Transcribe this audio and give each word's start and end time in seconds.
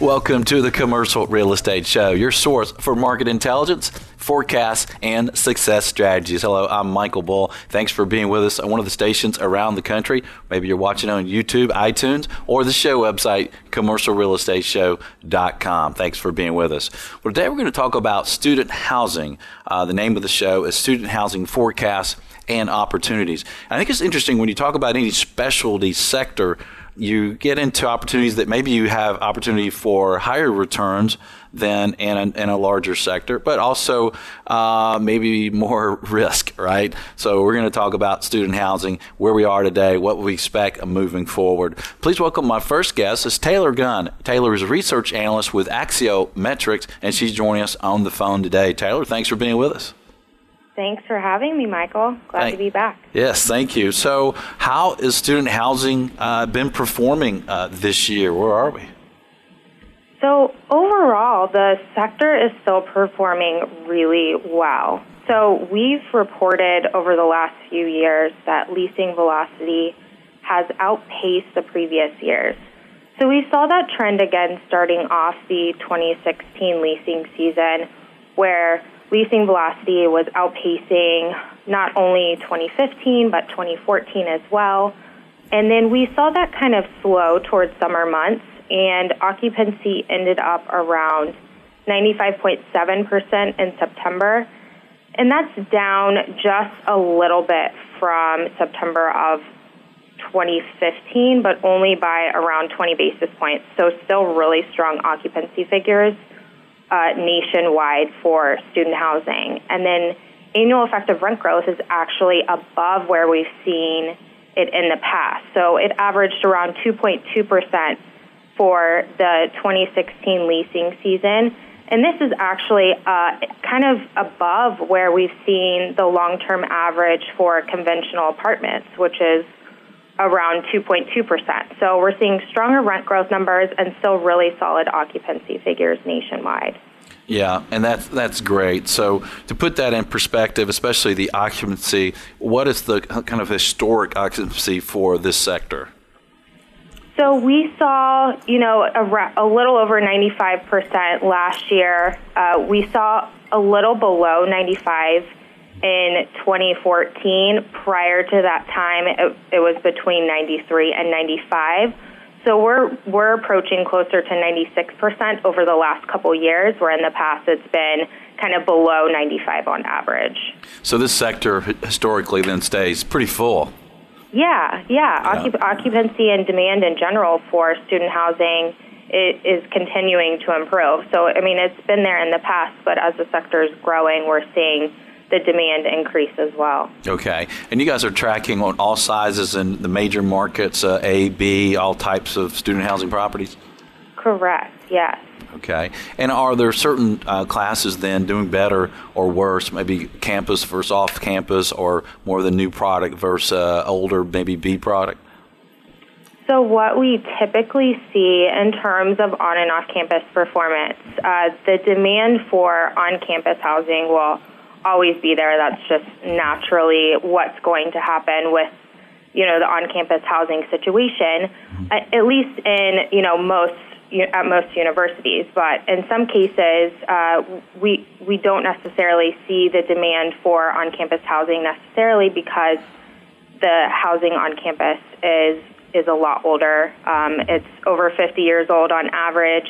Welcome 0.00 0.44
to 0.44 0.62
the 0.62 0.70
Commercial 0.70 1.26
Real 1.26 1.52
Estate 1.52 1.84
Show, 1.84 2.12
your 2.12 2.32
source 2.32 2.72
for 2.72 2.96
market 2.96 3.28
intelligence, 3.28 3.90
forecasts, 4.16 4.90
and 5.02 5.36
success 5.36 5.84
strategies. 5.84 6.40
Hello, 6.40 6.66
I'm 6.66 6.90
Michael 6.90 7.20
Bull. 7.20 7.52
Thanks 7.68 7.92
for 7.92 8.06
being 8.06 8.30
with 8.30 8.42
us 8.42 8.58
on 8.58 8.70
one 8.70 8.78
of 8.78 8.86
the 8.86 8.90
stations 8.90 9.38
around 9.38 9.74
the 9.74 9.82
country. 9.82 10.22
Maybe 10.48 10.68
you're 10.68 10.78
watching 10.78 11.10
on 11.10 11.26
YouTube, 11.26 11.68
iTunes, 11.68 12.28
or 12.46 12.64
the 12.64 12.72
show 12.72 13.00
website, 13.00 13.50
commercialrealestateshow.com. 13.72 15.92
Thanks 15.92 16.16
for 16.16 16.32
being 16.32 16.54
with 16.54 16.72
us. 16.72 16.88
Well, 17.22 17.34
today 17.34 17.50
we're 17.50 17.56
going 17.56 17.66
to 17.66 17.70
talk 17.70 17.94
about 17.94 18.26
student 18.26 18.70
housing. 18.70 19.36
Uh, 19.66 19.84
the 19.84 19.92
name 19.92 20.16
of 20.16 20.22
the 20.22 20.28
show 20.28 20.64
is 20.64 20.76
Student 20.76 21.10
Housing 21.10 21.44
Forecasts 21.44 22.16
and 22.48 22.70
Opportunities. 22.70 23.44
I 23.68 23.76
think 23.76 23.90
it's 23.90 24.00
interesting 24.00 24.38
when 24.38 24.48
you 24.48 24.54
talk 24.54 24.74
about 24.74 24.96
any 24.96 25.10
specialty 25.10 25.92
sector 25.92 26.56
you 27.00 27.34
get 27.34 27.58
into 27.58 27.86
opportunities 27.86 28.36
that 28.36 28.48
maybe 28.48 28.70
you 28.70 28.88
have 28.88 29.16
opportunity 29.22 29.70
for 29.70 30.18
higher 30.18 30.52
returns 30.52 31.16
than 31.52 31.94
in 31.94 32.16
a, 32.16 32.42
in 32.42 32.48
a 32.48 32.56
larger 32.56 32.94
sector, 32.94 33.38
but 33.38 33.58
also 33.58 34.12
uh, 34.46 34.98
maybe 35.00 35.50
more 35.50 35.96
risk, 36.02 36.52
right? 36.56 36.94
So 37.16 37.42
we're 37.42 37.54
going 37.54 37.64
to 37.64 37.70
talk 37.70 37.94
about 37.94 38.22
student 38.24 38.54
housing, 38.54 38.98
where 39.16 39.32
we 39.32 39.44
are 39.44 39.62
today, 39.62 39.96
what 39.96 40.18
we 40.18 40.34
expect 40.34 40.84
moving 40.84 41.26
forward. 41.26 41.76
Please 42.00 42.20
welcome 42.20 42.46
my 42.46 42.60
first 42.60 42.94
guest 42.94 43.26
is 43.26 43.38
Taylor 43.38 43.72
Gunn. 43.72 44.10
Taylor 44.22 44.54
is 44.54 44.62
a 44.62 44.66
research 44.66 45.12
analyst 45.12 45.52
with 45.54 45.68
Axiometrics, 45.68 46.86
and 47.02 47.14
she's 47.14 47.32
joining 47.32 47.62
us 47.62 47.76
on 47.76 48.04
the 48.04 48.10
phone 48.10 48.42
today. 48.42 48.72
Taylor, 48.72 49.04
thanks 49.04 49.28
for 49.28 49.36
being 49.36 49.56
with 49.56 49.72
us. 49.72 49.94
Thanks 50.80 51.02
for 51.06 51.20
having 51.20 51.58
me, 51.58 51.66
Michael. 51.66 52.16
Glad 52.28 52.40
thank, 52.40 52.54
to 52.54 52.56
be 52.56 52.70
back. 52.70 52.98
Yes, 53.12 53.46
thank 53.46 53.76
you. 53.76 53.92
So, 53.92 54.32
how 54.56 54.94
is 54.94 55.14
student 55.14 55.48
housing 55.48 56.10
uh, 56.16 56.46
been 56.46 56.70
performing 56.70 57.46
uh, 57.46 57.68
this 57.70 58.08
year? 58.08 58.32
Where 58.32 58.54
are 58.54 58.70
we? 58.70 58.88
So, 60.22 60.54
overall, 60.70 61.48
the 61.52 61.74
sector 61.94 62.34
is 62.34 62.50
still 62.62 62.80
performing 62.80 63.60
really 63.86 64.36
well. 64.42 65.04
So, 65.28 65.68
we've 65.70 66.00
reported 66.14 66.86
over 66.94 67.14
the 67.14 67.28
last 67.28 67.54
few 67.68 67.84
years 67.84 68.32
that 68.46 68.72
leasing 68.72 69.14
velocity 69.14 69.94
has 70.40 70.64
outpaced 70.78 71.54
the 71.54 71.60
previous 71.60 72.10
years. 72.22 72.56
So, 73.20 73.28
we 73.28 73.44
saw 73.50 73.66
that 73.66 73.90
trend 73.98 74.22
again 74.22 74.58
starting 74.66 75.00
off 75.10 75.34
the 75.46 75.74
2016 75.80 76.80
leasing 76.80 77.26
season, 77.36 77.86
where 78.36 78.82
leasing 79.10 79.46
velocity 79.46 80.06
was 80.06 80.26
outpacing 80.34 81.34
not 81.66 81.96
only 81.96 82.36
2015 82.42 83.30
but 83.30 83.48
2014 83.50 84.26
as 84.26 84.40
well. 84.50 84.94
And 85.52 85.70
then 85.70 85.90
we 85.90 86.08
saw 86.14 86.30
that 86.30 86.52
kind 86.52 86.74
of 86.74 86.84
slow 87.02 87.40
towards 87.40 87.72
summer 87.80 88.06
months, 88.06 88.44
and 88.70 89.14
occupancy 89.20 90.06
ended 90.08 90.38
up 90.38 90.64
around 90.68 91.34
95.7% 91.88 93.58
in 93.58 93.72
September. 93.78 94.46
And 95.14 95.28
that's 95.28 95.70
down 95.72 96.18
just 96.36 96.74
a 96.86 96.96
little 96.96 97.42
bit 97.42 97.72
from 97.98 98.46
September 98.58 99.10
of 99.10 99.40
2015, 100.30 101.42
but 101.42 101.64
only 101.64 101.96
by 101.96 102.30
around 102.32 102.70
20 102.76 102.94
basis 102.94 103.28
points. 103.38 103.64
So, 103.76 103.90
still 104.04 104.22
really 104.22 104.62
strong 104.72 105.00
occupancy 105.02 105.64
figures 105.64 106.14
uh, 106.90 107.12
nationwide 107.16 108.12
for 108.22 108.58
student 108.72 108.96
housing. 108.96 109.60
And 109.68 109.84
then 109.84 110.16
annual 110.54 110.84
effective 110.84 111.22
rent 111.22 111.40
growth 111.40 111.64
is 111.68 111.78
actually 111.88 112.40
above 112.48 113.08
where 113.08 113.28
we've 113.28 113.50
seen 113.64 114.16
it 114.56 114.74
in 114.74 114.88
the 114.88 114.98
past. 115.00 115.44
So 115.54 115.76
it 115.76 115.92
averaged 115.98 116.44
around 116.44 116.74
2.2% 116.84 117.98
for 118.56 119.04
the 119.16 119.46
2016 119.56 120.48
leasing 120.48 120.96
season. 121.02 121.56
And 121.88 122.04
this 122.04 122.20
is 122.20 122.32
actually 122.38 122.92
uh, 122.92 123.38
kind 123.62 123.84
of 123.84 124.26
above 124.26 124.88
where 124.88 125.10
we've 125.10 125.34
seen 125.44 125.94
the 125.96 126.06
long 126.06 126.38
term 126.38 126.64
average 126.68 127.24
for 127.36 127.62
conventional 127.62 128.28
apartments, 128.28 128.86
which 128.96 129.20
is 129.20 129.44
around 130.20 130.64
2.2%. 130.72 131.80
So 131.80 131.98
we're 131.98 132.16
seeing 132.18 132.40
stronger 132.50 132.82
rent 132.82 133.06
growth 133.06 133.30
numbers 133.30 133.70
and 133.78 133.94
still 133.98 134.16
really 134.16 134.50
solid 134.58 134.86
occupancy 134.88 135.58
figures 135.64 135.98
nationwide. 136.04 136.78
Yeah, 137.26 137.62
and 137.70 137.84
that's 137.84 138.08
that's 138.08 138.40
great. 138.40 138.88
So 138.88 139.24
to 139.46 139.54
put 139.54 139.76
that 139.76 139.94
in 139.94 140.04
perspective, 140.04 140.68
especially 140.68 141.14
the 141.14 141.30
occupancy, 141.32 142.14
what 142.38 142.66
is 142.66 142.82
the 142.82 143.00
kind 143.00 143.40
of 143.40 143.48
historic 143.48 144.16
occupancy 144.16 144.80
for 144.80 145.16
this 145.16 145.36
sector? 145.36 145.90
So 147.16 147.38
we 147.38 147.72
saw, 147.78 148.36
you 148.46 148.58
know, 148.58 148.82
a, 148.82 149.32
a 149.36 149.46
little 149.46 149.76
over 149.76 150.00
95% 150.00 151.22
last 151.22 151.70
year. 151.70 152.18
Uh, 152.34 152.64
we 152.66 152.90
saw 152.90 153.30
a 153.52 153.58
little 153.58 153.94
below 153.94 154.44
95 154.44 155.24
in 155.82 156.26
2014. 156.44 157.64
Prior 157.84 158.22
to 158.22 158.42
that 158.42 158.66
time, 158.66 159.06
it, 159.06 159.36
it 159.56 159.60
was 159.60 159.80
between 159.82 160.26
93 160.26 160.92
and 160.92 161.10
95. 161.10 161.94
So 162.44 162.62
we're 162.62 162.96
we're 163.06 163.34
approaching 163.34 163.84
closer 163.84 164.22
to 164.22 164.28
96% 164.28 165.44
over 165.44 165.66
the 165.66 165.74
last 165.74 166.06
couple 166.08 166.34
years, 166.34 166.74
where 166.80 166.96
in 166.96 167.02
the 167.02 167.10
past 167.10 167.46
it's 167.48 167.70
been 167.70 168.08
kind 168.40 168.54
of 168.54 168.64
below 168.64 169.08
95 169.08 169.68
on 169.68 169.84
average. 169.84 170.38
So 170.82 170.96
this 170.96 171.12
sector 171.12 171.60
historically 171.60 172.40
then 172.40 172.62
stays 172.62 173.04
pretty 173.04 173.26
full. 173.26 173.72
Yeah, 174.32 174.84
yeah. 174.88 175.44
yeah. 175.44 175.56
occupancy 175.60 176.30
and 176.30 176.46
demand 176.46 176.82
in 176.82 176.96
general 176.96 177.42
for 177.50 177.74
student 177.86 178.10
housing 178.10 178.74
is 179.12 179.64
continuing 179.72 180.38
to 180.46 180.56
improve. 180.56 181.04
So 181.12 181.26
I 181.26 181.40
mean, 181.42 181.58
it's 181.58 181.86
been 181.86 182.04
there 182.04 182.24
in 182.24 182.30
the 182.30 182.38
past, 182.38 182.76
but 182.84 182.96
as 182.96 183.14
the 183.18 183.26
sector 183.30 183.62
is 183.62 183.70
growing, 183.82 184.26
we're 184.26 184.44
seeing 184.54 184.94
the 185.30 185.38
demand 185.38 185.86
increase 185.86 186.32
as 186.38 186.52
well. 186.56 186.90
Okay. 187.06 187.46
And 187.70 187.80
you 187.80 187.86
guys 187.86 188.04
are 188.04 188.10
tracking 188.10 188.60
on 188.62 188.78
all 188.78 188.96
sizes 188.96 189.54
in 189.54 189.80
the 189.80 189.88
major 189.88 190.22
markets, 190.22 190.84
uh, 190.84 191.00
A, 191.02 191.28
B, 191.28 191.76
all 191.76 191.94
types 191.94 192.36
of 192.36 192.56
student 192.56 192.84
housing 192.84 193.10
properties? 193.10 193.56
Correct, 194.16 194.74
yes. 194.90 195.18
Okay. 195.54 195.90
And 196.18 196.30
are 196.30 196.54
there 196.54 196.72
certain 196.72 197.20
uh, 197.26 197.44
classes 197.44 197.98
then 197.98 198.26
doing 198.26 198.48
better 198.48 198.90
or 199.14 199.30
worse, 199.30 199.72
maybe 199.72 200.06
campus 200.06 200.64
versus 200.64 200.90
off 200.90 201.20
campus, 201.20 201.72
or 201.72 202.04
more 202.24 202.38
of 202.38 202.44
the 202.44 202.50
new 202.50 202.70
product 202.70 203.16
versus 203.16 203.52
uh, 203.52 203.84
older, 203.86 204.22
maybe 204.22 204.56
B 204.56 204.78
product? 204.78 205.20
So, 206.46 206.62
what 206.62 206.98
we 206.98 207.24
typically 207.38 208.00
see 208.12 208.48
in 208.48 208.72
terms 208.72 209.20
of 209.20 209.40
on 209.40 209.56
and 209.56 209.70
off 209.70 209.84
campus 209.92 210.22
performance, 210.34 210.98
uh, 211.22 211.50
the 211.64 211.78
demand 211.84 212.40
for 212.50 212.98
on 212.98 213.20
campus 213.20 213.56
housing 213.60 214.08
will 214.08 214.40
always 214.84 215.20
be 215.20 215.34
there. 215.34 215.56
That's 215.56 215.82
just 215.88 216.04
naturally 216.24 217.14
what's 217.20 217.58
going 217.60 217.92
to 217.92 218.00
happen 218.00 218.52
with 218.52 218.72
you 219.32 219.46
know 219.46 219.58
the 219.60 219.66
on-campus 219.66 220.22
housing 220.24 220.64
situation, 220.70 221.48
mm-hmm. 221.48 221.86
at 221.92 222.24
least 222.26 222.58
in 222.66 223.08
you 223.12 223.22
know 223.22 223.38
most 223.38 223.74
at 224.32 224.44
most 224.46 224.76
universities. 224.76 225.46
But 225.54 225.88
in 225.88 226.04
some 226.08 226.26
cases, 226.26 226.92
uh, 227.08 227.42
we 227.80 228.06
we 228.26 228.36
don't 228.36 228.64
necessarily 228.64 229.36
see 229.46 229.68
the 229.68 229.82
demand 229.82 230.34
for 230.42 230.70
on-campus 230.70 231.20
housing 231.24 231.62
necessarily 231.62 232.28
because 232.28 232.78
the 233.60 233.88
housing 233.90 234.32
on 234.32 234.56
campus 234.56 234.98
is 235.22 235.62
is 235.94 236.06
a 236.08 236.14
lot 236.14 236.44
older. 236.44 236.92
Um, 237.04 237.40
it's 237.48 237.66
over 237.86 238.10
50 238.16 238.42
years 238.42 238.70
old 238.70 238.90
on 238.90 239.10
average, 239.10 239.68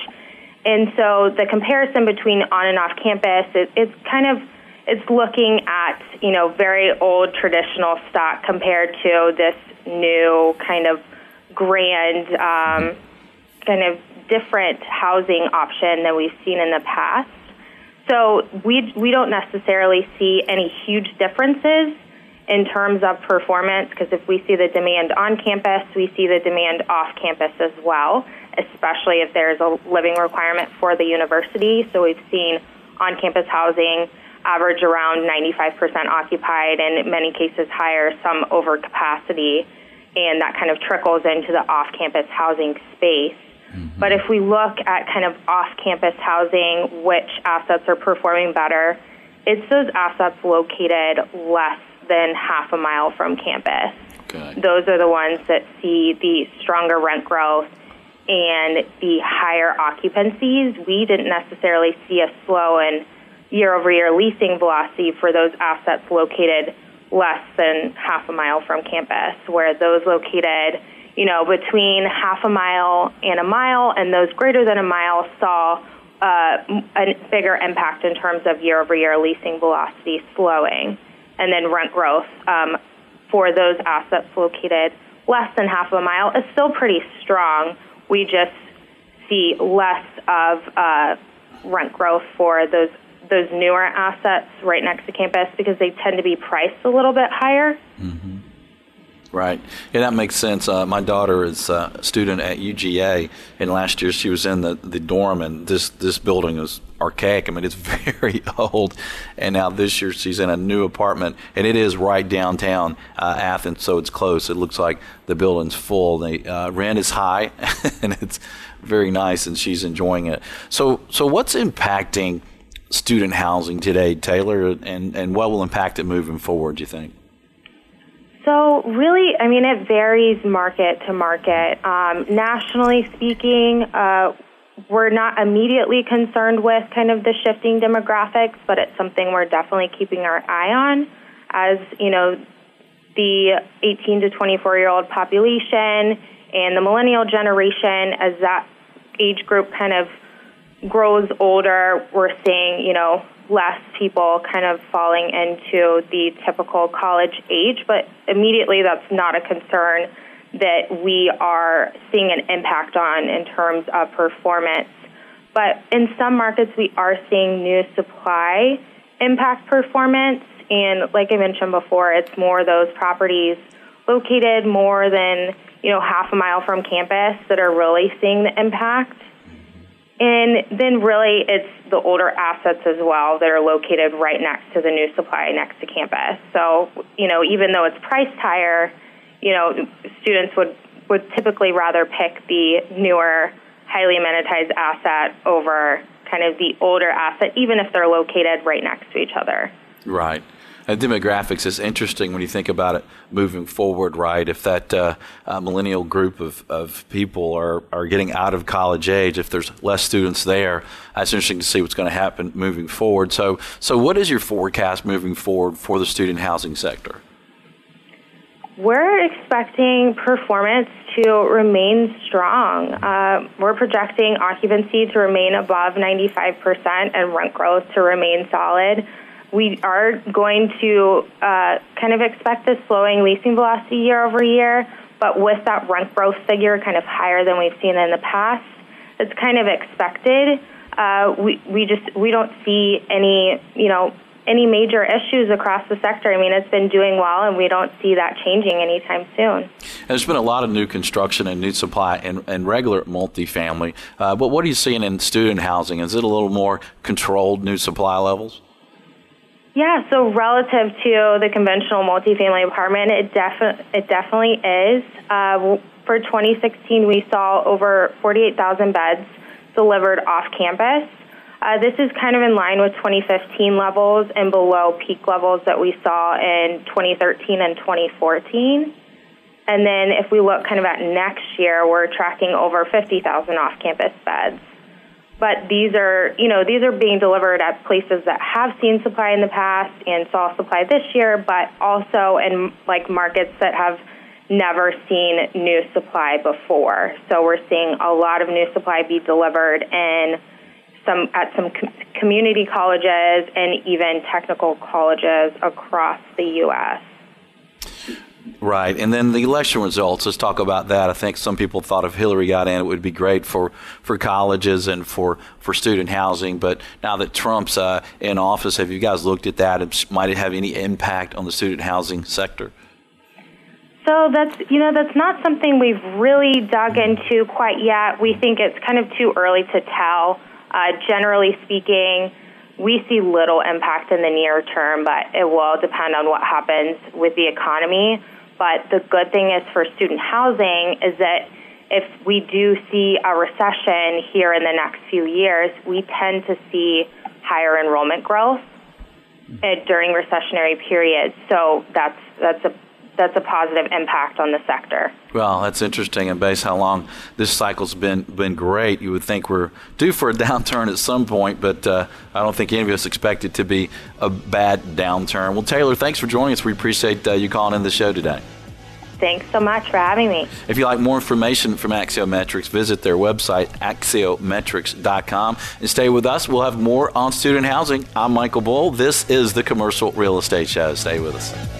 and 0.65 0.93
so 0.97 1.35
the 1.37 1.47
comparison 1.49 2.05
between 2.05 2.43
on 2.43 2.67
and 2.67 2.79
off 2.79 2.93
campus 3.03 3.47
is 3.55 3.69
it's 3.77 3.95
kind 4.09 4.27
of 4.27 4.49
it's 4.91 5.09
looking 5.09 5.61
at 5.69 6.03
you 6.21 6.33
know 6.33 6.49
very 6.49 6.91
old 6.99 7.33
traditional 7.33 7.97
stock 8.11 8.43
compared 8.45 8.93
to 9.05 9.33
this 9.37 9.55
new 9.87 10.55
kind 10.59 10.87
of 10.87 11.01
grand 11.55 12.27
um, 12.35 12.97
kind 13.65 13.83
of 13.85 13.99
different 14.29 14.83
housing 14.83 15.49
option 15.53 16.03
than 16.03 16.17
we've 16.17 16.37
seen 16.45 16.59
in 16.59 16.71
the 16.71 16.83
past. 16.85 17.31
So 18.11 18.49
we 18.65 18.93
we 18.97 19.13
don't 19.13 19.31
necessarily 19.31 20.09
see 20.19 20.43
any 20.49 20.73
huge 20.85 21.17
differences 21.19 21.95
in 22.49 22.65
terms 22.65 23.05
of 23.05 23.21
performance 23.23 23.91
because 23.91 24.09
if 24.11 24.27
we 24.27 24.43
see 24.49 24.57
the 24.57 24.67
demand 24.75 25.13
on 25.13 25.37
campus, 25.37 25.87
we 25.95 26.09
see 26.17 26.27
the 26.27 26.41
demand 26.43 26.83
off 26.89 27.15
campus 27.15 27.53
as 27.61 27.71
well, 27.85 28.27
especially 28.59 29.23
if 29.23 29.33
there's 29.35 29.61
a 29.61 29.79
living 29.89 30.17
requirement 30.19 30.69
for 30.81 30.97
the 30.97 31.05
university. 31.05 31.89
So 31.93 32.03
we've 32.03 32.19
seen 32.29 32.59
on 32.99 33.21
campus 33.21 33.47
housing 33.47 34.11
average 34.45 34.83
around 34.83 35.29
95% 35.29 36.07
occupied 36.07 36.81
and 36.81 36.99
in 36.99 37.11
many 37.11 37.33
cases 37.33 37.69
higher, 37.73 38.13
some 38.23 38.45
over 38.51 38.79
capacity, 38.79 39.67
and 40.17 40.41
that 40.41 40.57
kind 40.59 40.71
of 40.71 40.81
trickles 40.81 41.23
into 41.25 41.53
the 41.53 41.65
off 41.69 41.93
campus 41.97 42.27
housing 42.31 42.75
space. 42.97 43.37
Mm-hmm. 43.73 44.01
But 44.01 44.13
if 44.13 44.23
we 44.29 44.41
look 44.41 44.79
at 44.87 45.07
kind 45.07 45.25
of 45.25 45.37
off 45.47 45.69
campus 45.83 46.15
housing, 46.19 47.05
which 47.05 47.31
assets 47.45 47.85
are 47.87 47.97
performing 47.97 48.53
better, 48.53 48.99
it's 49.47 49.69
those 49.71 49.91
assets 49.95 50.37
located 50.45 51.19
less 51.35 51.81
than 52.09 52.35
half 52.35 52.73
a 52.73 52.77
mile 52.77 53.13
from 53.17 53.37
campus. 53.37 53.95
Okay. 54.25 54.61
Those 54.61 54.89
are 54.89 54.99
the 54.99 55.09
ones 55.09 55.41
that 55.49 55.65
see 55.81 56.15
the 56.21 56.47
stronger 56.61 56.99
rent 56.99 57.25
growth 57.25 57.69
and 58.31 58.87
the 59.01 59.19
higher 59.25 59.75
occupancies, 59.77 60.87
we 60.87 61.05
didn't 61.05 61.29
necessarily 61.29 61.97
see 62.07 62.21
a 62.21 62.31
slow 62.47 62.79
in 62.79 63.05
year 63.51 63.75
over 63.75 63.91
year 63.91 64.17
leasing 64.17 64.59
velocity 64.59 65.13
for 65.19 65.33
those 65.33 65.51
assets 65.61 66.03
located 66.11 66.75
less 67.11 67.43
than 67.57 67.93
half 67.93 68.29
a 68.29 68.33
mile 68.33 68.63
from 68.67 68.83
campus, 68.83 69.35
where 69.49 69.75
those 69.75 70.03
located, 70.07 70.81
you 71.17 71.27
know, 71.27 71.45
between 71.45 72.05
half 72.07 72.39
a 72.45 72.49
mile 72.49 73.13
and 73.23 73.41
a 73.41 73.45
mile 73.45 73.93
and 73.97 74.15
those 74.15 74.33
greater 74.35 74.65
than 74.65 74.79
a 74.79 74.83
mile 74.83 75.29
saw 75.41 75.85
uh, 76.23 76.59
a 76.97 77.15
bigger 77.31 77.57
impact 77.57 78.05
in 78.05 78.15
terms 78.15 78.43
of 78.47 78.63
year 78.63 78.81
over 78.81 78.95
year 78.95 79.19
leasing 79.19 79.59
velocity 79.59 80.21
slowing. 80.37 80.99
And 81.39 81.53
then 81.53 81.73
rent 81.73 81.93
growth 81.93 82.27
um, 82.47 82.77
for 83.31 83.53
those 83.53 83.77
assets 83.87 84.27
located 84.37 84.93
less 85.27 85.51
than 85.57 85.67
half 85.67 85.93
a 85.93 86.01
mile 86.01 86.31
is 86.31 86.45
still 86.53 86.71
pretty 86.71 87.01
strong. 87.23 87.77
We 88.09 88.25
just 88.25 88.53
see 89.29 89.55
less 89.59 90.05
of 90.29 90.59
uh, 90.77 91.17
rent 91.65 91.93
growth 91.93 92.23
for 92.37 92.67
those 92.67 92.91
those 93.31 93.49
newer 93.53 93.85
assets 93.85 94.49
right 94.63 94.83
next 94.83 95.07
to 95.07 95.13
campus 95.13 95.49
because 95.57 95.79
they 95.79 95.91
tend 96.03 96.17
to 96.17 96.23
be 96.23 96.37
priced 96.37 96.85
a 96.85 96.91
little 96.91 97.13
bit 97.13 97.31
higher. 97.31 97.79
Mm-hmm. 98.01 98.39
Right. 99.33 99.61
Yeah, 99.93 100.01
that 100.01 100.13
makes 100.13 100.35
sense. 100.35 100.69
Uh, 100.69 100.85
my 100.87 101.01
daughter 101.01 101.45
is 101.45 101.71
a 101.71 102.01
student 102.03 102.41
at 102.41 102.59
UGA, 102.59 103.31
and 103.61 103.71
last 103.71 104.03
year 104.03 104.11
she 104.11 104.29
was 104.29 104.45
in 104.45 104.63
the, 104.63 104.75
the 104.75 104.99
dorm, 104.99 105.41
and 105.41 105.69
this, 105.69 105.89
this 105.89 106.19
building 106.19 106.59
is 106.59 106.81
archaic. 107.01 107.49
I 107.49 107.53
mean, 107.53 107.65
it's 107.65 107.75
very 108.21 108.43
old. 108.59 108.97
And 109.39 109.53
now 109.53 109.71
this 109.71 110.03
year 110.03 110.13
she's 110.13 110.41
in 110.41 110.51
a 110.51 110.57
new 110.57 110.83
apartment, 110.83 111.37
and 111.55 111.65
it 111.65 111.77
is 111.77 111.97
right 111.97 112.29
downtown 112.29 112.97
uh, 113.17 113.37
Athens, 113.39 113.85
so 113.85 113.99
it's 113.99 114.11
close. 114.11 114.51
It 114.51 114.57
looks 114.57 114.81
like 114.81 115.01
the 115.27 115.37
building's 115.37 115.77
full. 115.77 116.19
The 116.19 116.47
uh, 116.47 116.71
rent 116.71 116.99
is 116.99 117.11
high, 117.11 117.53
and 118.03 118.15
it's 118.21 118.41
very 118.81 119.13
nice, 119.13 119.47
and 119.47 119.57
she's 119.57 119.85
enjoying 119.85 120.27
it. 120.27 120.43
So, 120.71 121.01
so 121.09 121.25
what's 121.27 121.55
impacting 121.55 122.41
student 122.91 123.35
housing 123.35 123.81
today, 123.81 124.15
Taylor, 124.15 124.69
and, 124.83 125.17
and 125.17 125.35
what 125.35 125.51
will 125.51 125.63
impact 125.63 125.99
it 125.99 126.05
moving 126.05 126.39
forward, 126.39 126.77
do 126.77 126.83
you 126.83 126.87
think? 126.87 127.15
So, 128.45 128.83
really, 128.83 129.33
I 129.39 129.49
mean, 129.49 129.65
it 129.65 129.87
varies 129.87 130.45
market 130.45 131.01
to 131.07 131.13
market. 131.13 131.79
Um, 131.85 132.27
nationally 132.35 133.09
speaking, 133.15 133.85
uh, 133.95 134.33
we're 134.89 135.11
not 135.11 135.39
immediately 135.39 136.03
concerned 136.09 136.65
with 136.65 136.85
kind 136.95 137.11
of 137.11 137.23
the 137.23 137.35
shifting 137.45 137.81
demographics, 137.81 138.59
but 138.67 138.79
it's 138.79 138.97
something 138.97 139.33
we're 139.33 139.45
definitely 139.45 139.91
keeping 139.99 140.21
our 140.21 140.43
eye 140.51 140.73
on 140.73 141.09
as, 141.51 141.79
you 141.99 142.11
know, 142.11 142.45
the 143.15 143.61
18 143.83 144.21
to 144.23 144.31
24 144.31 144.79
year 144.79 144.89
old 144.89 145.09
population 145.11 146.19
and 146.53 146.77
the 146.77 146.81
millennial 146.81 147.25
generation, 147.25 148.15
as 148.19 148.41
that 148.41 148.67
age 149.21 149.45
group 149.47 149.71
kind 149.73 149.93
of 149.93 150.09
grows 150.89 151.29
older, 151.39 152.07
we're 152.13 152.31
seeing, 152.45 152.85
you 152.87 152.93
know, 152.93 153.25
less 153.49 153.81
people 153.99 154.41
kind 154.51 154.65
of 154.65 154.81
falling 154.93 155.31
into 155.31 156.03
the 156.11 156.31
typical 156.47 156.89
college 156.89 157.43
age, 157.51 157.85
but 157.87 158.09
immediately 158.29 158.83
that's 158.83 159.11
not 159.11 159.37
a 159.37 159.41
concern 159.41 160.09
that 160.55 161.03
we 161.05 161.33
are 161.41 161.93
seeing 162.11 162.31
an 162.33 162.49
impact 162.49 162.97
on 162.97 163.29
in 163.29 163.45
terms 163.45 163.87
of 163.93 164.11
performance. 164.13 164.89
But 165.53 165.83
in 165.93 166.09
some 166.17 166.37
markets, 166.37 166.73
we 166.77 166.93
are 166.97 167.19
seeing 167.29 167.63
new 167.63 167.83
supply 167.95 168.79
impact 169.21 169.69
performance. 169.69 170.45
And 170.71 171.13
like 171.13 171.33
I 171.33 171.37
mentioned 171.37 171.73
before, 171.73 172.13
it's 172.13 172.37
more 172.39 172.65
those 172.65 172.89
properties 172.95 173.59
located 174.09 174.67
more 174.67 175.11
than 175.11 175.55
you 175.83 175.91
know 175.91 176.01
half 176.01 176.33
a 176.33 176.37
mile 176.37 176.63
from 176.65 176.83
campus 176.83 177.37
that 177.49 177.59
are 177.59 177.75
really 177.75 178.13
seeing 178.21 178.45
the 178.45 178.53
impact. 178.59 179.21
And 180.21 180.79
then 180.79 181.01
really 181.01 181.45
it's 181.49 181.91
the 181.91 181.97
older 181.97 182.29
assets 182.29 182.81
as 182.85 182.97
well 183.01 183.39
that 183.39 183.49
are 183.49 183.61
located 183.61 184.13
right 184.13 184.39
next 184.39 184.73
to 184.75 184.83
the 184.83 184.91
new 184.91 185.09
supply 185.17 185.51
next 185.53 185.81
to 185.81 185.87
campus. 185.87 186.39
So, 186.53 186.91
you 187.17 187.27
know, 187.27 187.43
even 187.43 187.73
though 187.73 187.87
it's 187.87 187.97
priced 188.03 188.37
higher, 188.39 188.93
you 189.41 189.55
know, 189.55 189.73
students 190.21 190.55
would, 190.59 190.77
would 191.09 191.25
typically 191.35 191.73
rather 191.73 192.05
pick 192.05 192.47
the 192.49 192.83
newer, 192.93 193.51
highly 193.87 194.17
amenitized 194.21 194.71
asset 194.77 195.35
over 195.47 196.05
kind 196.31 196.45
of 196.45 196.59
the 196.59 196.77
older 196.83 197.09
asset, 197.09 197.57
even 197.57 197.81
if 197.81 197.91
they're 197.93 198.07
located 198.07 198.65
right 198.65 198.85
next 198.85 199.11
to 199.13 199.19
each 199.19 199.33
other. 199.35 199.73
Right. 200.05 200.43
And 200.91 201.01
demographics 201.01 201.67
is 201.67 201.79
interesting 201.79 202.33
when 202.33 202.43
you 202.43 202.49
think 202.49 202.69
about 202.69 202.97
it 202.97 203.05
moving 203.31 203.65
forward, 203.65 204.17
right? 204.17 204.49
If 204.49 204.65
that 204.65 204.93
uh, 204.93 205.15
uh, 205.47 205.61
millennial 205.61 206.03
group 206.03 206.41
of, 206.41 206.65
of 206.69 207.09
people 207.09 207.55
are, 207.55 207.85
are 207.93 208.09
getting 208.09 208.33
out 208.33 208.55
of 208.55 208.67
college 208.67 209.09
age, 209.09 209.39
if 209.39 209.51
there's 209.51 209.71
less 209.85 210.03
students 210.03 210.43
there, 210.43 210.83
that's 211.15 211.33
interesting 211.33 211.61
to 211.61 211.65
see 211.65 211.81
what's 211.81 211.95
going 211.95 212.09
to 212.09 212.13
happen 212.13 212.51
moving 212.57 212.89
forward. 212.89 213.33
So, 213.33 213.61
so 213.79 213.97
what 213.99 214.19
is 214.19 214.29
your 214.29 214.41
forecast 214.41 215.05
moving 215.05 215.37
forward 215.37 215.79
for 215.79 216.01
the 216.01 216.07
student 216.07 216.41
housing 216.41 216.75
sector? 216.75 217.21
We're 218.77 219.27
expecting 219.27 220.17
performance 220.17 220.89
to 221.23 221.31
remain 221.31 222.17
strong. 222.27 222.95
Uh, 222.95 223.49
we're 223.61 223.77
projecting 223.77 224.39
occupancy 224.41 225.07
to 225.07 225.21
remain 225.21 225.55
above 225.55 225.95
95% 225.95 227.11
and 227.15 227.33
rent 227.33 227.55
growth 227.55 227.85
to 227.95 228.03
remain 228.03 228.49
solid 228.51 229.07
we 229.53 229.79
are 229.83 230.19
going 230.33 230.73
to 230.81 231.25
uh, 231.43 231.79
kind 232.01 232.13
of 232.13 232.21
expect 232.21 232.69
a 232.69 232.77
slowing 232.87 233.23
leasing 233.23 233.55
velocity 233.55 233.97
year 233.97 234.25
over 234.25 234.43
year, 234.43 234.87
but 235.21 235.41
with 235.41 235.65
that 235.65 235.89
rent 235.89 236.15
growth 236.15 236.37
figure 236.47 236.79
kind 236.79 236.97
of 236.97 237.05
higher 237.05 237.45
than 237.45 237.59
we've 237.59 237.79
seen 237.83 237.97
in 237.97 238.11
the 238.11 238.19
past, 238.19 238.65
it's 239.19 239.33
kind 239.39 239.59
of 239.59 239.67
expected. 239.67 240.61
Uh, 240.97 241.35
we 241.39 241.61
we 241.69 241.87
just 241.87 242.17
we 242.17 242.31
don't 242.31 242.53
see 242.65 243.01
any 243.09 243.61
you 243.75 243.89
know 243.89 244.13
any 244.47 244.67
major 244.67 245.05
issues 245.05 245.51
across 245.51 245.87
the 245.89 246.01
sector. 246.01 246.33
I 246.33 246.37
mean, 246.37 246.53
it's 246.53 246.71
been 246.71 246.89
doing 246.89 247.19
well, 247.19 247.43
and 247.43 247.57
we 247.57 247.69
don't 247.69 247.93
see 248.03 248.15
that 248.15 248.37
changing 248.45 248.81
anytime 248.81 249.27
soon. 249.37 249.71
There's 250.09 250.25
been 250.25 250.37
a 250.37 250.43
lot 250.43 250.65
of 250.65 250.71
new 250.71 250.87
construction 250.87 251.47
and 251.47 251.61
new 251.61 251.73
supply 251.73 252.17
and, 252.17 252.43
and 252.47 252.67
regular 252.67 253.03
multifamily. 253.03 253.95
Uh, 254.19 254.35
but 254.35 254.49
what 254.49 254.65
are 254.65 254.69
you 254.69 254.75
seeing 254.75 255.03
in 255.03 255.19
student 255.19 255.61
housing? 255.61 256.01
Is 256.01 256.15
it 256.15 256.25
a 256.25 256.27
little 256.27 256.49
more 256.49 256.81
controlled 257.03 257.63
new 257.63 257.77
supply 257.77 258.19
levels? 258.19 258.61
Yeah, 259.75 260.09
so 260.11 260.33
relative 260.33 260.97
to 261.05 261.39
the 261.41 261.49
conventional 261.53 262.03
multifamily 262.03 262.67
apartment, 262.67 263.13
it, 263.13 263.33
defi- 263.33 263.83
it 263.95 264.09
definitely 264.09 264.55
is. 264.55 265.05
Uh, 265.31 265.79
for 266.07 266.19
2016, 266.19 267.07
we 267.07 267.25
saw 267.31 267.63
over 267.65 268.13
48,000 268.21 268.93
beds 268.93 269.29
delivered 269.77 270.19
off 270.27 270.47
campus. 270.59 271.09
Uh, 271.63 271.79
this 271.79 271.95
is 271.99 272.11
kind 272.21 272.35
of 272.35 272.43
in 272.43 272.57
line 272.57 272.81
with 272.81 272.95
2015 272.97 273.77
levels 273.77 274.27
and 274.35 274.51
below 274.51 274.99
peak 275.07 275.29
levels 275.29 275.61
that 275.67 275.79
we 275.79 275.95
saw 276.03 276.35
in 276.35 276.85
2013 276.87 277.61
and 277.61 277.77
2014. 277.77 278.93
And 279.69 279.87
then 279.87 280.11
if 280.11 280.33
we 280.33 280.41
look 280.41 280.65
kind 280.65 280.81
of 280.81 280.85
at 280.85 281.01
next 281.01 281.45
year, 281.59 281.89
we're 281.89 282.09
tracking 282.09 282.51
over 282.51 282.87
50,000 282.87 283.55
off 283.55 283.79
campus 283.79 284.13
beds 284.25 284.59
but 285.41 285.69
these 285.71 285.95
are, 285.95 286.35
you 286.39 286.49
know, 286.49 286.63
these 286.65 286.83
are 286.83 286.93
being 286.93 287.19
delivered 287.19 287.63
at 287.63 287.83
places 287.87 288.23
that 288.27 288.39
have 288.41 288.77
seen 288.81 289.03
supply 289.03 289.33
in 289.33 289.41
the 289.41 289.49
past 289.49 289.91
and 290.07 290.29
saw 290.31 290.55
supply 290.55 290.85
this 290.85 291.03
year, 291.15 291.39
but 291.39 291.73
also 291.81 292.37
in 292.37 292.73
like 292.87 293.09
markets 293.09 293.53
that 293.59 293.75
have 293.75 293.99
never 294.51 294.93
seen 295.09 295.49
new 295.55 295.81
supply 295.95 296.37
before. 296.43 297.15
So 297.31 297.43
we're 297.43 297.67
seeing 297.69 297.97
a 298.01 298.13
lot 298.13 298.43
of 298.43 298.49
new 298.49 298.67
supply 298.75 299.03
be 299.09 299.19
delivered 299.21 299.83
in 299.83 300.39
some 301.07 301.31
at 301.33 301.57
some 301.57 301.71
com- 301.71 301.95
community 302.21 302.67
colleges 302.67 303.49
and 303.57 303.87
even 303.87 304.23
technical 304.31 304.77
colleges 304.77 305.57
across 305.63 306.21
the 306.37 306.45
U.S. 306.69 307.01
Right, 308.61 308.99
and 308.99 309.13
then 309.13 309.33
the 309.33 309.43
election 309.43 309.83
results. 309.83 310.27
Let's 310.27 310.37
talk 310.37 310.59
about 310.59 310.89
that. 310.89 311.09
I 311.11 311.13
think 311.15 311.37
some 311.37 311.57
people 311.57 311.81
thought 311.81 312.05
if 312.05 312.15
Hillary 312.15 312.47
got 312.47 312.69
in, 312.69 312.81
it 312.81 312.85
would 312.85 313.03
be 313.03 313.11
great 313.11 313.47
for, 313.47 313.73
for 314.03 314.19
colleges 314.19 314.87
and 314.87 315.07
for, 315.07 315.39
for 315.59 315.73
student 315.73 316.11
housing. 316.11 316.59
But 316.59 316.81
now 317.03 317.17
that 317.19 317.33
Trump's 317.33 317.79
uh, 317.79 318.03
in 318.21 318.39
office, 318.39 318.77
have 318.77 318.91
you 318.91 318.99
guys 318.99 319.25
looked 319.25 319.47
at 319.47 319.57
that? 319.59 320.11
Might 320.11 320.31
it 320.31 320.37
have 320.37 320.53
any 320.53 320.75
impact 320.75 321.35
on 321.35 321.45
the 321.45 321.53
student 321.53 321.81
housing 321.81 322.25
sector? 322.25 322.73
So 324.07 324.31
that's 324.35 324.57
you 324.71 324.79
know 324.79 324.93
that's 324.93 325.15
not 325.15 325.43
something 325.45 325.79
we've 325.79 326.03
really 326.19 326.67
dug 326.71 326.97
into 326.97 327.45
quite 327.45 327.77
yet. 327.83 328.21
We 328.21 328.35
think 328.41 328.59
it's 328.59 328.79
kind 328.85 328.99
of 328.99 329.07
too 329.19 329.33
early 329.37 329.63
to 329.63 329.81
tell. 329.83 330.41
Uh, 330.71 330.93
generally 331.09 331.57
speaking, 331.65 332.33
we 332.81 333.05
see 333.09 333.21
little 333.21 333.61
impact 333.61 334.11
in 334.11 334.23
the 334.23 334.31
near 334.31 334.63
term, 334.63 335.05
but 335.05 335.35
it 335.35 335.45
will 335.45 335.77
depend 335.81 336.17
on 336.17 336.29
what 336.29 336.41
happens 336.41 336.97
with 337.15 337.37
the 337.37 337.47
economy. 337.47 338.23
But 338.59 338.89
the 338.91 339.01
good 339.01 339.33
thing 339.33 339.53
is 339.53 339.63
for 339.73 339.85
student 339.97 340.21
housing 340.21 341.01
is 341.03 341.19
that 341.19 341.49
if 341.91 342.05
we 342.25 342.41
do 342.41 342.77
see 342.91 343.19
a 343.23 343.37
recession 343.37 344.23
here 344.33 344.55
in 344.55 344.63
the 344.63 344.73
next 344.73 345.01
few 345.11 345.27
years, 345.27 345.71
we 345.87 346.03
tend 346.21 346.47
to 346.47 346.57
see 346.71 347.05
higher 347.43 347.79
enrollment 347.79 348.25
growth 348.25 348.61
uh, 349.63 349.67
during 349.87 350.15
recessionary 350.15 350.79
periods. 350.89 351.35
So 351.51 351.85
that's 351.93 352.19
that's 352.41 352.65
a 352.65 352.73
that's 353.21 353.37
a 353.37 353.41
positive 353.41 353.93
impact 353.93 354.41
on 354.41 354.51
the 354.51 354.59
sector. 354.67 355.13
Well, 355.35 355.61
that's 355.61 355.83
interesting, 355.83 356.31
and 356.31 356.41
based 356.41 356.65
how 356.65 356.77
long 356.77 357.07
this 357.37 357.51
cycle's 357.51 357.95
been 357.95 358.23
been 358.23 358.55
great, 358.55 359.03
you 359.03 359.13
would 359.13 359.23
think 359.23 359.51
we're 359.51 359.71
due 359.99 360.13
for 360.13 360.31
a 360.31 360.33
downturn 360.49 360.89
at 360.91 360.99
some 360.99 361.27
point, 361.27 361.61
but 361.61 361.87
uh, 361.87 362.07
I 362.35 362.43
don't 362.43 362.57
think 362.57 362.73
any 362.73 362.83
of 362.83 362.89
us 362.89 363.05
expect 363.05 363.45
it 363.45 363.55
to 363.55 363.65
be 363.65 363.91
a 364.21 364.31
bad 364.31 364.81
downturn. 364.97 365.53
Well, 365.53 365.63
Taylor, 365.63 365.95
thanks 365.95 366.19
for 366.19 366.27
joining 366.27 366.55
us. 366.55 366.65
We 366.65 366.73
appreciate 366.73 367.29
uh, 367.29 367.33
you 367.33 367.51
calling 367.51 367.75
in 367.75 367.83
the 367.83 367.91
show 367.91 368.13
today. 368.13 368.41
Thanks 369.19 369.45
so 369.53 369.61
much 369.61 369.91
for 369.91 369.99
having 369.99 370.31
me. 370.31 370.49
If 370.67 370.79
you'd 370.79 370.87
like 370.87 370.99
more 370.99 371.17
information 371.17 371.77
from 371.77 371.91
Axiometrics, 371.91 372.71
visit 372.71 373.03
their 373.03 373.17
website, 373.17 373.67
axiometrics.com, 373.81 375.59
and 375.79 375.91
stay 375.91 376.09
with 376.09 376.25
us. 376.25 376.49
We'll 376.49 376.63
have 376.63 376.81
more 376.81 377.15
on 377.15 377.33
student 377.33 377.67
housing. 377.67 378.07
I'm 378.17 378.33
Michael 378.33 378.63
Bull. 378.63 378.91
This 378.93 379.29
is 379.29 379.53
the 379.53 379.63
Commercial 379.63 380.11
Real 380.13 380.39
Estate 380.39 380.71
Show. 380.71 380.95
Stay 380.95 381.21
with 381.21 381.35
us. 381.35 381.80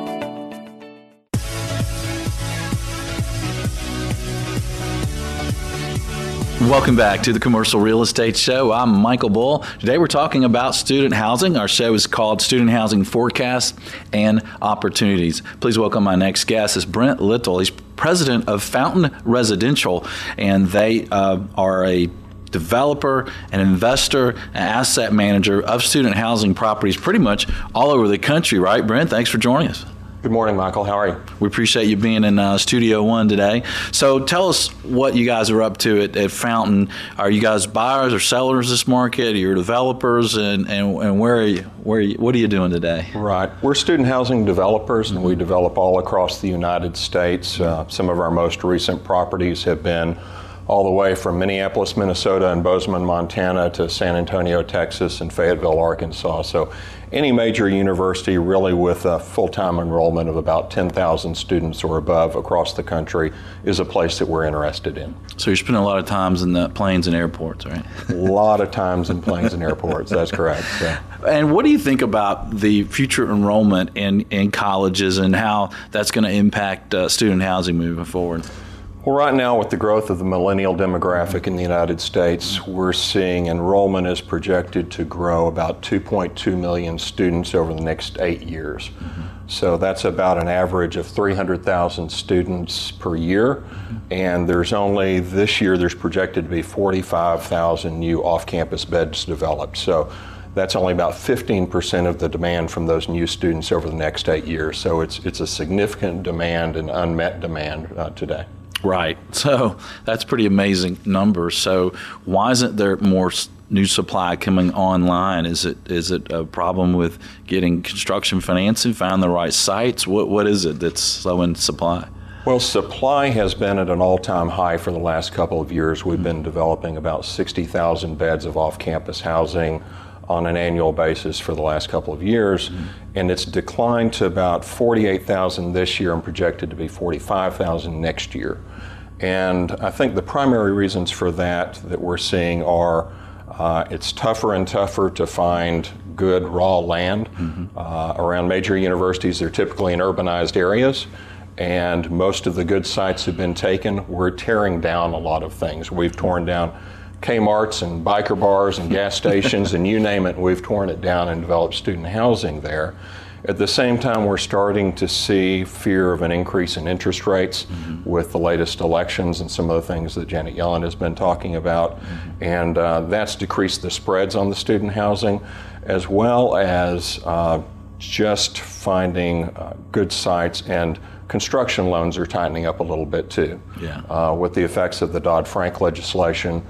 Welcome 6.69 6.95
back 6.95 7.23
to 7.23 7.33
the 7.33 7.39
Commercial 7.39 7.79
Real 7.79 8.03
Estate 8.03 8.37
Show. 8.37 8.71
I'm 8.71 8.89
Michael 8.89 9.29
Bull. 9.29 9.65
Today 9.79 9.97
we're 9.97 10.05
talking 10.05 10.43
about 10.43 10.75
student 10.75 11.11
housing. 11.11 11.57
Our 11.57 11.67
show 11.67 11.95
is 11.95 12.05
called 12.05 12.39
Student 12.39 12.69
Housing 12.69 13.03
Forecasts 13.03 13.73
and 14.13 14.43
Opportunities. 14.61 15.41
Please 15.59 15.79
welcome 15.79 16.03
my 16.03 16.13
next 16.13 16.43
guest 16.43 16.77
is 16.77 16.85
Brent 16.85 17.19
Little. 17.19 17.57
He's 17.57 17.71
president 17.71 18.47
of 18.47 18.61
Fountain 18.61 19.09
Residential, 19.25 20.05
and 20.37 20.67
they 20.67 21.07
uh, 21.07 21.39
are 21.55 21.83
a 21.83 22.07
developer, 22.51 23.31
an 23.51 23.59
investor, 23.59 24.29
an 24.29 24.37
asset 24.53 25.13
manager 25.13 25.63
of 25.63 25.83
student 25.83 26.13
housing 26.13 26.53
properties 26.53 26.95
pretty 26.95 27.19
much 27.19 27.47
all 27.73 27.89
over 27.89 28.07
the 28.07 28.19
country, 28.19 28.59
right, 28.59 28.85
Brent? 28.85 29.09
Thanks 29.09 29.31
for 29.31 29.39
joining 29.39 29.69
us. 29.69 29.83
Good 30.21 30.31
morning, 30.31 30.55
Michael. 30.55 30.83
How 30.83 30.99
are 30.99 31.07
you? 31.07 31.21
We 31.39 31.47
appreciate 31.47 31.85
you 31.85 31.97
being 31.97 32.23
in 32.23 32.37
uh, 32.37 32.59
Studio 32.59 33.01
One 33.01 33.27
today. 33.27 33.63
So 33.91 34.19
tell 34.19 34.49
us 34.49 34.67
what 34.83 35.15
you 35.15 35.25
guys 35.25 35.49
are 35.49 35.63
up 35.63 35.79
to 35.79 35.99
at, 36.03 36.15
at, 36.15 36.29
Fountain. 36.29 36.89
Are 37.17 37.31
you 37.31 37.41
guys 37.41 37.65
buyers 37.65 38.13
or 38.13 38.19
sellers 38.19 38.69
this 38.69 38.87
market? 38.87 39.33
Are 39.33 39.37
you 39.37 39.55
developers, 39.55 40.35
and, 40.35 40.69
and, 40.69 40.95
and 41.01 41.19
where 41.19 41.37
are 41.37 41.47
you? 41.47 41.63
Where 41.81 41.97
are 41.97 42.03
you, 42.03 42.17
what 42.19 42.35
are 42.35 42.37
you 42.37 42.47
doing 42.47 42.69
today? 42.69 43.07
Right, 43.15 43.49
we're 43.63 43.73
student 43.73 44.07
housing 44.07 44.45
developers, 44.45 45.09
and 45.09 45.23
we 45.23 45.33
develop 45.33 45.79
all 45.79 45.97
across 45.97 46.39
the 46.39 46.49
United 46.49 46.95
States. 46.95 47.59
Uh, 47.59 47.87
some 47.87 48.07
of 48.07 48.19
our 48.19 48.29
most 48.29 48.63
recent 48.63 49.03
properties 49.03 49.63
have 49.63 49.81
been 49.81 50.19
all 50.67 50.83
the 50.83 50.91
way 50.91 51.15
from 51.15 51.39
Minneapolis, 51.39 51.97
Minnesota, 51.97 52.51
and 52.51 52.63
Bozeman, 52.63 53.03
Montana, 53.03 53.71
to 53.71 53.89
San 53.89 54.15
Antonio, 54.15 54.61
Texas, 54.61 55.19
and 55.19 55.33
Fayetteville, 55.33 55.79
Arkansas. 55.79 56.43
So 56.43 56.71
any 57.11 57.31
major 57.31 57.67
university 57.67 58.37
really 58.37 58.73
with 58.73 59.05
a 59.05 59.19
full-time 59.19 59.79
enrollment 59.79 60.29
of 60.29 60.37
about 60.37 60.71
10,000 60.71 61.35
students 61.35 61.83
or 61.83 61.97
above 61.97 62.35
across 62.35 62.73
the 62.73 62.83
country 62.83 63.33
is 63.63 63.79
a 63.79 63.85
place 63.85 64.19
that 64.19 64.27
we're 64.27 64.45
interested 64.45 64.97
in. 64.97 65.13
So 65.37 65.49
you're 65.49 65.57
spending 65.57 65.81
a 65.81 65.85
lot 65.85 65.99
of 65.99 66.05
times 66.05 66.41
in 66.41 66.53
the 66.53 66.69
planes 66.69 67.07
and 67.07 67.15
airports, 67.15 67.65
right? 67.65 67.85
a 68.09 68.13
lot 68.15 68.61
of 68.61 68.71
times 68.71 69.09
in 69.09 69.21
planes 69.21 69.53
and 69.53 69.61
airports, 69.61 70.09
that's 70.09 70.31
correct. 70.31 70.65
And 71.21 71.53
what 71.53 71.65
do 71.65 71.71
you 71.71 71.77
think 71.77 72.01
about 72.01 72.49
the 72.49 72.83
future 72.85 73.29
enrollment 73.31 73.91
in, 73.93 74.21
in 74.31 74.49
colleges 74.49 75.19
and 75.19 75.35
how 75.35 75.69
that's 75.91 76.09
going 76.09 76.23
to 76.23 76.31
impact 76.31 76.95
uh, 76.95 77.09
student 77.09 77.43
housing 77.43 77.77
moving 77.77 78.05
forward? 78.05 78.43
Well, 79.03 79.15
right 79.15 79.33
now, 79.33 79.57
with 79.57 79.71
the 79.71 79.77
growth 79.77 80.11
of 80.11 80.19
the 80.19 80.25
millennial 80.25 80.75
demographic 80.75 81.47
in 81.47 81.55
the 81.55 81.63
United 81.63 81.99
States, 81.99 82.67
we're 82.67 82.93
seeing 82.93 83.47
enrollment 83.47 84.05
is 84.05 84.21
projected 84.21 84.91
to 84.91 85.05
grow 85.05 85.47
about 85.47 85.81
2.2 85.81 86.55
million 86.55 86.99
students 86.99 87.55
over 87.55 87.73
the 87.73 87.81
next 87.81 88.19
eight 88.19 88.43
years. 88.43 88.89
Mm-hmm. 88.89 89.47
So 89.47 89.75
that's 89.77 90.05
about 90.05 90.37
an 90.37 90.47
average 90.47 90.97
of 90.97 91.07
300,000 91.07 92.11
students 92.11 92.91
per 92.91 93.15
year. 93.15 93.55
Mm-hmm. 93.55 93.97
And 94.11 94.47
there's 94.47 94.71
only 94.71 95.19
this 95.19 95.59
year, 95.59 95.79
there's 95.79 95.95
projected 95.95 96.43
to 96.43 96.51
be 96.51 96.61
45,000 96.61 97.99
new 97.99 98.23
off 98.23 98.45
campus 98.45 98.85
beds 98.85 99.25
developed. 99.25 99.77
So 99.77 100.13
that's 100.53 100.75
only 100.75 100.93
about 100.93 101.13
15% 101.13 102.05
of 102.05 102.19
the 102.19 102.29
demand 102.29 102.69
from 102.69 102.85
those 102.85 103.09
new 103.09 103.25
students 103.25 103.71
over 103.71 103.89
the 103.89 103.95
next 103.95 104.29
eight 104.29 104.45
years. 104.45 104.77
So 104.77 105.01
it's, 105.01 105.17
it's 105.25 105.39
a 105.39 105.47
significant 105.47 106.21
demand 106.21 106.75
and 106.75 106.91
unmet 106.91 107.39
demand 107.39 107.91
uh, 107.97 108.11
today. 108.11 108.45
Right. 108.83 109.17
So 109.33 109.77
that's 110.05 110.23
pretty 110.23 110.45
amazing 110.45 110.99
number. 111.03 111.49
So 111.49 111.93
why 112.25 112.51
isn't 112.51 112.77
there 112.77 112.95
more 112.97 113.31
new 113.71 113.85
supply 113.85 114.35
coming 114.35 114.71
online? 114.73 115.47
Is 115.47 115.65
it 115.65 115.77
is 115.89 116.11
it 116.11 116.31
a 116.31 116.43
problem 116.43 116.93
with 116.93 117.17
getting 117.47 117.81
construction 117.81 118.39
financing, 118.39 118.93
find 118.93 119.23
the 119.23 119.29
right 119.29 119.53
sites? 119.53 120.05
What 120.05 120.29
what 120.29 120.45
is 120.45 120.65
it 120.65 120.79
that's 120.79 121.01
slowing 121.01 121.55
supply? 121.55 122.07
Well, 122.45 122.59
supply 122.59 123.27
has 123.27 123.53
been 123.53 123.77
at 123.77 123.89
an 123.89 124.01
all-time 124.01 124.49
high 124.49 124.77
for 124.77 124.91
the 124.91 124.99
last 124.99 125.31
couple 125.31 125.61
of 125.61 125.71
years. 125.71 126.03
We've 126.03 126.17
hmm. 126.17 126.23
been 126.23 126.43
developing 126.43 126.97
about 126.97 127.23
60,000 127.23 128.17
beds 128.17 128.45
of 128.45 128.57
off-campus 128.57 129.21
housing 129.21 129.83
on 130.31 130.47
an 130.47 130.55
annual 130.55 130.93
basis 130.93 131.39
for 131.39 131.53
the 131.53 131.61
last 131.61 131.89
couple 131.89 132.13
of 132.13 132.23
years, 132.23 132.69
mm-hmm. 132.69 132.85
and 133.15 133.29
it's 133.29 133.45
declined 133.45 134.13
to 134.13 134.25
about 134.25 134.63
48,000 134.63 135.73
this 135.73 135.99
year 135.99 136.13
and 136.13 136.23
projected 136.23 136.69
to 136.69 136.75
be 136.75 136.87
45,000 136.87 137.99
next 137.99 138.33
year. 138.33 138.57
And 139.19 139.73
I 139.73 139.91
think 139.91 140.15
the 140.15 140.21
primary 140.21 140.71
reasons 140.71 141.11
for 141.11 141.31
that 141.33 141.75
that 141.89 142.01
we're 142.01 142.17
seeing 142.17 142.63
are 142.63 143.11
uh, 143.49 143.85
it's 143.91 144.13
tougher 144.13 144.55
and 144.55 144.67
tougher 144.67 145.09
to 145.11 145.27
find 145.27 145.89
good 146.15 146.43
raw 146.43 146.79
land 146.79 147.29
mm-hmm. 147.33 147.77
uh, 147.77 148.13
around 148.17 148.47
major 148.47 148.77
universities. 148.77 149.39
They're 149.39 149.49
typically 149.49 149.93
in 149.93 149.99
urbanized 149.99 150.55
areas, 150.55 151.07
and 151.57 152.09
most 152.09 152.47
of 152.47 152.55
the 152.55 152.63
good 152.63 152.87
sites 152.87 153.25
have 153.25 153.35
been 153.35 153.53
taken. 153.53 154.07
We're 154.07 154.31
tearing 154.31 154.79
down 154.79 155.13
a 155.13 155.17
lot 155.17 155.43
of 155.43 155.53
things. 155.53 155.91
We've 155.91 156.15
torn 156.15 156.45
down 156.45 156.73
Kmart's 157.21 157.83
and 157.83 158.03
biker 158.03 158.39
bars 158.39 158.79
and 158.79 158.89
gas 158.89 159.15
stations 159.15 159.73
and 159.73 159.87
you 159.87 159.99
name 159.99 160.25
it. 160.25 160.37
We've 160.37 160.61
torn 160.61 160.89
it 160.89 161.01
down 161.01 161.29
and 161.29 161.41
developed 161.41 161.75
student 161.75 162.07
housing 162.07 162.61
there. 162.61 162.95
At 163.45 163.57
the 163.57 163.67
same 163.67 163.97
time, 163.97 164.25
we're 164.25 164.37
starting 164.37 164.93
to 164.93 165.07
see 165.07 165.63
fear 165.63 166.13
of 166.13 166.21
an 166.21 166.31
increase 166.31 166.77
in 166.77 166.87
interest 166.87 167.25
rates 167.25 167.65
mm-hmm. 167.65 168.07
with 168.07 168.31
the 168.31 168.37
latest 168.37 168.81
elections 168.81 169.41
and 169.41 169.49
some 169.49 169.69
of 169.71 169.81
the 169.81 169.93
things 169.93 170.13
that 170.13 170.27
Janet 170.27 170.55
Yellen 170.55 170.83
has 170.83 170.93
been 170.93 171.15
talking 171.15 171.55
about. 171.55 171.99
Mm-hmm. 171.99 172.43
And 172.43 172.77
uh, 172.77 173.01
that's 173.01 173.35
decreased 173.35 173.81
the 173.81 173.89
spreads 173.89 174.35
on 174.35 174.49
the 174.49 174.55
student 174.55 174.91
housing, 174.91 175.41
as 175.83 176.07
well 176.07 176.55
as 176.55 177.19
uh, 177.25 177.63
just 177.97 178.59
finding 178.59 179.45
uh, 179.45 179.75
good 179.91 180.11
sites 180.11 180.61
and 180.67 180.99
construction 181.27 181.87
loans 181.87 182.17
are 182.17 182.25
tightening 182.25 182.65
up 182.65 182.81
a 182.81 182.83
little 182.83 183.05
bit 183.05 183.29
too. 183.29 183.59
Yeah. 183.79 184.01
Uh, 184.09 184.35
with 184.35 184.53
the 184.53 184.61
effects 184.61 185.01
of 185.01 185.13
the 185.13 185.19
Dodd 185.19 185.47
Frank 185.47 185.79
legislation, 185.79 186.61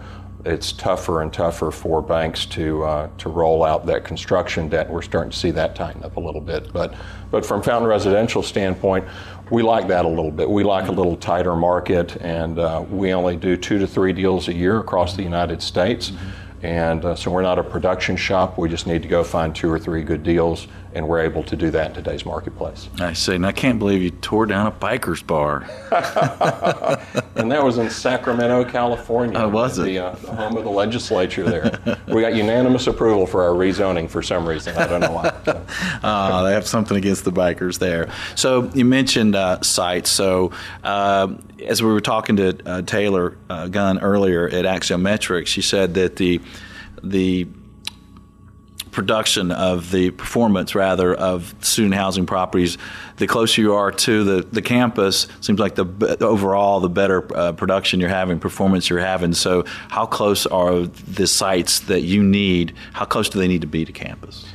it's 0.45 0.71
tougher 0.71 1.21
and 1.21 1.31
tougher 1.31 1.71
for 1.71 2.01
banks 2.01 2.45
to 2.47 2.83
uh, 2.83 3.09
to 3.17 3.29
roll 3.29 3.63
out 3.63 3.85
that 3.85 4.03
construction 4.03 4.69
debt. 4.69 4.89
We're 4.89 5.01
starting 5.01 5.31
to 5.31 5.37
see 5.37 5.51
that 5.51 5.75
tighten 5.75 6.03
up 6.03 6.17
a 6.17 6.19
little 6.19 6.41
bit, 6.41 6.71
but 6.73 6.95
but 7.29 7.45
from 7.45 7.61
Fountain 7.61 7.87
Residential 7.87 8.43
standpoint, 8.43 9.05
we 9.49 9.63
like 9.63 9.87
that 9.87 10.05
a 10.05 10.07
little 10.07 10.31
bit. 10.31 10.49
We 10.49 10.63
like 10.63 10.87
a 10.87 10.91
little 10.91 11.15
tighter 11.15 11.55
market, 11.55 12.17
and 12.21 12.59
uh, 12.59 12.83
we 12.89 13.13
only 13.13 13.35
do 13.35 13.57
two 13.57 13.79
to 13.79 13.87
three 13.87 14.13
deals 14.13 14.47
a 14.47 14.53
year 14.53 14.79
across 14.79 15.15
the 15.15 15.23
United 15.23 15.61
States. 15.61 16.11
Mm-hmm. 16.11 16.65
And 16.65 17.05
uh, 17.05 17.15
so 17.15 17.31
we're 17.31 17.41
not 17.41 17.57
a 17.57 17.63
production 17.63 18.15
shop. 18.15 18.57
We 18.57 18.69
just 18.69 18.85
need 18.85 19.01
to 19.01 19.07
go 19.07 19.23
find 19.23 19.55
two 19.55 19.69
or 19.69 19.79
three 19.79 20.03
good 20.03 20.23
deals, 20.23 20.67
and 20.93 21.07
we're 21.07 21.21
able 21.21 21.43
to 21.43 21.55
do 21.55 21.71
that 21.71 21.87
in 21.87 21.93
today's 21.93 22.25
marketplace. 22.25 22.89
I 22.99 23.13
see. 23.13 23.35
And 23.35 23.45
I 23.45 23.51
can't 23.51 23.79
believe 23.79 24.01
you 24.01 24.09
tore 24.09 24.45
down 24.45 24.67
a 24.67 24.71
biker's 24.71 25.21
bar. 25.21 25.61
and 27.35 27.51
that 27.51 27.63
was 27.63 27.77
in 27.77 27.89
Sacramento, 27.89 28.65
California. 28.65 29.37
Oh, 29.37 29.49
was 29.49 29.79
it? 29.79 29.83
The, 29.83 29.99
uh, 29.99 30.11
the, 30.15 30.31
home 30.33 30.57
of 30.57 30.63
the 30.63 30.69
legislature 30.69 31.43
there. 31.43 31.97
we 32.07 32.21
got 32.21 32.35
unanimous 32.35 32.87
approval 32.87 33.25
for 33.25 33.43
our 33.43 33.53
rezoning 33.53 34.09
for 34.09 34.21
some 34.21 34.47
reason. 34.47 34.75
I 34.77 34.87
don't 34.87 35.01
know 35.01 35.11
why. 35.11 35.33
So. 35.45 35.65
uh, 36.03 36.43
they 36.43 36.53
have 36.53 36.67
something 36.67 36.97
against 36.97 37.23
the 37.23 37.31
bikers 37.31 37.79
there. 37.79 38.09
So 38.35 38.69
you 38.73 38.85
mentioned 38.85 39.35
uh, 39.35 39.61
sites. 39.61 40.09
So 40.09 40.51
uh, 40.83 41.33
as 41.65 41.81
we 41.81 41.91
were 41.91 42.01
talking 42.01 42.35
to 42.37 42.57
uh, 42.65 42.81
Taylor 42.81 43.37
uh, 43.49 43.67
Gunn 43.67 43.99
earlier 43.99 44.47
at 44.47 44.65
Axiometrics, 44.65 45.47
she 45.47 45.61
said 45.61 45.93
that 45.93 46.17
the 46.17 46.41
the 47.03 47.47
production 48.91 49.51
of 49.51 49.91
the 49.91 50.11
performance 50.11 50.75
rather 50.75 51.13
of 51.13 51.55
student 51.61 51.95
housing 51.95 52.25
properties 52.25 52.77
the 53.21 53.27
closer 53.27 53.61
you 53.61 53.73
are 53.75 53.91
to 53.91 54.23
the, 54.23 54.47
the 54.51 54.61
campus 54.61 55.27
seems 55.41 55.59
like 55.59 55.75
the 55.75 56.17
overall 56.21 56.79
the 56.79 56.89
better 56.89 57.37
uh, 57.37 57.51
production 57.51 57.99
you're 57.99 58.09
having 58.09 58.39
performance 58.39 58.89
you're 58.89 58.99
having. 58.99 59.33
So 59.33 59.63
how 59.89 60.07
close 60.07 60.47
are 60.47 60.81
the 60.81 61.27
sites 61.27 61.81
that 61.81 62.01
you 62.01 62.23
need? 62.23 62.73
How 62.93 63.05
close 63.05 63.29
do 63.29 63.39
they 63.39 63.47
need 63.47 63.61
to 63.61 63.67
be 63.67 63.85
to 63.85 63.91
campus? 63.91 64.45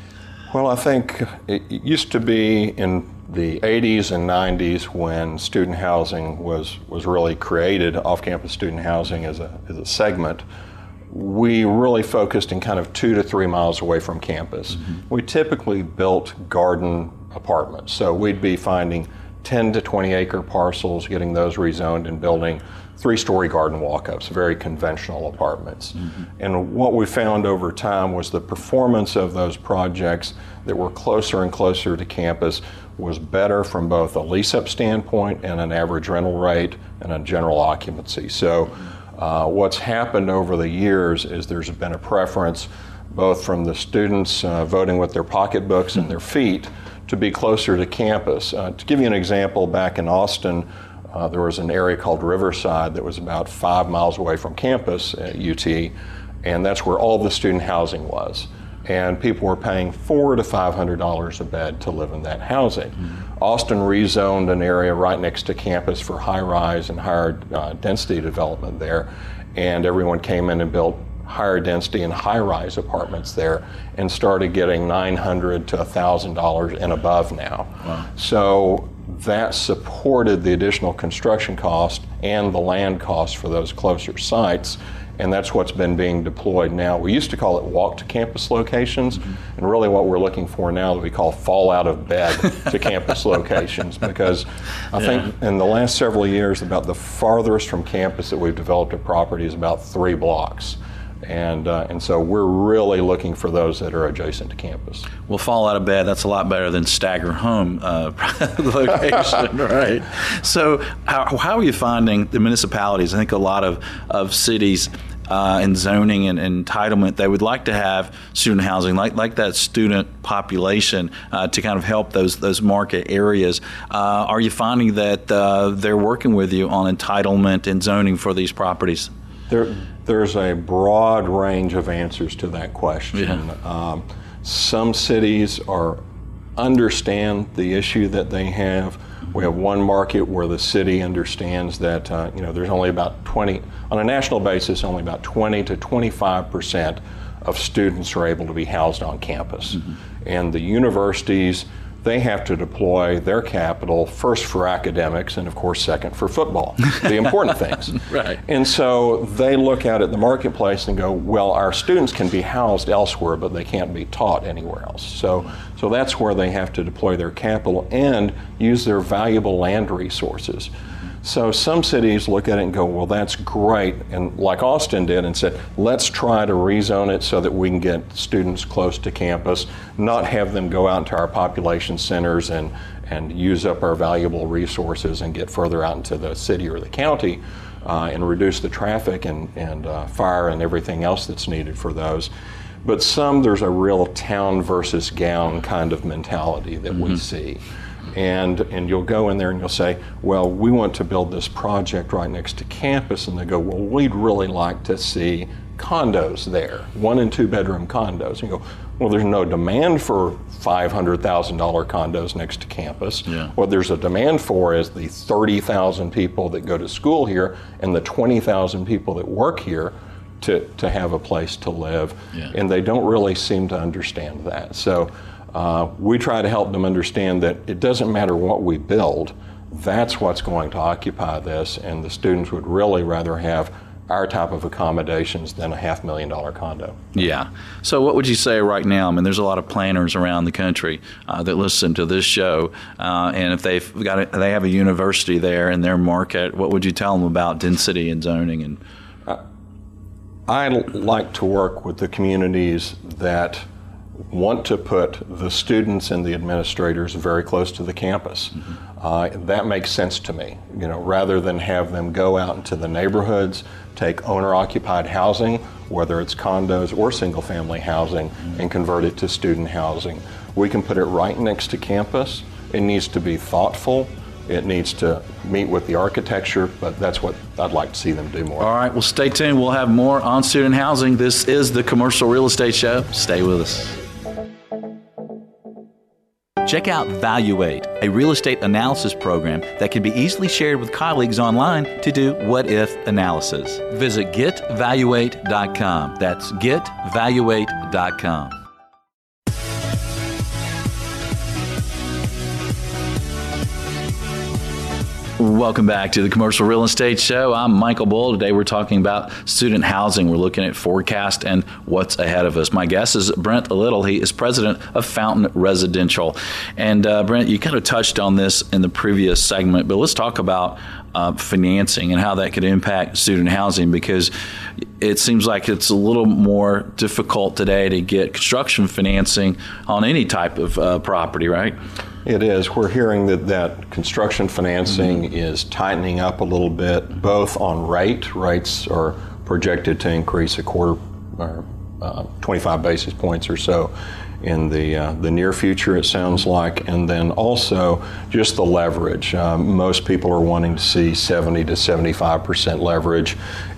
Well, 0.52 0.66
I 0.66 0.74
think 0.74 1.22
it 1.46 1.62
used 1.70 2.10
to 2.12 2.20
be 2.20 2.70
in 2.70 3.08
the 3.28 3.60
80s 3.60 4.10
and 4.10 4.28
90s 4.28 4.84
when 4.84 5.38
student 5.38 5.76
housing 5.76 6.38
was, 6.38 6.78
was 6.88 7.06
really 7.06 7.36
created, 7.36 7.96
off 7.96 8.22
campus 8.22 8.52
student 8.52 8.82
housing 8.82 9.24
as 9.24 9.38
a, 9.38 9.60
as 9.68 9.76
a 9.76 9.86
segment. 9.86 10.42
We 11.16 11.64
really 11.64 12.02
focused 12.02 12.52
in 12.52 12.60
kind 12.60 12.78
of 12.78 12.92
two 12.92 13.14
to 13.14 13.22
three 13.22 13.46
miles 13.46 13.80
away 13.80 14.00
from 14.00 14.20
campus. 14.20 14.76
Mm-hmm. 14.76 15.14
We 15.14 15.22
typically 15.22 15.82
built 15.82 16.34
garden 16.48 17.10
apartments, 17.34 17.92
so 17.92 18.14
we'd 18.14 18.40
be 18.40 18.56
finding 18.56 19.08
10 19.44 19.72
to 19.74 19.80
20 19.80 20.12
acre 20.12 20.42
parcels, 20.42 21.06
getting 21.06 21.32
those 21.32 21.56
rezoned 21.56 22.08
and 22.08 22.20
building 22.20 22.60
three 22.96 23.16
story 23.16 23.48
garden 23.48 23.80
walk 23.80 24.08
ups, 24.08 24.28
very 24.28 24.56
conventional 24.56 25.28
apartments. 25.28 25.92
Mm-hmm. 25.92 26.22
And 26.40 26.74
what 26.74 26.94
we 26.94 27.06
found 27.06 27.46
over 27.46 27.70
time 27.70 28.12
was 28.12 28.30
the 28.30 28.40
performance 28.40 29.16
of 29.16 29.34
those 29.34 29.56
projects 29.56 30.34
that 30.64 30.76
were 30.76 30.90
closer 30.90 31.42
and 31.42 31.52
closer 31.52 31.96
to 31.96 32.04
campus 32.04 32.62
was 32.98 33.18
better 33.18 33.62
from 33.62 33.88
both 33.88 34.16
a 34.16 34.20
lease 34.20 34.54
up 34.54 34.68
standpoint 34.68 35.44
and 35.44 35.60
an 35.60 35.70
average 35.70 36.08
rental 36.08 36.38
rate 36.38 36.76
and 37.00 37.12
a 37.12 37.18
general 37.18 37.58
occupancy. 37.58 38.28
So, 38.28 38.74
uh, 39.18 39.46
what's 39.46 39.78
happened 39.78 40.30
over 40.30 40.56
the 40.56 40.68
years 40.68 41.24
is 41.24 41.46
there's 41.46 41.70
been 41.70 41.92
a 41.92 41.98
preference 41.98 42.68
both 43.10 43.44
from 43.44 43.64
the 43.64 43.74
students 43.74 44.44
uh, 44.44 44.64
voting 44.64 44.98
with 44.98 45.12
their 45.12 45.24
pocketbooks 45.24 45.96
and 45.96 46.10
their 46.10 46.20
feet 46.20 46.68
to 47.08 47.16
be 47.16 47.30
closer 47.30 47.76
to 47.76 47.86
campus. 47.86 48.52
Uh, 48.52 48.72
to 48.72 48.84
give 48.84 49.00
you 49.00 49.06
an 49.06 49.14
example, 49.14 49.66
back 49.66 49.98
in 49.98 50.06
Austin, 50.06 50.68
uh, 51.12 51.26
there 51.28 51.40
was 51.40 51.58
an 51.58 51.70
area 51.70 51.96
called 51.96 52.22
Riverside 52.22 52.94
that 52.94 53.02
was 53.02 53.16
about 53.16 53.48
five 53.48 53.88
miles 53.88 54.18
away 54.18 54.36
from 54.36 54.54
campus 54.54 55.14
at 55.14 55.36
UT, 55.36 55.66
and 56.44 56.66
that's 56.66 56.84
where 56.84 56.98
all 56.98 57.22
the 57.22 57.30
student 57.30 57.62
housing 57.62 58.06
was. 58.08 58.48
And 58.86 59.20
people 59.20 59.48
were 59.48 59.56
paying 59.56 59.90
four 59.90 60.36
to 60.36 60.44
five 60.44 60.74
hundred 60.74 60.98
dollars 60.98 61.40
a 61.40 61.44
bed 61.44 61.80
to 61.82 61.90
live 61.90 62.12
in 62.12 62.22
that 62.22 62.40
housing. 62.40 62.90
Mm-hmm. 62.90 63.42
Austin 63.42 63.78
rezoned 63.78 64.50
an 64.50 64.62
area 64.62 64.94
right 64.94 65.18
next 65.18 65.42
to 65.44 65.54
campus 65.54 66.00
for 66.00 66.18
high-rise 66.18 66.88
and 66.88 66.98
higher 66.98 67.40
uh, 67.52 67.72
density 67.74 68.20
development 68.20 68.78
there, 68.78 69.08
and 69.56 69.84
everyone 69.84 70.20
came 70.20 70.50
in 70.50 70.60
and 70.60 70.70
built 70.70 70.96
higher 71.26 71.58
density 71.58 72.02
and 72.02 72.12
high-rise 72.12 72.78
apartments 72.78 73.32
there 73.32 73.66
and 73.96 74.10
started 74.10 74.52
getting 74.52 74.86
900 74.86 75.66
to 75.66 75.76
$1000 75.76 76.80
and 76.80 76.92
above 76.92 77.32
now 77.32 77.66
wow. 77.84 78.08
so 78.14 78.88
that 79.08 79.54
supported 79.54 80.42
the 80.42 80.52
additional 80.52 80.92
construction 80.92 81.56
cost 81.56 82.02
and 82.22 82.54
the 82.54 82.58
land 82.58 83.00
cost 83.00 83.38
for 83.38 83.48
those 83.48 83.72
closer 83.72 84.16
sites 84.16 84.78
and 85.18 85.32
that's 85.32 85.54
what's 85.54 85.72
been 85.72 85.96
being 85.96 86.22
deployed 86.22 86.72
now. 86.72 86.98
We 86.98 87.12
used 87.12 87.30
to 87.30 87.36
call 87.36 87.58
it 87.58 87.64
walk 87.64 87.96
to 87.98 88.04
campus 88.04 88.50
locations, 88.50 89.18
mm-hmm. 89.18 89.58
and 89.58 89.70
really 89.70 89.88
what 89.88 90.06
we're 90.06 90.18
looking 90.18 90.46
for 90.46 90.70
now 90.72 90.94
that 90.94 91.00
we 91.00 91.10
call 91.10 91.32
fall 91.32 91.70
out 91.70 91.86
of 91.86 92.08
bed 92.08 92.36
to 92.70 92.78
campus 92.78 93.24
locations 93.24 93.98
because 93.98 94.46
I 94.92 95.00
yeah. 95.00 95.06
think 95.06 95.42
in 95.42 95.58
the 95.58 95.64
last 95.64 95.96
several 95.96 96.26
years, 96.26 96.62
about 96.62 96.86
the 96.86 96.94
farthest 96.94 97.68
from 97.68 97.82
campus 97.84 98.30
that 98.30 98.38
we've 98.38 98.54
developed 98.54 98.92
a 98.92 98.98
property 98.98 99.44
is 99.44 99.54
about 99.54 99.84
three 99.84 100.14
blocks 100.14 100.76
and 101.22 101.66
uh, 101.66 101.86
and 101.88 102.02
so 102.02 102.20
we're 102.20 102.46
really 102.46 103.00
looking 103.00 103.34
for 103.34 103.50
those 103.50 103.80
that 103.80 103.94
are 103.94 104.06
adjacent 104.06 104.50
to 104.50 104.56
campus. 104.56 105.04
Well, 105.28 105.38
fall 105.38 105.68
out 105.68 105.76
of 105.76 105.84
bed. 105.84 106.04
That's 106.04 106.24
a 106.24 106.28
lot 106.28 106.48
better 106.48 106.70
than 106.70 106.84
stagger 106.84 107.32
home 107.32 107.80
uh, 107.82 108.12
location, 108.58 109.56
right? 109.56 110.02
So, 110.42 110.78
how, 111.06 111.36
how 111.36 111.58
are 111.58 111.64
you 111.64 111.72
finding 111.72 112.26
the 112.26 112.40
municipalities? 112.40 113.14
I 113.14 113.18
think 113.18 113.32
a 113.32 113.38
lot 113.38 113.64
of 113.64 113.82
of 114.10 114.34
cities. 114.34 114.88
Uh, 115.28 115.58
and 115.60 115.76
zoning 115.76 116.28
and, 116.28 116.38
and, 116.38 116.64
entitlement, 116.64 117.16
they 117.16 117.26
would 117.26 117.42
like 117.42 117.64
to 117.64 117.72
have 117.72 118.14
student 118.32 118.62
housing, 118.62 118.94
like 118.94 119.16
like 119.16 119.34
that 119.34 119.56
student 119.56 120.22
population, 120.22 121.10
uh, 121.32 121.48
to 121.48 121.60
kind 121.60 121.76
of 121.76 121.82
help 121.82 122.12
those 122.12 122.36
those 122.36 122.62
market 122.62 123.10
areas. 123.10 123.60
Uh, 123.90 124.24
are 124.28 124.40
you 124.40 124.50
finding 124.50 124.94
that 124.94 125.28
uh, 125.32 125.70
they're 125.70 125.96
working 125.96 126.36
with 126.36 126.52
you 126.52 126.68
on 126.68 126.96
entitlement 126.96 127.66
and 127.66 127.82
zoning 127.82 128.16
for 128.16 128.34
these 128.34 128.52
properties? 128.52 129.10
There, 129.50 129.74
there's 130.06 130.36
a 130.36 130.54
broad 130.54 131.28
range 131.28 131.74
of 131.74 131.88
answers 131.88 132.34
to 132.36 132.46
that 132.48 132.72
question. 132.72 133.18
Yeah. 133.20 133.56
Um, 133.64 134.04
some 134.42 134.94
cities 134.94 135.60
are 135.68 135.98
understand 136.56 137.52
the 137.54 137.74
issue 137.74 138.08
that 138.08 138.30
they 138.30 138.46
have. 138.46 138.98
We 139.34 139.44
have 139.44 139.56
one 139.56 139.82
market 139.82 140.22
where 140.22 140.46
the 140.46 140.58
city 140.58 141.02
understands 141.02 141.78
that 141.80 142.10
uh, 142.10 142.30
you 142.34 142.40
know 142.40 142.52
there's 142.52 142.70
only 142.70 142.88
about 142.88 143.22
20 143.24 143.60
on 143.90 143.98
a 143.98 144.04
national 144.04 144.40
basis, 144.40 144.84
only 144.84 145.02
about 145.02 145.22
20 145.22 145.64
to 145.64 145.76
25 145.76 146.50
percent 146.50 147.00
of 147.42 147.58
students 147.58 148.16
are 148.16 148.26
able 148.26 148.46
to 148.46 148.54
be 148.54 148.64
housed 148.64 149.02
on 149.02 149.18
campus, 149.18 149.74
mm-hmm. 149.74 149.92
and 150.26 150.52
the 150.52 150.60
universities 150.60 151.66
they 152.06 152.20
have 152.20 152.44
to 152.44 152.56
deploy 152.56 153.18
their 153.18 153.42
capital 153.42 154.06
first 154.06 154.44
for 154.44 154.68
academics 154.68 155.38
and, 155.38 155.48
of 155.48 155.56
course, 155.56 155.82
second 155.82 156.16
for 156.16 156.28
football, 156.28 156.76
the 157.02 157.16
important 157.24 157.58
things. 157.58 158.00
Right. 158.12 158.38
And 158.46 158.64
so 158.64 159.24
they 159.24 159.56
look 159.56 159.86
out 159.86 160.00
at 160.02 160.12
the 160.12 160.16
marketplace 160.16 160.86
and 160.86 160.96
go, 160.96 161.10
well, 161.10 161.50
our 161.50 161.72
students 161.72 162.12
can 162.12 162.28
be 162.28 162.42
housed 162.42 162.88
elsewhere, 162.88 163.36
but 163.36 163.52
they 163.52 163.64
can't 163.64 163.92
be 163.92 164.04
taught 164.04 164.46
anywhere 164.46 164.84
else. 164.84 165.04
So, 165.04 165.50
so 165.76 165.88
that's 165.88 166.20
where 166.20 166.32
they 166.32 166.52
have 166.52 166.72
to 166.74 166.84
deploy 166.84 167.16
their 167.16 167.32
capital 167.32 167.88
and 167.90 168.32
use 168.60 168.84
their 168.84 169.00
valuable 169.00 169.58
land 169.58 169.90
resources. 169.90 170.70
So 171.26 171.50
some 171.50 171.82
cities 171.82 172.28
look 172.28 172.46
at 172.46 172.60
it 172.60 172.62
and 172.62 172.72
go, 172.72 172.84
well, 172.84 173.04
that's 173.04 173.34
great, 173.34 173.96
and 174.12 174.38
like 174.38 174.62
Austin 174.62 175.06
did, 175.06 175.24
and 175.24 175.36
said, 175.36 175.60
let's 175.76 176.06
try 176.06 176.46
to 176.46 176.52
rezone 176.52 177.12
it 177.12 177.24
so 177.24 177.40
that 177.40 177.52
we 177.52 177.68
can 177.68 177.80
get 177.80 178.12
students 178.12 178.64
close 178.64 178.96
to 178.98 179.10
campus, 179.10 179.66
not 179.98 180.24
have 180.24 180.52
them 180.52 180.70
go 180.70 180.86
out 180.86 180.98
into 180.98 181.16
our 181.16 181.26
population 181.26 181.98
centers 181.98 182.50
and, 182.50 182.70
and 183.10 183.36
use 183.36 183.66
up 183.66 183.82
our 183.82 183.96
valuable 183.96 184.46
resources 184.46 185.20
and 185.20 185.34
get 185.34 185.50
further 185.50 185.82
out 185.82 185.96
into 185.96 186.16
the 186.16 186.32
city 186.32 186.68
or 186.68 186.78
the 186.78 186.88
county. 186.88 187.42
Uh, 187.84 188.10
and 188.12 188.28
reduce 188.28 188.58
the 188.58 188.68
traffic 188.68 189.26
and, 189.26 189.48
and 189.54 189.86
uh, 189.86 190.04
fire 190.08 190.48
and 190.48 190.60
everything 190.60 191.04
else 191.04 191.24
that's 191.24 191.46
needed 191.46 191.78
for 191.78 191.92
those. 191.92 192.30
But 192.84 193.00
some, 193.00 193.42
there's 193.42 193.62
a 193.62 193.70
real 193.70 194.06
town 194.06 194.60
versus 194.60 195.08
gown 195.08 195.62
kind 195.62 195.92
of 195.92 196.04
mentality 196.04 196.78
that 196.78 196.94
mm-hmm. 196.94 197.02
we 197.12 197.16
see 197.16 197.58
and 198.16 198.60
and 198.60 198.88
you'll 198.88 199.02
go 199.02 199.28
in 199.28 199.38
there 199.38 199.50
and 199.50 199.60
you'll 199.60 199.68
say, 199.68 200.02
well, 200.22 200.50
we 200.50 200.70
want 200.70 200.94
to 200.96 201.04
build 201.04 201.30
this 201.30 201.46
project 201.46 202.12
right 202.12 202.30
next 202.30 202.58
to 202.58 202.64
campus, 202.64 203.28
and 203.28 203.38
they 203.38 203.44
go, 203.44 203.58
well, 203.58 203.78
we'd 203.78 204.14
really 204.14 204.48
like 204.48 204.82
to 204.84 204.98
see 204.98 205.46
condos 205.76 206.50
there, 206.50 206.78
one 206.94 207.18
and 207.18 207.32
two 207.32 207.46
bedroom 207.46 207.86
condos. 207.86 208.40
And 208.40 208.42
you 208.44 208.58
go, 208.58 208.62
well, 208.98 209.10
there's 209.10 209.24
no 209.24 209.44
demand 209.44 210.00
for 210.00 210.30
$500,000 210.60 211.86
condos 211.86 212.34
next 212.34 212.62
to 212.62 212.66
campus. 212.66 213.26
Yeah. 213.26 213.50
What 213.50 213.68
there's 213.68 213.90
a 213.90 213.96
demand 213.96 214.40
for 214.40 214.74
is 214.74 214.88
the 214.88 215.06
30,000 215.06 216.10
people 216.10 216.48
that 216.50 216.64
go 216.64 216.78
to 216.78 216.88
school 216.88 217.26
here 217.26 217.58
and 217.80 217.94
the 217.94 218.00
20,000 218.00 218.86
people 218.86 219.14
that 219.14 219.28
work 219.28 219.60
here 219.60 219.92
to, 220.42 220.66
to 220.78 220.88
have 220.88 221.12
a 221.12 221.18
place 221.18 221.56
to 221.56 221.70
live. 221.70 222.14
Yeah. 222.34 222.52
And 222.54 222.70
they 222.70 222.80
don't 222.80 223.04
really 223.04 223.34
seem 223.34 223.68
to 223.68 223.78
understand 223.78 224.46
that. 224.46 224.74
So 224.74 225.10
uh, 225.56 225.90
we 225.98 226.18
try 226.18 226.42
to 226.42 226.50
help 226.50 226.70
them 226.70 226.84
understand 226.84 227.42
that 227.42 227.56
it 227.66 227.80
doesn't 227.80 228.12
matter 228.12 228.36
what 228.36 228.62
we 228.62 228.76
build, 228.76 229.32
that's 229.72 230.20
what's 230.20 230.42
going 230.42 230.68
to 230.68 230.76
occupy 230.76 231.40
this, 231.40 231.78
and 231.78 232.04
the 232.04 232.10
students 232.10 232.52
would 232.52 232.66
really 232.66 233.02
rather 233.02 233.38
have 233.38 233.72
our 234.10 234.26
type 234.26 234.52
of 234.52 234.64
accommodations 234.64 235.54
than 235.54 235.72
a 235.72 235.76
half 235.76 236.04
million 236.04 236.28
dollar 236.28 236.52
condo. 236.52 236.94
Yeah. 237.14 237.48
So, 237.80 238.02
what 238.02 238.14
would 238.14 238.28
you 238.28 238.34
say 238.34 238.60
right 238.60 238.84
now? 238.84 239.08
I 239.08 239.12
mean, 239.12 239.24
there's 239.24 239.38
a 239.38 239.44
lot 239.44 239.56
of 239.56 239.66
planners 239.66 240.14
around 240.14 240.44
the 240.44 240.52
country 240.52 241.00
uh, 241.26 241.42
that 241.44 241.54
listen 241.54 241.94
to 241.94 242.04
this 242.04 242.26
show, 242.26 242.70
uh, 242.98 243.32
and 243.34 243.54
if 243.54 243.62
they've 243.62 244.04
got 244.04 244.34
a, 244.34 244.38
they 244.38 244.50
have 244.50 244.64
a 244.64 244.68
university 244.68 245.38
there 245.38 245.70
in 245.70 245.80
their 245.80 245.96
market, 245.96 246.54
what 246.54 246.68
would 246.68 246.84
you 246.84 246.92
tell 246.92 247.16
them 247.16 247.26
about 247.26 247.60
density 247.60 248.10
and 248.10 248.22
zoning? 248.22 248.62
And 248.62 248.84
uh, 249.26 249.42
I 250.46 250.68
like 250.68 251.32
to 251.34 251.46
work 251.46 251.86
with 251.86 251.96
the 251.96 252.08
communities 252.08 252.96
that 253.16 253.64
want 254.30 254.64
to 254.66 254.76
put 254.76 255.18
the 255.38 255.50
students 255.50 256.10
and 256.10 256.24
the 256.24 256.34
administrators 256.34 257.14
very 257.14 257.42
close 257.42 257.70
to 257.72 257.82
the 257.82 257.92
campus. 257.92 258.50
Mm-hmm. 258.50 258.98
Uh, 258.98 259.28
that 259.46 259.66
makes 259.66 259.90
sense 259.90 260.18
to 260.20 260.32
me. 260.32 260.58
You 260.78 260.88
know, 260.88 261.00
rather 261.00 261.40
than 261.40 261.58
have 261.58 261.92
them 261.92 262.12
go 262.12 262.38
out 262.38 262.56
into 262.56 262.76
the 262.76 262.88
neighborhoods, 262.88 263.64
take 263.94 264.28
owner-occupied 264.28 265.06
housing, 265.06 265.58
whether 265.88 266.20
it's 266.20 266.34
condos 266.34 266.96
or 266.96 267.12
single-family 267.12 267.80
housing, 267.80 268.30
mm-hmm. 268.30 268.60
and 268.60 268.70
convert 268.70 269.04
it 269.04 269.16
to 269.18 269.28
student 269.28 269.68
housing. 269.68 270.20
We 270.54 270.68
can 270.68 270.82
put 270.82 270.96
it 270.96 271.04
right 271.04 271.38
next 271.38 271.68
to 271.68 271.78
campus. 271.78 272.42
It 272.72 272.80
needs 272.80 273.08
to 273.08 273.20
be 273.20 273.36
thoughtful. 273.36 274.08
It 274.48 274.64
needs 274.64 274.92
to 274.94 275.22
meet 275.44 275.68
with 275.68 275.86
the 275.86 275.96
architecture, 275.96 276.68
but 276.80 276.98
that's 276.98 277.22
what 277.22 277.34
I'd 277.58 277.72
like 277.72 277.92
to 277.92 277.98
see 277.98 278.12
them 278.12 278.28
do 278.30 278.44
more. 278.44 278.62
All 278.62 278.74
right, 278.76 278.92
well, 278.92 279.02
stay 279.02 279.28
tuned. 279.28 279.58
We'll 279.58 279.72
have 279.72 279.90
more 279.90 280.20
on 280.20 280.42
student 280.42 280.74
housing. 280.74 281.16
This 281.16 281.44
is 281.46 281.72
the 281.72 281.82
Commercial 281.82 282.28
Real 282.28 282.46
Estate 282.46 282.74
Show. 282.74 283.02
Stay 283.12 283.42
with 283.42 283.60
us. 283.60 284.05
Check 286.66 286.88
out 286.88 287.06
Valuate, 287.06 287.86
a 288.02 288.08
real 288.08 288.32
estate 288.32 288.60
analysis 288.62 289.14
program 289.14 289.60
that 289.78 289.92
can 289.92 290.02
be 290.02 290.10
easily 290.10 290.48
shared 290.48 290.80
with 290.80 290.92
colleagues 290.92 291.38
online 291.38 291.84
to 292.02 292.10
do 292.10 292.34
what 292.46 292.66
if 292.66 292.94
analysis. 293.06 293.78
Visit 293.98 294.32
getvaluate.com. 294.32 296.16
That's 296.16 296.50
getvaluate.com. 296.52 298.65
Welcome 305.38 305.84
back 305.84 306.12
to 306.12 306.22
the 306.22 306.30
Commercial 306.30 306.66
Real 306.66 306.82
Estate 306.82 307.20
Show. 307.20 307.52
I'm 307.52 307.72
Michael 307.72 308.06
Bull. 308.06 308.32
Today 308.32 308.52
we're 308.52 308.64
talking 308.64 308.98
about 308.98 309.30
student 309.46 309.84
housing. 309.84 310.30
We're 310.30 310.38
looking 310.38 310.64
at 310.64 310.74
forecast 310.74 311.44
and 311.44 311.62
what's 311.84 312.18
ahead 312.18 312.46
of 312.46 312.56
us. 312.56 312.72
My 312.72 312.86
guest 312.86 313.16
is 313.16 313.30
Brent 313.32 313.70
Little. 313.70 314.02
He 314.02 314.18
is 314.18 314.32
president 314.32 314.80
of 314.96 315.04
Fountain 315.04 315.52
Residential. 315.52 316.38
And 316.78 317.06
uh, 317.06 317.22
Brent, 317.24 317.50
you 317.50 317.58
kind 317.58 317.76
of 317.76 317.84
touched 317.84 318.18
on 318.18 318.36
this 318.36 318.62
in 318.70 318.80
the 318.80 318.88
previous 318.88 319.44
segment, 319.44 319.88
but 319.88 319.96
let's 319.96 320.14
talk 320.14 320.38
about 320.38 320.78
uh, 321.16 321.32
financing 321.32 322.12
and 322.12 322.20
how 322.20 322.34
that 322.34 322.52
could 322.52 322.62
impact 322.62 323.16
student 323.16 323.48
housing 323.48 323.90
because 323.90 324.30
it 325.00 325.18
seems 325.18 325.46
like 325.46 325.66
it's 325.66 325.88
a 325.88 325.94
little 325.94 326.26
more 326.26 326.80
difficult 326.96 327.56
today 327.56 327.88
to 327.88 328.02
get 328.02 328.34
construction 328.34 328.86
financing 328.86 329.56
on 329.88 330.04
any 330.04 330.26
type 330.26 330.58
of 330.58 330.78
uh, 330.78 330.98
property, 330.98 331.48
right? 331.48 331.74
It 332.26 332.42
is. 332.42 332.68
We're 332.68 332.90
hearing 332.90 333.24
that, 333.26 333.46
that 333.46 333.90
construction 333.90 334.46
financing 334.46 335.22
mm-hmm. 335.22 335.34
is 335.34 335.64
tightening 335.64 336.20
up 336.20 336.42
a 336.42 336.44
little 336.44 336.68
bit, 336.68 337.22
both 337.22 337.58
on 337.58 337.86
rate. 337.86 338.34
Rates 338.34 338.86
are 338.86 339.12
projected 339.46 339.98
to 340.00 340.10
increase 340.10 340.58
a 340.58 340.62
quarter 340.62 341.00
or 341.38 341.64
uh, 342.02 342.24
25 342.42 342.82
basis 342.82 343.14
points 343.14 343.48
or 343.48 343.56
so 343.56 343.90
in 344.42 344.68
the 344.68 344.96
uh, 344.96 345.12
the 345.12 345.30
near 345.30 345.52
future. 345.52 345.96
It 345.96 346.04
sounds 346.04 346.46
like, 346.46 346.88
and 346.88 347.08
then 347.08 347.30
also 347.32 348.04
just 348.28 348.56
the 348.56 348.64
leverage. 348.64 349.34
Um, 349.34 349.76
most 349.76 350.04
people 350.04 350.32
are 350.32 350.40
wanting 350.40 350.76
to 350.76 350.82
see 350.82 351.14
70 351.14 351.64
to 351.64 351.76
75 351.76 352.44
percent 352.44 352.80
leverage, 352.80 353.36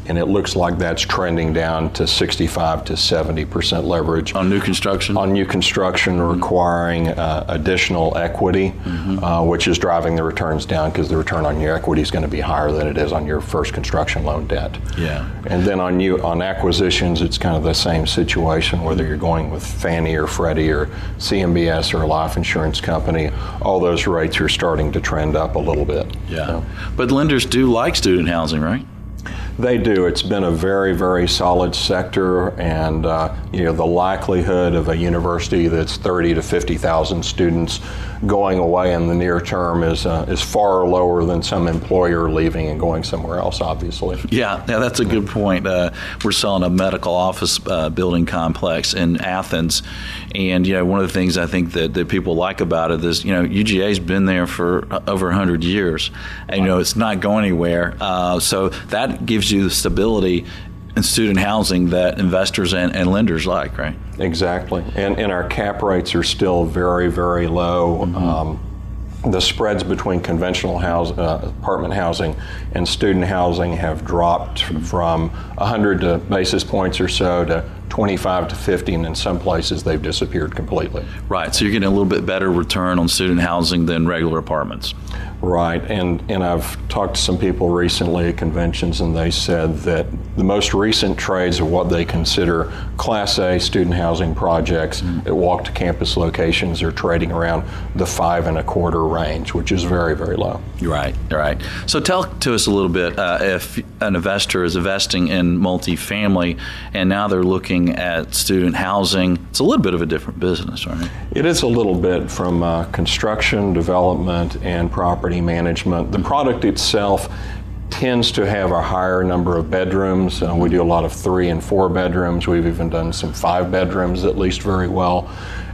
and 0.08 0.16
it 0.16 0.26
looks 0.26 0.56
like 0.56 0.78
that's 0.78 1.02
trending 1.02 1.52
down 1.52 1.92
to 1.92 2.06
65 2.06 2.84
to 2.86 2.96
70 2.96 3.44
percent 3.44 3.84
leverage 3.84 4.34
on 4.34 4.48
new 4.48 4.60
construction. 4.60 5.16
On 5.16 5.32
new 5.32 5.44
construction, 5.44 6.18
mm-hmm. 6.18 6.40
requiring 6.40 7.08
uh, 7.08 7.44
additional 7.48 8.16
equity, 8.16 8.70
mm-hmm. 8.70 9.22
uh, 9.22 9.44
which 9.44 9.68
is 9.68 9.78
driving 9.78 10.16
the 10.16 10.22
returns 10.22 10.64
down 10.64 10.90
because 10.90 11.08
the 11.08 11.16
return 11.16 11.44
on 11.44 11.60
your 11.60 11.74
equity 11.74 12.02
is 12.02 12.10
going 12.10 12.22
to 12.22 12.28
be 12.28 12.40
higher 12.40 12.72
than 12.72 12.86
it 12.86 12.96
is 12.96 13.12
on 13.12 13.26
your 13.26 13.40
first 13.40 13.72
construction 13.72 14.24
loan 14.24 14.46
debt. 14.46 14.78
Yeah. 14.96 15.30
And 15.46 15.64
then 15.64 15.78
on 15.78 15.96
new 15.98 16.20
on 16.22 16.42
acquisitions, 16.42 17.20
it's 17.20 17.38
kind 17.38 17.56
of 17.56 17.62
the 17.62 17.74
same 17.74 18.06
situation. 18.06 18.82
Whether 18.82 19.06
you're 19.06 19.16
going 19.16 19.50
with 19.50 19.64
Fannie 19.64 20.16
or 20.16 20.26
Freddie 20.26 20.70
or 20.70 20.86
CMBS 21.18 21.92
or 21.92 22.02
a 22.02 22.06
life 22.06 22.36
insurance 22.36 22.80
company, 22.80 23.30
all 23.60 23.78
those 23.78 24.06
rates 24.06 24.40
are 24.40 24.48
starting 24.48 24.90
to 24.92 25.00
trend 25.00 25.36
up 25.36 25.54
a 25.54 25.58
little 25.58 25.84
bit. 25.84 26.06
Yeah. 26.28 26.46
So. 26.46 26.64
But 26.96 27.10
lenders 27.10 27.44
do 27.44 27.70
like 27.70 27.94
student 27.94 28.28
housing, 28.28 28.60
right? 28.60 28.86
They 29.58 29.76
do. 29.76 30.06
It's 30.06 30.22
been 30.22 30.44
a 30.44 30.52
very, 30.52 30.94
very 30.94 31.26
solid 31.26 31.74
sector, 31.74 32.50
and 32.60 33.04
uh, 33.04 33.34
you 33.52 33.64
know 33.64 33.72
the 33.72 33.84
likelihood 33.84 34.74
of 34.74 34.88
a 34.88 34.96
university 34.96 35.66
that's 35.66 35.96
30 35.96 36.34
to 36.34 36.42
50,000 36.42 37.24
students 37.24 37.80
going 38.26 38.58
away 38.58 38.94
in 38.94 39.06
the 39.06 39.14
near 39.14 39.40
term 39.40 39.82
is 39.82 40.06
uh, 40.06 40.24
is 40.28 40.42
far 40.42 40.86
lower 40.86 41.24
than 41.24 41.42
some 41.42 41.68
employer 41.68 42.30
leaving 42.30 42.68
and 42.68 42.80
going 42.80 43.02
somewhere 43.04 43.38
else. 43.38 43.60
Obviously. 43.60 44.18
Yeah, 44.30 44.64
yeah, 44.68 44.78
that's 44.78 45.00
a 45.00 45.04
good 45.04 45.26
point. 45.26 45.66
Uh, 45.66 45.90
we're 46.24 46.32
selling 46.32 46.62
a 46.62 46.70
medical 46.70 47.14
office 47.14 47.58
uh, 47.66 47.90
building 47.90 48.26
complex 48.26 48.94
in 48.94 49.20
Athens, 49.20 49.82
and 50.34 50.66
you 50.66 50.74
know 50.74 50.84
one 50.84 51.00
of 51.00 51.06
the 51.06 51.12
things 51.12 51.38
I 51.38 51.46
think 51.46 51.72
that, 51.72 51.94
that 51.94 52.08
people 52.08 52.34
like 52.34 52.60
about 52.60 52.90
it 52.90 53.04
is 53.04 53.24
you 53.24 53.32
know 53.32 53.44
UGA's 53.44 53.98
been 53.98 54.24
there 54.24 54.46
for 54.46 54.86
uh, 54.92 55.00
over 55.06 55.26
100 55.26 55.64
years, 55.64 56.10
and 56.48 56.62
you 56.62 56.66
know 56.66 56.78
it's 56.78 56.96
not 56.96 57.20
going 57.20 57.44
anywhere. 57.44 57.96
Uh, 58.00 58.40
so 58.40 58.68
that 58.68 59.26
gives 59.26 59.50
you 59.50 59.64
the 59.64 59.70
stability 59.70 60.46
in 60.96 61.02
student 61.02 61.38
housing 61.38 61.90
that 61.90 62.18
investors 62.18 62.74
and, 62.74 62.94
and 62.94 63.10
lenders 63.10 63.46
like, 63.46 63.78
right? 63.78 63.96
Exactly. 64.18 64.84
And, 64.96 65.18
and 65.18 65.30
our 65.30 65.46
cap 65.48 65.82
rates 65.82 66.14
are 66.14 66.22
still 66.22 66.64
very, 66.64 67.10
very 67.10 67.46
low. 67.46 68.04
Mm-hmm. 68.04 68.16
Um, 68.16 68.60
the 69.24 69.40
spreads 69.40 69.82
between 69.82 70.20
conventional 70.20 70.78
house, 70.78 71.10
uh, 71.10 71.52
apartment 71.60 71.92
housing 71.92 72.36
and 72.72 72.86
student 72.86 73.24
housing 73.24 73.72
have 73.72 74.04
dropped 74.04 74.62
from 74.62 75.30
100 75.30 76.28
basis 76.28 76.62
points 76.62 77.00
or 77.00 77.08
so 77.08 77.44
to 77.44 77.68
25 77.88 78.48
to 78.48 78.54
50, 78.54 78.94
and 78.94 79.06
in 79.06 79.14
some 79.14 79.38
places 79.38 79.82
they've 79.82 80.02
disappeared 80.02 80.54
completely. 80.54 81.04
Right, 81.28 81.54
so 81.54 81.64
you're 81.64 81.72
getting 81.72 81.88
a 81.88 81.90
little 81.90 82.04
bit 82.04 82.26
better 82.26 82.52
return 82.52 82.98
on 82.98 83.08
student 83.08 83.40
housing 83.40 83.86
than 83.86 84.06
regular 84.06 84.38
apartments. 84.38 84.94
Right, 85.40 85.80
and, 85.88 86.22
and 86.28 86.42
I've 86.42 86.88
talked 86.88 87.14
to 87.14 87.20
some 87.20 87.38
people 87.38 87.70
recently 87.70 88.28
at 88.28 88.36
conventions, 88.36 89.00
and 89.00 89.16
they 89.16 89.30
said 89.30 89.76
that 89.78 90.06
the 90.36 90.42
most 90.42 90.74
recent 90.74 91.16
trades 91.16 91.60
of 91.60 91.70
what 91.70 91.88
they 91.88 92.04
consider 92.04 92.72
Class 92.96 93.38
A 93.38 93.60
student 93.60 93.94
housing 93.94 94.34
projects 94.34 95.00
mm-hmm. 95.00 95.28
at 95.28 95.36
walk 95.36 95.64
to 95.64 95.72
campus 95.72 96.16
locations 96.16 96.82
are 96.82 96.90
trading 96.90 97.30
around 97.30 97.64
the 97.94 98.06
five 98.06 98.48
and 98.48 98.58
a 98.58 98.64
quarter 98.64 99.04
range, 99.04 99.54
which 99.54 99.70
is 99.70 99.84
very, 99.84 100.16
very 100.16 100.34
low. 100.34 100.60
Right, 100.82 101.14
right. 101.30 101.62
So 101.86 102.00
tell 102.00 102.24
to 102.24 102.54
us 102.54 102.66
a 102.66 102.72
little 102.72 102.88
bit 102.88 103.16
uh, 103.16 103.38
if 103.40 103.78
an 104.00 104.16
investor 104.16 104.64
is 104.64 104.74
investing 104.74 105.28
in 105.28 105.58
multifamily 105.58 106.58
and 106.94 107.08
now 107.08 107.28
they're 107.28 107.44
looking 107.44 107.94
at 107.94 108.34
student 108.34 108.74
housing, 108.74 109.38
it's 109.50 109.60
a 109.60 109.64
little 109.64 109.82
bit 109.82 109.94
of 109.94 110.02
a 110.02 110.06
different 110.06 110.40
business, 110.40 110.84
right? 110.86 111.10
It 111.30 111.46
is 111.46 111.62
a 111.62 111.68
little 111.68 111.94
bit 111.94 112.28
from 112.28 112.64
uh, 112.64 112.84
construction, 112.86 113.72
development, 113.72 114.56
and 114.64 114.90
property 114.90 115.27
property 115.28 115.40
management. 115.42 116.10
The 116.10 116.20
product 116.20 116.64
itself 116.64 117.30
tends 117.90 118.32
to 118.32 118.46
have 118.46 118.70
a 118.70 118.80
higher 118.80 119.22
number 119.22 119.58
of 119.58 119.70
bedrooms. 119.70 120.42
Uh, 120.42 120.54
we 120.54 120.70
do 120.70 120.80
a 120.80 120.82
lot 120.82 121.04
of 121.04 121.12
three 121.12 121.50
and 121.50 121.62
four 121.62 121.90
bedrooms. 121.90 122.46
We've 122.46 122.66
even 122.66 122.88
done 122.88 123.12
some 123.12 123.34
five 123.34 123.70
bedrooms 123.70 124.24
at 124.24 124.38
least 124.38 124.62
very 124.62 124.88
well, 124.88 125.30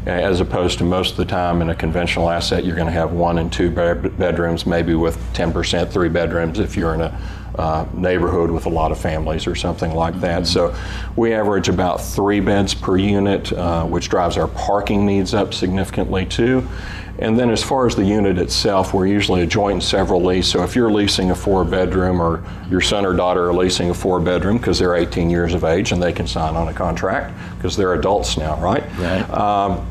as 0.07 0.41
opposed 0.41 0.79
to 0.79 0.85
most 0.85 1.13
of 1.13 1.17
the 1.19 1.25
time 1.25 1.63
in 1.63 1.71
a 1.71 1.75
conventional 1.75 2.31
asset, 2.31 2.65
you're 2.65 2.75
going 2.75 2.89
to 2.89 2.93
have 2.93 3.13
one 3.13 3.39
and 3.39 3.53
two 3.53 3.71
bedrooms, 3.71 4.67
maybe 4.67 4.97
with 4.97 5.17
10% 5.35 5.89
three 5.89 6.09
bedrooms 6.09 6.59
if 6.59 6.77
you're 6.77 6.95
in 6.95 7.03
a 7.03 7.21
uh, 7.57 7.87
neighborhood 7.95 8.51
with 8.51 8.67
a 8.67 8.69
lot 8.69 8.91
of 8.91 8.99
families 8.99 9.47
or 9.47 9.55
something 9.55 9.93
like 9.93 10.21
that. 10.21 10.43
Mm-hmm. 10.43 10.75
So 10.75 10.75
we 11.15 11.33
average 11.33 11.69
about 11.69 12.01
three 12.01 12.41
beds 12.41 12.75
per 12.75 12.97
unit, 12.97 13.53
uh, 13.53 13.85
which 13.85 14.09
drives 14.09 14.37
our 14.37 14.49
parking 14.49 15.07
needs 15.07 15.33
up 15.33 15.55
significantly 15.55 16.27
too. 16.27 16.67
And 17.19 17.39
then 17.39 17.51
as 17.51 17.63
far 17.63 17.87
as 17.87 17.95
the 17.95 18.05
unit 18.05 18.39
itself, 18.39 18.93
we're 18.93 19.07
usually 19.07 19.43
a 19.43 19.47
joint 19.47 19.75
and 19.75 19.83
several 19.83 20.23
lease. 20.23 20.49
So 20.49 20.65
if 20.65 20.75
you're 20.75 20.91
leasing 20.91 21.31
a 21.31 21.35
four 21.35 21.65
bedroom 21.65 22.21
or 22.21 22.43
your 22.69 22.81
son 22.81 23.07
or 23.07 23.15
daughter 23.15 23.49
are 23.49 23.55
leasing 23.55 23.91
a 23.91 23.95
four 23.95 24.19
bedroom 24.19 24.59
because 24.59 24.81
they're 24.81 24.97
18 24.97 25.31
years 25.31 25.55
of 25.55 25.63
age 25.63 25.93
and 25.93 26.03
they 26.03 26.13
can 26.13 26.27
sign 26.27 26.57
on 26.57 26.69
a 26.69 26.75
contract 26.75 27.35
because 27.57 27.77
they're 27.77 27.95
adults 27.95 28.37
now, 28.37 28.61
right? 28.61 28.85
Right. 28.99 29.31
Um, 29.31 29.87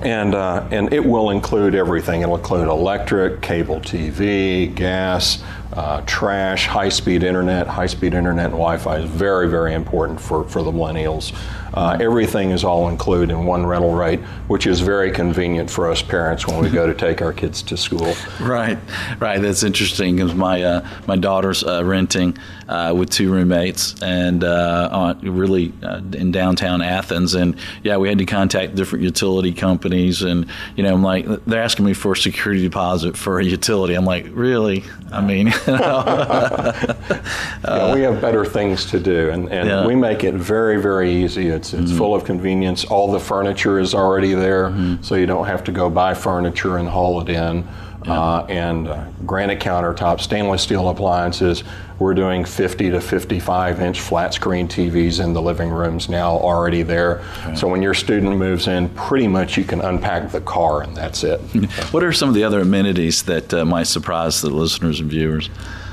and 0.00 0.34
uh, 0.34 0.68
and 0.70 0.92
it 0.92 1.04
will 1.04 1.30
include 1.30 1.74
everything. 1.74 2.20
It'll 2.20 2.36
include 2.36 2.68
electric, 2.68 3.40
cable 3.40 3.80
TV, 3.80 4.72
gas, 4.74 5.42
uh, 5.76 6.00
trash, 6.06 6.66
high-speed 6.66 7.22
internet. 7.22 7.66
High-speed 7.66 8.14
internet 8.14 8.46
and 8.46 8.54
Wi-Fi 8.54 8.98
is 8.98 9.10
very 9.10 9.48
very 9.48 9.74
important 9.74 10.20
for 10.20 10.44
for 10.44 10.62
the 10.62 10.72
millennials. 10.72 11.32
Uh, 11.76 11.96
everything 12.00 12.52
is 12.52 12.64
all 12.64 12.88
included 12.88 13.30
in 13.30 13.44
one 13.44 13.66
rental 13.66 13.94
rate, 13.94 14.20
which 14.48 14.66
is 14.66 14.80
very 14.80 15.10
convenient 15.10 15.70
for 15.70 15.90
us 15.90 16.00
parents 16.00 16.46
when 16.46 16.58
we 16.58 16.70
go 16.70 16.86
to 16.86 16.94
take 16.94 17.20
our 17.20 17.32
kids 17.32 17.62
to 17.62 17.76
school. 17.76 18.14
Right, 18.40 18.78
right. 19.18 19.40
That's 19.40 19.62
interesting 19.62 20.16
because 20.16 20.34
my 20.34 20.62
uh, 20.62 20.88
my 21.06 21.16
daughter's 21.16 21.64
uh, 21.64 21.84
renting 21.84 22.36
uh, 22.68 22.94
with 22.96 23.10
two 23.10 23.32
roommates 23.32 24.00
and 24.02 24.44
on, 24.44 25.18
really 25.20 25.72
uh, 25.82 26.00
in 26.12 26.30
downtown 26.30 26.80
Athens, 26.80 27.34
and 27.34 27.56
yeah, 27.82 27.96
we 27.96 28.08
had 28.08 28.18
to 28.18 28.26
contact 28.26 28.74
different 28.74 29.04
utility 29.04 29.52
companies, 29.52 30.22
and 30.22 30.46
you 30.76 30.82
know, 30.82 30.92
I'm 30.92 31.02
like, 31.02 31.26
they're 31.46 31.62
asking 31.62 31.86
me 31.86 31.92
for 31.92 32.12
a 32.12 32.16
security 32.16 32.62
deposit 32.62 33.16
for 33.16 33.40
a 33.40 33.44
utility. 33.44 33.94
I'm 33.94 34.04
like, 34.04 34.26
really? 34.30 34.84
I 35.10 35.20
mean, 35.20 35.52
yeah, 37.64 37.94
we 37.94 38.00
have 38.02 38.20
better 38.20 38.44
things 38.44 38.86
to 38.86 39.00
do, 39.00 39.30
and, 39.30 39.50
and 39.50 39.68
yeah. 39.68 39.86
we 39.86 39.94
make 39.94 40.24
it 40.24 40.34
very 40.34 40.80
very 40.80 41.10
easy. 41.10 41.48
It's 41.48 41.72
it's 41.72 41.88
mm-hmm. 41.88 41.98
full 41.98 42.14
of 42.14 42.24
convenience. 42.24 42.84
All 42.84 43.10
the 43.10 43.20
furniture 43.20 43.78
is 43.78 43.94
already 43.94 44.34
there, 44.34 44.68
mm-hmm. 44.68 45.02
so 45.02 45.14
you 45.14 45.26
don't 45.26 45.46
have 45.46 45.64
to 45.64 45.72
go 45.72 45.90
buy 45.90 46.14
furniture 46.14 46.78
and 46.78 46.88
haul 46.88 47.20
it 47.20 47.28
in. 47.28 47.66
Uh, 48.06 48.46
and 48.48 48.88
uh, 48.88 49.04
granite 49.24 49.60
countertops, 49.60 50.20
stainless 50.20 50.62
steel 50.62 50.88
appliances. 50.88 51.64
We're 51.98 52.14
doing 52.14 52.44
50 52.44 52.90
to 52.90 53.00
55 53.00 53.80
inch 53.80 54.00
flat 54.00 54.34
screen 54.34 54.68
TVs 54.68 55.22
in 55.22 55.32
the 55.32 55.42
living 55.42 55.70
rooms 55.70 56.08
now 56.08 56.32
already 56.36 56.82
there. 56.82 57.20
Okay. 57.40 57.56
So 57.56 57.68
when 57.68 57.82
your 57.82 57.94
student 57.94 58.36
moves 58.36 58.68
in, 58.68 58.90
pretty 58.90 59.26
much 59.26 59.56
you 59.56 59.64
can 59.64 59.80
unpack 59.80 60.30
the 60.30 60.42
car 60.42 60.82
and 60.82 60.96
that's 60.96 61.24
it. 61.24 61.40
what 61.90 62.04
are 62.04 62.12
some 62.12 62.28
of 62.28 62.34
the 62.34 62.44
other 62.44 62.60
amenities 62.60 63.22
that 63.24 63.52
uh, 63.52 63.64
might 63.64 63.86
surprise 63.86 64.40
the 64.40 64.50
listeners 64.50 65.00
and 65.00 65.10
viewers? 65.10 65.48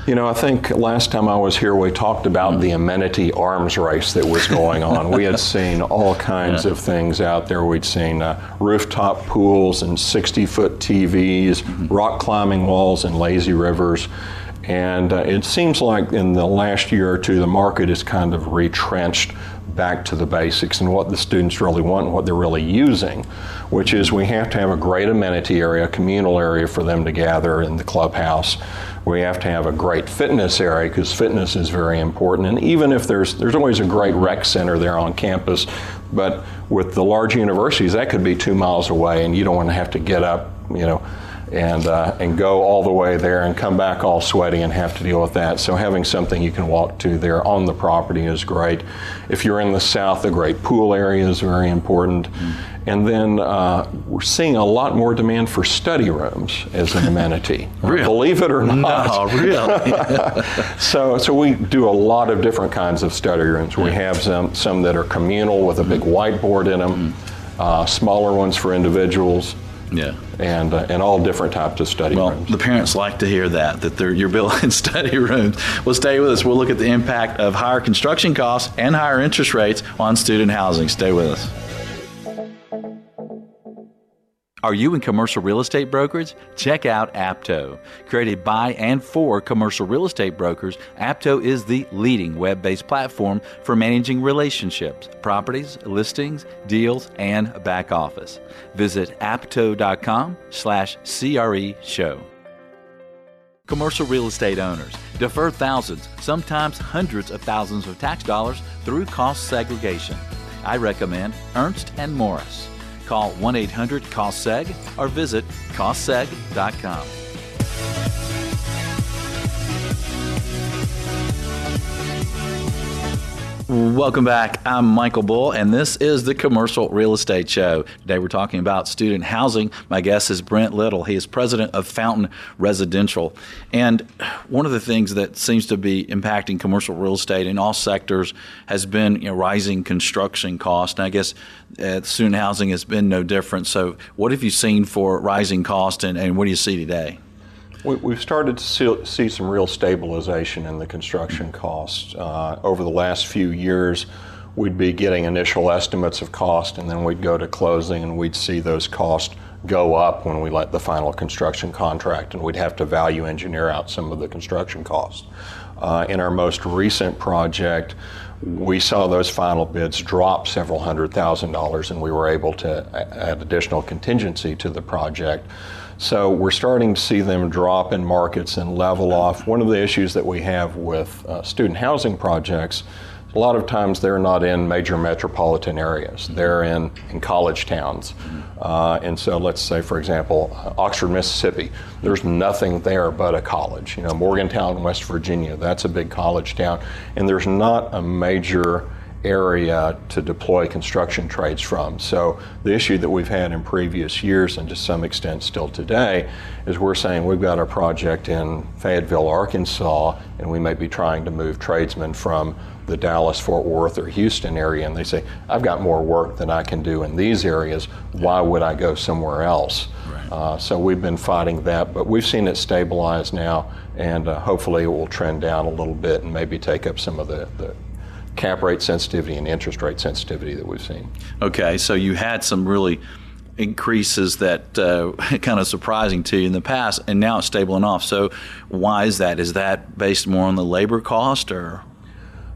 You 0.06 0.14
know, 0.14 0.26
I 0.26 0.34
think 0.34 0.68
last 0.68 1.10
time 1.12 1.28
I 1.28 1.36
was 1.36 1.56
here, 1.56 1.74
we 1.74 1.90
talked 1.90 2.26
about 2.26 2.60
the 2.60 2.72
amenity 2.72 3.32
arms 3.32 3.78
race 3.78 4.12
that 4.12 4.24
was 4.24 4.46
going 4.46 4.82
on. 4.82 5.10
we 5.10 5.24
had 5.24 5.40
seen 5.40 5.80
all 5.80 6.14
kinds 6.16 6.66
yeah. 6.66 6.72
of 6.72 6.78
things 6.78 7.22
out 7.22 7.48
there. 7.48 7.64
We'd 7.64 7.86
seen 7.86 8.20
uh, 8.20 8.56
rooftop 8.60 9.24
pools 9.24 9.82
and 9.82 9.98
60 9.98 10.44
foot 10.44 10.72
TVs, 10.72 11.62
mm-hmm. 11.62 11.86
rock 11.86 12.20
climbing 12.20 12.66
walls, 12.66 13.06
and 13.06 13.18
lazy 13.18 13.54
rivers. 13.54 14.08
And 14.64 15.10
uh, 15.10 15.22
it 15.22 15.42
seems 15.42 15.80
like 15.80 16.12
in 16.12 16.34
the 16.34 16.46
last 16.46 16.92
year 16.92 17.10
or 17.10 17.16
two, 17.16 17.40
the 17.40 17.46
market 17.46 17.88
is 17.88 18.02
kind 18.02 18.34
of 18.34 18.52
retrenched 18.52 19.32
back 19.74 20.04
to 20.04 20.16
the 20.16 20.26
basics 20.26 20.80
and 20.80 20.92
what 20.92 21.08
the 21.08 21.16
students 21.16 21.60
really 21.60 21.82
want 21.82 22.06
and 22.06 22.14
what 22.14 22.26
they're 22.26 22.34
really 22.34 22.62
using, 22.62 23.24
which 23.70 23.92
is 23.94 24.12
we 24.12 24.26
have 24.26 24.50
to 24.50 24.58
have 24.58 24.70
a 24.70 24.76
great 24.76 25.08
amenity 25.08 25.60
area, 25.60 25.88
communal 25.88 26.38
area 26.38 26.66
for 26.66 26.82
them 26.82 27.04
to 27.04 27.12
gather 27.12 27.62
in 27.62 27.76
the 27.76 27.84
clubhouse. 27.84 28.58
We 29.04 29.20
have 29.20 29.38
to 29.40 29.48
have 29.48 29.66
a 29.66 29.72
great 29.72 30.08
fitness 30.08 30.60
area 30.60 30.88
because 30.88 31.12
fitness 31.12 31.56
is 31.56 31.68
very 31.68 32.00
important. 32.00 32.48
And 32.48 32.62
even 32.62 32.92
if 32.92 33.06
there's 33.06 33.34
there's 33.34 33.54
always 33.54 33.80
a 33.80 33.84
great 33.84 34.14
rec 34.14 34.44
center 34.44 34.78
there 34.78 34.98
on 34.98 35.12
campus, 35.14 35.66
but 36.12 36.44
with 36.70 36.94
the 36.94 37.04
large 37.04 37.34
universities, 37.34 37.92
that 37.92 38.08
could 38.08 38.24
be 38.24 38.34
two 38.34 38.54
miles 38.54 38.90
away, 38.90 39.24
and 39.24 39.36
you 39.36 39.44
don't 39.44 39.56
want 39.56 39.68
to 39.68 39.74
have 39.74 39.90
to 39.90 39.98
get 39.98 40.22
up, 40.22 40.50
you 40.70 40.86
know 40.86 41.04
and, 41.54 41.86
uh, 41.86 42.16
and 42.18 42.36
go 42.36 42.62
all 42.62 42.82
the 42.82 42.92
way 42.92 43.16
there 43.16 43.44
and 43.44 43.56
come 43.56 43.76
back 43.76 44.02
all 44.02 44.20
sweaty 44.20 44.62
and 44.62 44.72
have 44.72 44.96
to 44.98 45.04
deal 45.04 45.22
with 45.22 45.34
that. 45.34 45.60
So 45.60 45.76
having 45.76 46.04
something 46.04 46.42
you 46.42 46.50
can 46.50 46.66
walk 46.66 46.98
to 47.00 47.16
there 47.18 47.46
on 47.46 47.64
the 47.64 47.72
property 47.72 48.24
is 48.24 48.44
great. 48.44 48.82
If 49.28 49.44
you're 49.44 49.60
in 49.60 49.72
the 49.72 49.80
south, 49.80 50.24
a 50.24 50.30
great 50.30 50.62
pool 50.62 50.94
area 50.94 51.28
is 51.28 51.40
very 51.40 51.70
important. 51.70 52.30
Mm-hmm. 52.30 52.73
And 52.86 53.06
then 53.08 53.40
uh, 53.40 53.90
we're 54.06 54.20
seeing 54.20 54.56
a 54.56 54.64
lot 54.64 54.94
more 54.94 55.14
demand 55.14 55.48
for 55.48 55.64
study 55.64 56.10
rooms 56.10 56.66
as 56.74 56.94
an 56.94 57.06
amenity. 57.06 57.68
really? 57.82 58.04
Believe 58.04 58.42
it 58.42 58.50
or 58.50 58.62
not. 58.62 59.32
No, 59.32 59.38
really. 59.42 60.42
so, 60.78 61.16
so 61.16 61.32
we 61.32 61.54
do 61.54 61.88
a 61.88 61.90
lot 61.90 62.28
of 62.28 62.42
different 62.42 62.72
kinds 62.72 63.02
of 63.02 63.12
study 63.12 63.42
rooms. 63.42 63.76
We 63.76 63.90
have 63.92 64.20
some, 64.20 64.54
some 64.54 64.82
that 64.82 64.96
are 64.96 65.04
communal 65.04 65.66
with 65.66 65.78
a 65.78 65.84
big 65.84 66.02
whiteboard 66.02 66.72
in 66.72 66.80
them, 66.80 67.12
mm-hmm. 67.12 67.60
uh, 67.60 67.86
smaller 67.86 68.36
ones 68.36 68.56
for 68.56 68.74
individuals. 68.74 69.54
Yeah. 69.90 70.16
And, 70.38 70.74
uh, 70.74 70.86
and 70.88 71.00
all 71.00 71.22
different 71.22 71.52
types 71.54 71.80
of 71.80 71.88
study 71.88 72.16
well, 72.16 72.32
rooms. 72.32 72.50
the 72.50 72.58
parents 72.58 72.96
like 72.96 73.20
to 73.20 73.26
hear 73.26 73.48
that, 73.50 73.82
that 73.82 73.96
they're, 73.96 74.12
you're 74.12 74.28
building 74.28 74.70
study 74.70 75.16
rooms. 75.16 75.56
Well, 75.86 75.94
stay 75.94 76.20
with 76.20 76.30
us. 76.30 76.44
We'll 76.44 76.56
look 76.56 76.70
at 76.70 76.78
the 76.78 76.88
impact 76.88 77.38
of 77.38 77.54
higher 77.54 77.80
construction 77.80 78.34
costs 78.34 78.76
and 78.76 78.94
higher 78.94 79.20
interest 79.20 79.54
rates 79.54 79.82
on 79.98 80.16
student 80.16 80.50
housing. 80.50 80.88
Stay 80.88 81.12
with 81.12 81.26
us. 81.26 81.63
Are 84.64 84.72
you 84.72 84.94
in 84.94 85.02
commercial 85.02 85.42
real 85.42 85.60
estate 85.60 85.90
brokerage? 85.90 86.34
Check 86.56 86.86
out 86.86 87.12
Apto. 87.12 87.78
Created 88.06 88.42
by 88.42 88.72
and 88.72 89.04
for 89.04 89.38
commercial 89.42 89.86
real 89.86 90.06
estate 90.06 90.38
brokers, 90.38 90.78
Apto 90.98 91.44
is 91.44 91.66
the 91.66 91.86
leading 91.92 92.36
web 92.36 92.62
based 92.62 92.86
platform 92.86 93.42
for 93.62 93.76
managing 93.76 94.22
relationships, 94.22 95.10
properties, 95.20 95.76
listings, 95.84 96.46
deals, 96.66 97.10
and 97.18 97.62
back 97.62 97.92
office. 97.92 98.40
Visit 98.74 99.20
apto.com 99.20 100.34
slash 100.48 100.96
CRE 101.04 101.74
show. 101.82 102.18
Commercial 103.66 104.06
real 104.06 104.28
estate 104.28 104.58
owners 104.58 104.94
defer 105.18 105.50
thousands, 105.50 106.08
sometimes 106.22 106.78
hundreds 106.78 107.30
of 107.30 107.42
thousands 107.42 107.86
of 107.86 107.98
tax 107.98 108.24
dollars 108.24 108.62
through 108.84 109.04
cost 109.04 109.44
segregation. 109.44 110.16
I 110.64 110.78
recommend 110.78 111.34
Ernst 111.54 111.92
and 111.98 112.14
Morris. 112.14 112.70
Call 113.06 113.30
1 113.32 113.56
800 113.56 114.02
COSSEG 114.04 114.98
or 114.98 115.08
visit 115.08 115.44
COSSEG.com. 115.72 117.06
Welcome 123.66 124.26
back. 124.26 124.60
I'm 124.66 124.84
Michael 124.84 125.22
Bull, 125.22 125.52
and 125.52 125.72
this 125.72 125.96
is 125.96 126.24
the 126.24 126.34
Commercial 126.34 126.90
Real 126.90 127.14
Estate 127.14 127.48
Show. 127.48 127.84
Today 128.02 128.18
we're 128.18 128.28
talking 128.28 128.60
about 128.60 128.88
student 128.88 129.24
housing. 129.24 129.70
My 129.88 130.02
guest 130.02 130.30
is 130.30 130.42
Brent 130.42 130.74
Little. 130.74 131.04
He 131.04 131.14
is 131.14 131.24
president 131.24 131.74
of 131.74 131.86
Fountain 131.86 132.28
Residential. 132.58 133.34
And 133.72 134.02
one 134.50 134.66
of 134.66 134.72
the 134.72 134.80
things 134.80 135.14
that 135.14 135.38
seems 135.38 135.66
to 135.68 135.78
be 135.78 136.04
impacting 136.04 136.60
commercial 136.60 136.94
real 136.94 137.14
estate 137.14 137.46
in 137.46 137.56
all 137.56 137.72
sectors 137.72 138.34
has 138.66 138.84
been 138.84 139.22
you 139.22 139.28
know, 139.28 139.34
rising 139.34 139.82
construction 139.82 140.58
costs. 140.58 140.98
And 140.98 141.06
I 141.06 141.08
guess 141.08 141.34
uh, 141.78 142.02
student 142.02 142.36
housing 142.36 142.68
has 142.68 142.84
been 142.84 143.08
no 143.08 143.22
different. 143.22 143.66
So, 143.66 143.96
what 144.16 144.30
have 144.32 144.42
you 144.42 144.50
seen 144.50 144.84
for 144.84 145.18
rising 145.18 145.62
costs, 145.62 146.04
and, 146.04 146.18
and 146.18 146.36
what 146.36 146.44
do 146.44 146.50
you 146.50 146.56
see 146.56 146.76
today? 146.76 147.18
We've 147.84 148.20
started 148.20 148.56
to 148.56 149.04
see 149.04 149.28
some 149.28 149.46
real 149.46 149.66
stabilization 149.66 150.64
in 150.64 150.78
the 150.78 150.86
construction 150.86 151.52
costs. 151.52 152.14
Uh, 152.14 152.58
over 152.64 152.82
the 152.82 152.88
last 152.88 153.26
few 153.26 153.50
years, 153.50 154.06
we'd 154.56 154.78
be 154.78 154.90
getting 154.90 155.24
initial 155.24 155.70
estimates 155.70 156.22
of 156.22 156.32
cost, 156.32 156.78
and 156.78 156.88
then 156.88 157.04
we'd 157.04 157.20
go 157.20 157.36
to 157.36 157.46
closing, 157.46 158.02
and 158.02 158.16
we'd 158.16 158.34
see 158.34 158.60
those 158.60 158.88
costs 158.88 159.34
go 159.66 159.94
up 159.94 160.24
when 160.24 160.40
we 160.40 160.48
let 160.48 160.72
the 160.72 160.80
final 160.80 161.12
construction 161.12 161.72
contract, 161.72 162.32
and 162.32 162.42
we'd 162.42 162.56
have 162.56 162.74
to 162.76 162.86
value 162.86 163.26
engineer 163.26 163.68
out 163.68 163.90
some 163.90 164.10
of 164.12 164.18
the 164.18 164.28
construction 164.28 164.82
costs. 164.82 165.26
Uh, 165.76 166.06
in 166.08 166.20
our 166.20 166.30
most 166.30 166.64
recent 166.64 167.18
project, 167.18 167.96
we 168.42 168.80
saw 168.80 169.06
those 169.06 169.28
final 169.28 169.66
bids 169.66 170.00
drop 170.00 170.48
several 170.48 170.78
hundred 170.78 171.12
thousand 171.12 171.52
dollars, 171.52 171.90
and 171.90 172.00
we 172.00 172.10
were 172.10 172.28
able 172.28 172.54
to 172.54 172.88
add 173.12 173.42
additional 173.42 173.82
contingency 173.82 174.56
to 174.56 174.70
the 174.70 174.80
project. 174.80 175.46
So 176.04 176.28
we're 176.28 176.50
starting 176.50 176.92
to 176.92 177.00
see 177.00 177.22
them 177.22 177.48
drop 177.48 177.94
in 177.94 178.04
markets 178.04 178.58
and 178.58 178.76
level 178.76 179.10
off. 179.10 179.46
One 179.46 179.62
of 179.62 179.68
the 179.68 179.82
issues 179.82 180.12
that 180.12 180.26
we 180.26 180.42
have 180.42 180.76
with 180.76 181.24
uh, 181.24 181.42
student 181.42 181.78
housing 181.78 182.18
projects, 182.18 182.82
a 183.34 183.38
lot 183.38 183.56
of 183.56 183.64
times 183.64 184.00
they're 184.00 184.18
not 184.18 184.44
in 184.44 184.68
major 184.68 184.98
metropolitan 184.98 185.78
areas. 185.78 186.28
They're 186.28 186.64
in, 186.64 186.90
in 187.08 187.22
college 187.22 187.64
towns. 187.64 188.12
Uh, 188.60 189.00
and 189.02 189.18
so 189.18 189.38
let's 189.38 189.62
say, 189.62 189.80
for 189.80 189.98
example, 189.98 190.54
Oxford, 190.76 191.08
Mississippi, 191.08 191.72
there's 192.02 192.22
nothing 192.22 192.80
there 192.80 193.10
but 193.10 193.34
a 193.34 193.40
college. 193.40 193.96
You 193.96 194.02
know, 194.02 194.12
Morgantown, 194.12 194.82
West 194.82 195.04
Virginia, 195.04 195.56
that's 195.56 195.86
a 195.86 195.88
big 195.88 196.10
college 196.10 196.54
town. 196.54 196.84
And 197.16 197.26
there's 197.26 197.46
not 197.46 197.94
a 197.94 198.02
major 198.02 198.90
area 199.24 199.98
to 200.10 200.22
deploy 200.22 200.66
construction 200.66 201.28
trades 201.28 201.62
from. 201.62 201.98
So 201.98 202.38
the 202.62 202.72
issue 202.72 202.98
that 202.98 203.08
we've 203.08 203.28
had 203.28 203.52
in 203.52 203.62
previous 203.62 204.22
years 204.22 204.58
and 204.58 204.68
to 204.68 204.76
some 204.76 205.04
extent 205.04 205.42
still 205.42 205.68
today 205.68 206.30
is 206.66 206.78
we're 206.78 206.94
saying 206.94 207.24
we've 207.24 207.40
got 207.40 207.58
a 207.58 207.66
project 207.66 208.28
in 208.28 208.66
Fayetteville, 208.76 209.28
Arkansas, 209.28 210.18
and 210.38 210.50
we 210.50 210.58
may 210.58 210.74
be 210.74 210.88
trying 210.88 211.24
to 211.24 211.30
move 211.30 211.58
tradesmen 211.58 212.14
from 212.14 212.56
the 212.86 212.96
Dallas, 212.96 213.40
Fort 213.40 213.64
Worth, 213.64 213.98
or 213.98 214.06
Houston 214.06 214.56
area, 214.56 214.86
and 214.86 214.96
they 214.96 215.04
say, 215.04 215.24
I've 215.48 215.62
got 215.62 215.80
more 215.80 216.02
work 216.02 216.36
than 216.36 216.50
I 216.50 216.62
can 216.62 216.82
do 216.82 217.02
in 217.02 217.16
these 217.16 217.46
areas. 217.46 217.86
Why 218.12 218.40
would 218.40 218.62
I 218.62 218.74
go 218.74 218.94
somewhere 218.94 219.42
else? 219.42 219.88
Right. 220.06 220.32
Uh, 220.32 220.58
so 220.58 220.78
we've 220.78 221.00
been 221.00 221.16
fighting 221.16 221.62
that, 221.64 221.94
but 221.94 222.06
we've 222.06 222.26
seen 222.26 222.46
it 222.46 222.56
stabilize 222.56 223.32
now, 223.32 223.72
and 223.96 224.28
uh, 224.28 224.38
hopefully 224.38 224.84
it 224.84 224.88
will 224.88 225.06
trend 225.06 225.40
down 225.40 225.64
a 225.64 225.70
little 225.70 225.94
bit 225.94 226.22
and 226.24 226.32
maybe 226.32 226.58
take 226.58 226.86
up 226.86 227.00
some 227.00 227.18
of 227.18 227.26
the, 227.26 227.48
the 227.56 227.74
cap 228.36 228.62
rate 228.62 228.82
sensitivity 228.82 229.36
and 229.36 229.46
interest 229.46 229.82
rate 229.82 230.00
sensitivity 230.00 230.54
that 230.54 230.66
we've 230.66 230.82
seen. 230.82 231.10
Okay, 231.40 231.78
so 231.78 231.94
you 231.94 232.14
had 232.14 232.44
some 232.44 232.68
really 232.68 233.00
increases 233.56 234.38
that 234.38 234.78
uh, 234.78 235.12
kind 235.38 235.60
of 235.60 235.66
surprising 235.66 236.22
to 236.24 236.36
you 236.36 236.46
in 236.46 236.52
the 236.52 236.60
past, 236.60 237.00
and 237.06 237.20
now 237.20 237.38
it's 237.38 237.46
stabling 237.46 237.84
off. 237.84 238.02
So, 238.02 238.30
why 238.68 239.04
is 239.04 239.18
that? 239.18 239.38
Is 239.38 239.52
that 239.54 239.96
based 239.96 240.26
more 240.26 240.46
on 240.46 240.56
the 240.56 240.64
labor 240.64 241.00
cost, 241.00 241.52
or? 241.52 241.82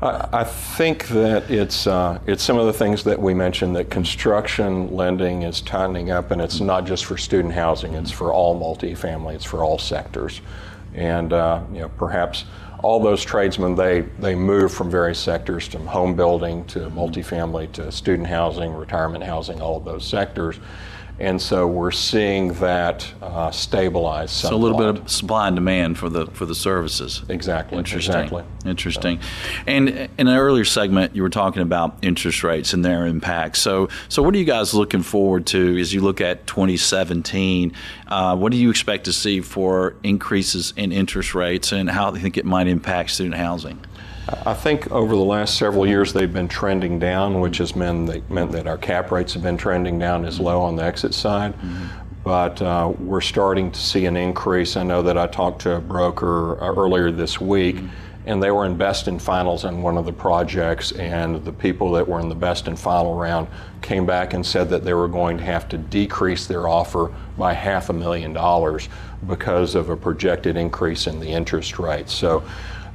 I, 0.01 0.45
think 0.45 1.09
that 1.09 1.51
it's 1.51 1.89
uh, 1.89 2.21
it's 2.25 2.45
some 2.45 2.57
of 2.57 2.67
the 2.67 2.73
things 2.73 3.03
that 3.03 3.21
we 3.21 3.35
mentioned 3.35 3.75
that 3.75 3.91
construction 3.91 4.95
lending 4.95 5.43
is 5.43 5.61
tightening 5.61 6.13
up, 6.13 6.31
and 6.31 6.41
it's 6.41 6.61
not 6.61 6.87
just 6.87 7.05
for 7.05 7.17
student 7.17 7.53
housing; 7.53 7.95
it's 7.95 8.13
for 8.13 8.33
all 8.33 8.59
multifamily, 8.61 9.35
it's 9.35 9.45
for 9.45 9.65
all 9.65 9.77
sectors, 9.77 10.41
and 10.95 11.33
uh, 11.33 11.63
you 11.73 11.81
know 11.81 11.89
perhaps 11.89 12.45
all 12.81 13.01
those 13.01 13.23
tradesmen, 13.25 13.75
they, 13.75 14.03
they 14.21 14.35
move 14.35 14.73
from 14.73 14.91
various 14.91 15.19
sectors 15.19 15.67
from 15.67 15.87
home 15.87 16.15
building 16.15 16.65
to 16.67 16.91
multifamily 16.91 17.71
to 17.73 17.91
student 17.91 18.29
housing, 18.29 18.73
retirement 18.73 19.25
housing, 19.25 19.61
all 19.61 19.77
of 19.77 19.85
those 19.85 20.07
sectors 20.07 20.59
and 21.21 21.43
so 21.43 21.67
we're 21.67 21.91
seeing 21.91 22.53
that 22.55 23.13
uh, 23.21 23.51
stabilize. 23.51 24.31
Somewhat. 24.31 24.51
So 24.51 24.57
a 24.57 24.63
little 24.63 24.79
bit 24.79 25.03
of 25.03 25.11
supply 25.11 25.49
and 25.49 25.57
demand 25.57 25.99
for 25.99 26.09
the 26.09 26.27
for 26.27 26.47
the 26.47 26.55
services. 26.55 27.23
Exactly. 27.29 27.79
Interesting. 27.79 28.15
Exactly. 28.15 28.45
Interesting. 28.65 29.21
And 29.67 29.89
in 29.89 30.29
an 30.29 30.37
earlier 30.37 30.65
segment, 30.65 31.17
you 31.17 31.23
were 31.23 31.29
talking 31.29 31.63
about 31.63 31.97
interest 32.03 32.45
rates 32.45 32.73
and 32.73 32.85
their 32.85 33.07
impact. 33.07 33.57
So 33.57 33.89
so 34.09 34.23
what 34.23 34.35
are 34.35 34.39
you 34.39 34.45
guys 34.45 34.75
looking 34.75 35.03
forward 35.03 35.47
to 35.49 35.79
as 35.79 35.93
you 35.93 36.01
look 36.01 36.21
at 36.21 36.47
2017? 36.47 37.73
Uh, 38.07 38.37
what 38.37 38.53
do 38.53 38.59
you 38.59 38.71
expect 38.71 39.05
to 39.05 39.13
see 39.13 39.41
for 39.41 39.97
increases 40.03 40.73
in 40.77 40.93
interest 40.93 41.35
rates, 41.35 41.73
and 41.73 41.91
how 41.91 42.11
do 42.11 42.17
you 42.17 42.23
think 42.23 42.37
it 42.37 42.45
might 42.45 42.69
impact 42.69 43.11
student 43.11 43.35
housing? 43.35 43.81
I 44.45 44.55
think 44.55 44.91
over 44.91 45.15
the 45.15 45.23
last 45.23 45.57
several 45.57 45.87
years 45.87 46.13
they've 46.13 46.33
been 46.33 46.49
trending 46.49 46.99
down, 46.99 47.41
which 47.41 47.59
has 47.59 47.75
meant, 47.75 48.31
meant 48.31 48.53
that 48.53 48.67
our 48.67 48.79
cap 48.79 49.11
rates 49.11 49.33
have 49.35 49.43
been 49.43 49.57
trending 49.57 49.99
down 49.99 50.25
as 50.25 50.39
low 50.39 50.61
on 50.61 50.77
the 50.77 50.85
exit 50.85 51.15
side. 51.15 51.55
Mm-hmm. 51.55 51.87
But 52.25 52.61
uh, 52.61 52.93
we're 52.99 53.23
starting 53.23 53.71
to 53.71 53.81
see 53.81 54.05
an 54.05 54.17
increase. 54.17 54.77
I 54.77 54.83
know 54.83 55.01
that 55.03 55.17
I 55.17 55.29
talked 55.29 55.63
to 55.63 55.77
a 55.77 55.81
broker 55.81 56.63
uh, 56.63 56.75
earlier 56.75 57.11
this 57.11 57.41
week, 57.41 57.77
mm-hmm. 57.77 57.89
and 58.27 58.43
they 58.43 58.51
were 58.51 58.67
in 58.67 58.77
best 58.77 59.09
and 59.09 59.23
finals 59.23 59.65
on 59.65 59.81
one 59.81 59.97
of 59.97 60.05
the 60.05 60.13
projects, 60.13 60.93
and 60.93 61.43
the 61.45 61.53
people 61.53 61.91
that 61.93 62.07
were 62.07 62.21
in 62.21 62.29
the 62.29 62.35
best 62.35 62.69
and 62.69 62.79
final 62.79 63.15
round 63.15 63.49
came 63.81 64.05
back 64.05 64.35
and 64.35 64.45
said 64.45 64.69
that 64.69 64.85
they 64.85 64.93
were 64.93 65.09
going 65.09 65.39
to 65.39 65.45
have 65.45 65.71
to 65.71 65.79
decrease 65.79 66.47
their 66.47 66.69
offer 66.69 67.15
by 67.39 67.55
half 67.55 67.89
a 67.89 67.95
million 67.95 68.35
dollars 68.35 68.91
because 69.27 69.75
of 69.75 69.89
a 69.89 69.97
projected 69.97 70.57
increase 70.57 71.07
in 71.07 71.19
the 71.21 71.29
interest 71.29 71.79
rate. 71.79 72.11
So 72.11 72.43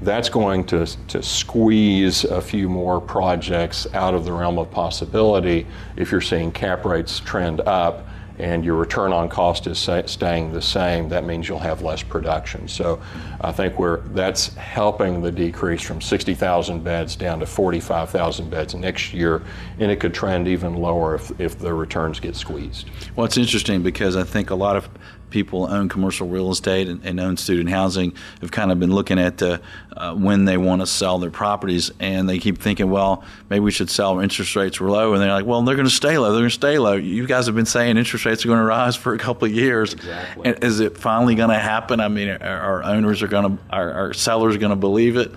that's 0.04 0.30
going 0.30 0.66
to, 0.66 0.86
to 1.08 1.24
squeeze 1.24 2.24
a 2.26 2.42
few 2.42 2.70
more 2.70 3.00
projects 3.00 3.88
out 3.94 4.14
of 4.14 4.26
the 4.26 4.32
realm 4.32 4.58
of 4.58 4.70
possibility 4.72 5.66
if 5.96 6.12
you're 6.12 6.22
seeing 6.22 6.52
cap 6.52 6.86
rates 6.86 7.20
trend 7.20 7.62
up 7.62 8.08
and 8.40 8.66
your 8.66 8.76
return 8.76 9.14
on 9.14 9.30
cost 9.30 9.68
is 9.68 9.78
staying 9.78 10.52
the 10.52 10.62
same, 10.62 11.08
that 11.10 11.24
means 11.24 11.48
you'll 11.48 11.60
have 11.60 11.82
less 11.82 12.02
production. 12.02 12.68
So 12.68 13.00
I 13.42 13.52
think 13.52 13.78
we're, 13.78 14.00
that's 14.08 14.54
helping 14.56 15.22
the 15.22 15.32
decrease 15.32 15.82
from 15.82 16.02
60,000 16.02 16.84
beds 16.84 17.16
down 17.16 17.40
to 17.42 17.46
45,000 17.46 18.50
beds 18.50 18.74
next 18.74 19.14
year, 19.14 19.44
and 19.80 19.92
it 19.92 20.00
could 20.00 20.14
trend 20.14 20.48
even 20.48 20.76
lower 20.76 21.16
if, 21.16 21.40
if 21.40 21.60
the 21.60 21.74
returns 21.74 22.20
get 22.20 22.36
squeezed. 22.36 22.90
Well, 23.16 23.26
it's 23.26 23.38
interesting 23.38 23.84
because 23.84 24.16
I 24.16 24.24
think 24.24 24.50
a 24.50 24.56
lot 24.56 24.78
of 24.78 24.90
people 25.34 25.66
own 25.70 25.90
commercial 25.90 26.28
real 26.28 26.52
estate 26.52 26.88
and, 26.88 27.04
and 27.04 27.20
own 27.20 27.36
student 27.36 27.70
housing 27.70 28.16
have 28.40 28.52
kind 28.52 28.72
of 28.72 28.80
been 28.80 28.94
looking 28.94 29.20
at 29.20 29.42
uh, 29.42 29.58
uh, 29.98 30.14
when 30.14 30.46
they 30.46 30.56
want 30.56 30.82
to 30.82 30.88
sell 30.88 31.18
their 31.18 31.32
properties, 31.32 31.92
and 32.00 32.30
they 32.30 32.40
keep 32.40 32.60
thinking, 32.60 32.90
well, 32.90 33.24
maybe 33.50 33.60
we 33.60 33.72
should 33.72 33.90
sell. 33.90 34.20
Interest 34.20 34.56
rates 34.56 34.80
were 34.80 34.90
low, 34.90 35.14
and 35.14 35.22
they're 35.22 35.32
like, 35.32 35.46
well, 35.46 35.62
they're 35.64 35.76
going 35.76 35.88
to 35.88 35.94
stay 35.94 36.18
low. 36.18 36.32
They're 36.32 36.42
going 36.42 36.50
to 36.50 36.56
stay 36.56 36.78
low. 36.78 36.94
You 36.94 37.26
guys 37.28 37.48
have 37.48 37.56
been 37.56 37.66
saying 37.66 37.98
interest 37.98 38.26
rates 38.26 38.46
are 38.46 38.48
going 38.48 38.60
to 38.60 38.66
rise 38.66 38.96
for 38.96 39.14
a 39.14 39.18
couple 39.18 39.48
of 39.48 39.54
years. 39.54 39.94
Exactly. 39.94 40.46
And 40.46 40.64
is 40.64 40.80
it 40.80 40.98
finally 40.98 41.36
going 41.36 41.50
to 41.50 41.60
happen? 41.60 42.00
I 42.00 42.08
mean, 42.08 42.30
our, 42.30 42.40
our 42.40 42.84
owners 42.84 43.22
are 43.24 43.28
going 43.28 43.58
to, 43.58 43.64
our, 43.72 43.92
our 43.92 44.14
sellers 44.14 44.56
are 44.56 44.60
going 44.60 44.70
to 44.70 44.76
believe 44.76 45.18
it. 45.18 45.32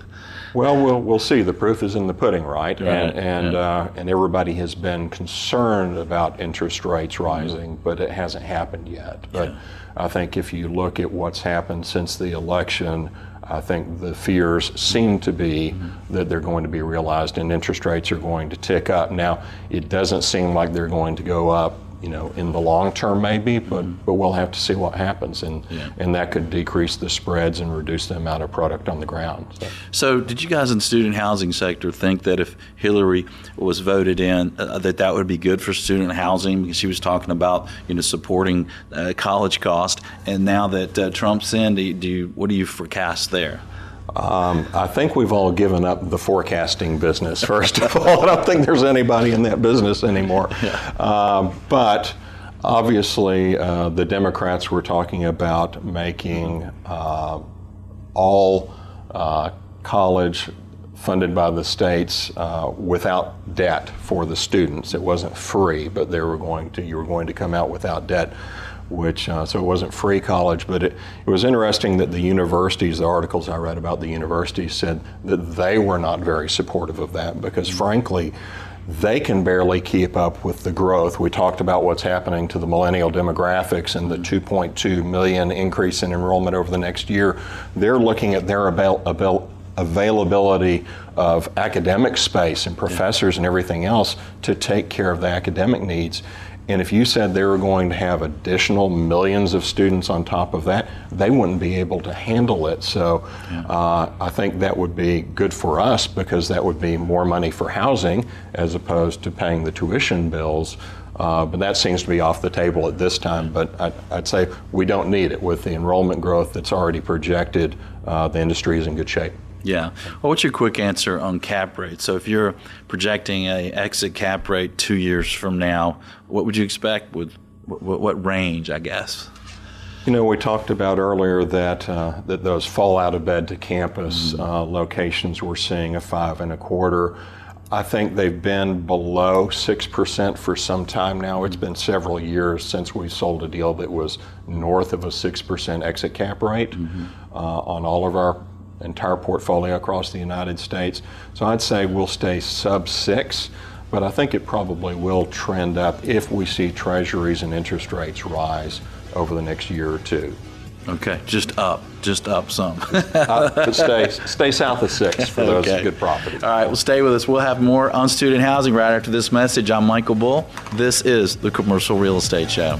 Well, 0.57 0.83
we'll 0.83 1.01
we'll 1.01 1.19
see. 1.19 1.43
The 1.43 1.53
proof 1.53 1.83
is 1.83 1.95
in 1.95 2.07
the 2.07 2.15
pudding, 2.15 2.43
right? 2.43 2.79
Right, 2.79 2.87
And 2.87 3.19
and, 3.19 3.53
yeah. 3.53 3.59
uh, 3.59 3.91
and 3.95 4.09
everybody 4.09 4.53
has 4.55 4.73
been 4.73 5.07
concerned 5.07 5.99
about 5.99 6.39
interest 6.39 6.83
rates 6.83 7.19
rising, 7.19 7.75
but 7.83 7.99
it 7.99 8.09
hasn't 8.09 8.43
happened 8.43 8.87
yet. 8.87 9.31
But 9.31 9.53
I 9.95 10.07
think 10.07 10.35
if 10.35 10.51
you 10.51 10.67
look 10.67 10.99
at 10.99 11.11
what's 11.11 11.41
happened 11.43 11.85
since 11.85 12.15
the 12.15 12.31
election, 12.31 13.11
I 13.43 13.61
think 13.61 13.99
the 13.99 14.15
fears 14.15 14.71
seem 14.79 15.19
to 15.19 15.31
be 15.31 15.75
that 16.09 16.27
they're 16.27 16.39
going 16.39 16.63
to 16.63 16.69
be 16.69 16.81
realized, 16.81 17.37
and 17.37 17.51
interest 17.51 17.85
rates 17.85 18.11
are 18.11 18.17
going 18.17 18.49
to 18.49 18.57
tick 18.57 18.89
up. 18.89 19.11
Now, 19.11 19.43
it 19.69 19.89
doesn't 19.89 20.23
seem 20.23 20.55
like 20.55 20.73
they're 20.73 20.87
going 20.87 21.15
to 21.17 21.23
go 21.23 21.49
up. 21.49 21.77
You 22.01 22.09
know, 22.09 22.31
in 22.37 22.51
the 22.51 22.59
long 22.59 22.91
term, 22.91 23.21
maybe, 23.21 23.57
but 23.57 23.83
but 24.05 24.13
we'll 24.13 24.33
have 24.33 24.51
to 24.51 24.59
see 24.59 24.75
what 24.75 24.93
happens, 24.95 25.41
and 25.43 25.65
Yeah. 25.69 25.89
and 25.97 26.13
that 26.13 26.31
could 26.31 26.49
decrease 26.49 26.95
the 26.95 27.09
spreads 27.09 27.59
and 27.59 27.75
reduce 27.75 28.05
the 28.07 28.15
amount 28.17 28.43
of 28.43 28.51
product 28.51 28.87
on 28.87 28.99
the 28.99 29.05
ground. 29.05 29.47
So. 29.59 29.67
So, 29.91 30.21
did 30.21 30.41
you 30.43 30.47
guys 30.49 30.71
in 30.71 30.77
the 30.77 30.83
student 30.83 31.15
housing 31.15 31.51
sector 31.51 31.91
think 31.91 32.23
that 32.23 32.39
if 32.39 32.55
Hillary 32.75 33.25
was 33.55 33.79
voted 33.79 34.19
in, 34.19 34.53
uh, 34.59 34.77
that 34.79 34.97
that 34.97 35.13
would 35.15 35.27
be 35.27 35.37
good 35.37 35.61
for 35.61 35.73
student 35.73 36.11
housing 36.13 36.61
because 36.61 36.77
she 36.77 36.87
was 36.87 36.99
talking 36.99 37.31
about 37.31 37.67
you 37.87 37.95
know 37.95 38.01
supporting 38.01 38.69
uh, 38.93 39.13
college 39.17 39.59
cost, 39.59 39.99
and 40.25 40.45
now 40.45 40.67
that 40.67 40.97
uh, 40.99 41.09
Trump's 41.09 41.53
in, 41.53 41.75
do 41.75 41.81
you, 41.81 41.93
do 41.93 42.07
you, 42.07 42.31
what 42.35 42.49
do 42.49 42.55
you 42.55 42.65
forecast 42.65 43.31
there? 43.31 43.59
Um, 44.17 44.67
I 44.73 44.87
think 44.87 45.15
we've 45.15 45.31
all 45.31 45.51
given 45.51 45.85
up 45.85 46.09
the 46.09 46.17
forecasting 46.17 46.97
business, 46.97 47.43
first 47.43 47.77
of 47.79 47.95
all. 47.95 48.23
I 48.23 48.35
don't 48.35 48.45
think 48.45 48.65
there's 48.65 48.83
anybody 48.83 49.31
in 49.31 49.43
that 49.43 49.61
business 49.61 50.03
anymore. 50.03 50.49
Um, 50.99 51.53
but 51.69 52.15
obviously, 52.63 53.57
uh, 53.57 53.89
the 53.89 54.05
Democrats 54.05 54.71
were 54.71 54.81
talking 54.81 55.25
about 55.25 55.85
making 55.85 56.63
uh, 56.87 57.41
all 58.15 58.73
uh, 59.11 59.51
college 59.83 60.49
funded 60.95 61.35
by 61.35 61.51
the 61.51 61.63
states 61.63 62.31
uh, 62.37 62.73
without 62.75 63.53
debt 63.53 63.87
for 64.01 64.25
the 64.25 64.35
students. 64.35 64.95
It 64.95 65.01
wasn't 65.01 65.37
free, 65.37 65.89
but 65.89 66.09
they 66.09 66.21
were 66.21 66.37
going 66.37 66.71
to 66.71 66.81
you 66.81 66.97
were 66.97 67.05
going 67.05 67.27
to 67.27 67.33
come 67.33 67.53
out 67.53 67.69
without 67.69 68.07
debt. 68.07 68.33
Which 68.89 69.27
uh, 69.27 69.45
so 69.45 69.59
it 69.59 69.63
wasn't 69.63 69.93
free 69.93 70.21
college, 70.21 70.65
but 70.65 70.81
it, 70.81 70.93
it 71.25 71.29
was 71.29 71.43
interesting 71.43 71.97
that 71.97 72.11
the 72.11 72.21
universities, 72.21 72.99
the 72.99 73.05
articles 73.05 73.49
I 73.49 73.57
read 73.57 73.77
about 73.77 73.99
the 73.99 74.07
universities 74.07 74.73
said 74.73 75.01
that 75.25 75.37
they 75.37 75.77
were 75.77 75.97
not 75.97 76.21
very 76.21 76.49
supportive 76.49 76.99
of 76.99 77.11
that 77.13 77.41
because, 77.41 77.67
frankly, 77.67 78.33
they 78.87 79.19
can 79.19 79.43
barely 79.43 79.81
keep 79.81 80.15
up 80.15 80.45
with 80.45 80.63
the 80.63 80.71
growth. 80.71 81.19
We 81.19 81.29
talked 81.29 81.59
about 81.59 81.83
what's 81.83 82.01
happening 82.01 82.47
to 82.49 82.59
the 82.59 82.67
millennial 82.67 83.11
demographics 83.11 83.97
and 83.97 84.09
the 84.09 84.17
2.2 84.17 85.05
million 85.05 85.51
increase 85.51 86.03
in 86.03 86.13
enrollment 86.13 86.55
over 86.55 86.71
the 86.71 86.77
next 86.77 87.09
year. 87.09 87.37
They're 87.75 87.99
looking 87.99 88.33
at 88.33 88.47
their 88.47 88.69
avail- 88.69 89.01
avail- 89.05 89.51
availability 89.75 90.85
of 91.17 91.49
academic 91.57 92.15
space 92.15 92.65
and 92.65 92.77
professors 92.77 93.35
and 93.35 93.45
everything 93.45 93.83
else 93.83 94.15
to 94.43 94.55
take 94.55 94.89
care 94.89 95.11
of 95.11 95.19
the 95.19 95.27
academic 95.27 95.81
needs. 95.81 96.23
And 96.69 96.81
if 96.81 96.91
you 96.91 97.05
said 97.05 97.33
they 97.33 97.43
were 97.43 97.57
going 97.57 97.89
to 97.89 97.95
have 97.95 98.21
additional 98.21 98.89
millions 98.89 99.53
of 99.53 99.63
students 99.63 100.09
on 100.09 100.25
top 100.25 100.53
of 100.53 100.65
that, 100.65 100.89
they 101.11 101.29
wouldn't 101.29 101.59
be 101.59 101.75
able 101.75 102.01
to 102.01 102.13
handle 102.13 102.67
it. 102.67 102.83
So 102.83 103.25
uh, 103.69 104.11
I 104.19 104.29
think 104.29 104.59
that 104.59 104.75
would 104.75 104.95
be 104.95 105.21
good 105.21 105.53
for 105.53 105.79
us 105.79 106.07
because 106.07 106.47
that 106.49 106.63
would 106.63 106.81
be 106.81 106.97
more 106.97 107.23
money 107.23 107.51
for 107.51 107.69
housing 107.69 108.25
as 108.53 108.75
opposed 108.75 109.23
to 109.23 109.31
paying 109.31 109.63
the 109.63 109.71
tuition 109.71 110.29
bills. 110.29 110.77
Uh, 111.15 111.45
but 111.45 111.59
that 111.59 111.77
seems 111.77 112.03
to 112.03 112.09
be 112.09 112.19
off 112.19 112.41
the 112.41 112.49
table 112.49 112.87
at 112.87 112.97
this 112.97 113.17
time. 113.17 113.51
But 113.51 113.79
I'd, 113.79 113.93
I'd 114.11 114.27
say 114.27 114.47
we 114.71 114.85
don't 114.85 115.09
need 115.09 115.31
it 115.31 115.41
with 115.41 115.63
the 115.63 115.73
enrollment 115.73 116.21
growth 116.21 116.53
that's 116.53 116.71
already 116.71 117.01
projected. 117.01 117.75
Uh, 118.05 118.27
the 118.27 118.39
industry 118.39 118.77
is 118.77 118.87
in 118.87 118.95
good 118.95 119.09
shape. 119.09 119.33
Yeah. 119.67 119.91
Well, 120.21 120.29
what's 120.29 120.43
your 120.43 120.53
quick 120.53 120.79
answer 120.79 121.19
on 121.19 121.39
cap 121.41 121.77
rate? 121.77 121.99
So, 121.99 122.15
if 122.15 122.27
you're 122.27 122.55
projecting 122.87 123.47
a 123.47 123.71
exit 123.71 124.13
cap 124.13 124.47
rate 124.47 124.77
two 124.77 124.95
years 124.95 125.31
from 125.31 125.59
now, 125.59 125.99
what 126.27 126.45
would 126.45 126.55
you 126.55 126.63
expect? 126.63 127.13
With 127.13 127.33
what, 127.65 127.99
what 127.99 128.25
range? 128.25 128.69
I 128.69 128.79
guess. 128.79 129.29
You 130.05 130.13
know, 130.13 130.23
we 130.23 130.37
talked 130.37 130.69
about 130.69 130.99
earlier 130.99 131.43
that 131.43 131.89
uh, 131.89 132.21
that 132.27 132.43
those 132.45 132.65
fall 132.65 132.97
out 132.97 133.13
of 133.13 133.25
bed 133.25 133.49
to 133.49 133.57
campus 133.57 134.33
uh, 134.39 134.63
locations 134.63 135.43
we're 135.43 135.57
seeing 135.57 135.97
a 135.97 136.01
five 136.01 136.39
and 136.39 136.53
a 136.53 136.57
quarter. 136.57 137.17
I 137.69 137.83
think 137.83 138.15
they've 138.15 138.41
been 138.41 138.85
below 138.85 139.49
six 139.49 139.85
percent 139.85 140.39
for 140.39 140.55
some 140.55 140.85
time 140.85 141.19
now. 141.19 141.43
It's 141.43 141.57
been 141.57 141.75
several 141.75 142.21
years 142.21 142.63
since 142.63 142.95
we 142.95 143.09
sold 143.09 143.43
a 143.43 143.49
deal 143.49 143.73
that 143.73 143.91
was 143.91 144.17
north 144.47 144.93
of 144.93 145.03
a 145.03 145.11
six 145.11 145.41
percent 145.41 145.83
exit 145.83 146.13
cap 146.13 146.41
rate 146.41 146.73
uh, 147.33 147.35
on 147.35 147.83
all 147.83 148.07
of 148.07 148.15
our 148.15 148.41
entire 148.81 149.15
portfolio 149.17 149.75
across 149.75 150.11
the 150.11 150.19
United 150.19 150.59
States. 150.59 151.01
So 151.33 151.45
I'd 151.45 151.61
say 151.61 151.85
we'll 151.85 152.07
stay 152.07 152.39
sub 152.39 152.87
six, 152.89 153.49
but 153.91 154.03
I 154.03 154.11
think 154.11 154.33
it 154.33 154.45
probably 154.45 154.95
will 154.95 155.25
trend 155.27 155.77
up 155.77 156.03
if 156.05 156.31
we 156.31 156.45
see 156.45 156.71
treasuries 156.71 157.41
and 157.43 157.53
interest 157.53 157.91
rates 157.93 158.25
rise 158.25 158.81
over 159.15 159.33
the 159.35 159.41
next 159.41 159.69
year 159.69 159.91
or 159.91 159.99
two. 159.99 160.35
Okay, 160.87 161.19
just 161.25 161.57
up, 161.57 161.83
just 162.01 162.29
up 162.29 162.49
some. 162.49 162.77
Uh, 163.13 163.71
stay, 163.73 164.09
stay 164.09 164.51
south 164.51 164.81
of 164.83 164.89
six 164.91 165.27
for 165.27 165.45
those 165.45 165.67
Okay. 165.67 165.83
good 165.83 165.97
properties. 165.99 166.41
All 166.43 166.49
right, 166.49 166.65
well, 166.65 166.77
stay 166.77 167.01
with 167.01 167.13
us. 167.13 167.27
We'll 167.27 167.41
have 167.41 167.61
more 167.61 167.91
on 167.91 168.07
student 168.07 168.41
housing 168.41 168.73
right 168.73 168.93
after 168.95 169.11
this 169.11 169.29
message. 169.31 169.69
I'm 169.69 169.83
Michael 169.85 170.15
Bull. 170.15 170.49
This 170.75 171.01
is 171.01 171.35
the 171.35 171.51
Commercial 171.51 171.97
Real 171.97 172.15
Estate 172.15 172.49
Show. 172.49 172.79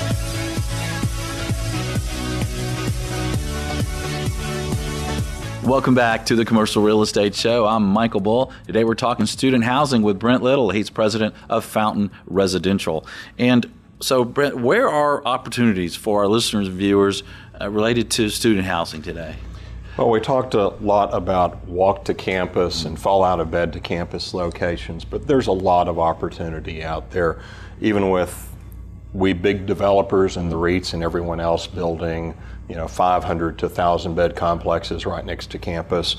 Welcome 5.63 5.93
back 5.93 6.25
to 6.25 6.35
the 6.35 6.43
Commercial 6.43 6.81
Real 6.81 7.03
Estate 7.03 7.35
Show. 7.35 7.67
I'm 7.67 7.83
Michael 7.83 8.19
Bull. 8.19 8.51
Today 8.65 8.83
we're 8.83 8.95
talking 8.95 9.27
student 9.27 9.63
housing 9.63 10.01
with 10.01 10.17
Brent 10.17 10.41
Little. 10.41 10.71
He's 10.71 10.89
president 10.89 11.35
of 11.49 11.63
Fountain 11.63 12.09
Residential. 12.25 13.05
And 13.37 13.71
so, 13.99 14.25
Brent, 14.25 14.57
where 14.57 14.89
are 14.89 15.23
opportunities 15.23 15.95
for 15.95 16.21
our 16.21 16.27
listeners 16.27 16.67
and 16.67 16.75
viewers 16.75 17.21
uh, 17.61 17.69
related 17.69 18.09
to 18.11 18.29
student 18.29 18.65
housing 18.65 19.03
today? 19.03 19.35
Well, 19.97 20.09
we 20.09 20.19
talked 20.19 20.55
a 20.55 20.69
lot 20.69 21.13
about 21.13 21.63
walk 21.67 22.05
to 22.05 22.15
campus 22.15 22.85
and 22.85 22.99
fall 22.99 23.23
out 23.23 23.39
of 23.39 23.51
bed 23.51 23.71
to 23.73 23.79
campus 23.79 24.33
locations, 24.33 25.05
but 25.05 25.27
there's 25.27 25.45
a 25.45 25.51
lot 25.51 25.87
of 25.87 25.99
opportunity 25.99 26.83
out 26.83 27.11
there, 27.11 27.39
even 27.79 28.09
with 28.09 28.50
we 29.13 29.33
big 29.33 29.65
developers 29.65 30.37
and 30.37 30.51
the 30.51 30.55
REITs 30.55 30.93
and 30.93 31.03
everyone 31.03 31.39
else 31.39 31.67
building, 31.67 32.35
you 32.69 32.75
know, 32.75 32.87
500 32.87 33.59
to 33.59 33.65
1,000 33.67 34.15
bed 34.15 34.35
complexes 34.35 35.05
right 35.05 35.25
next 35.25 35.51
to 35.51 35.59
campus. 35.59 36.15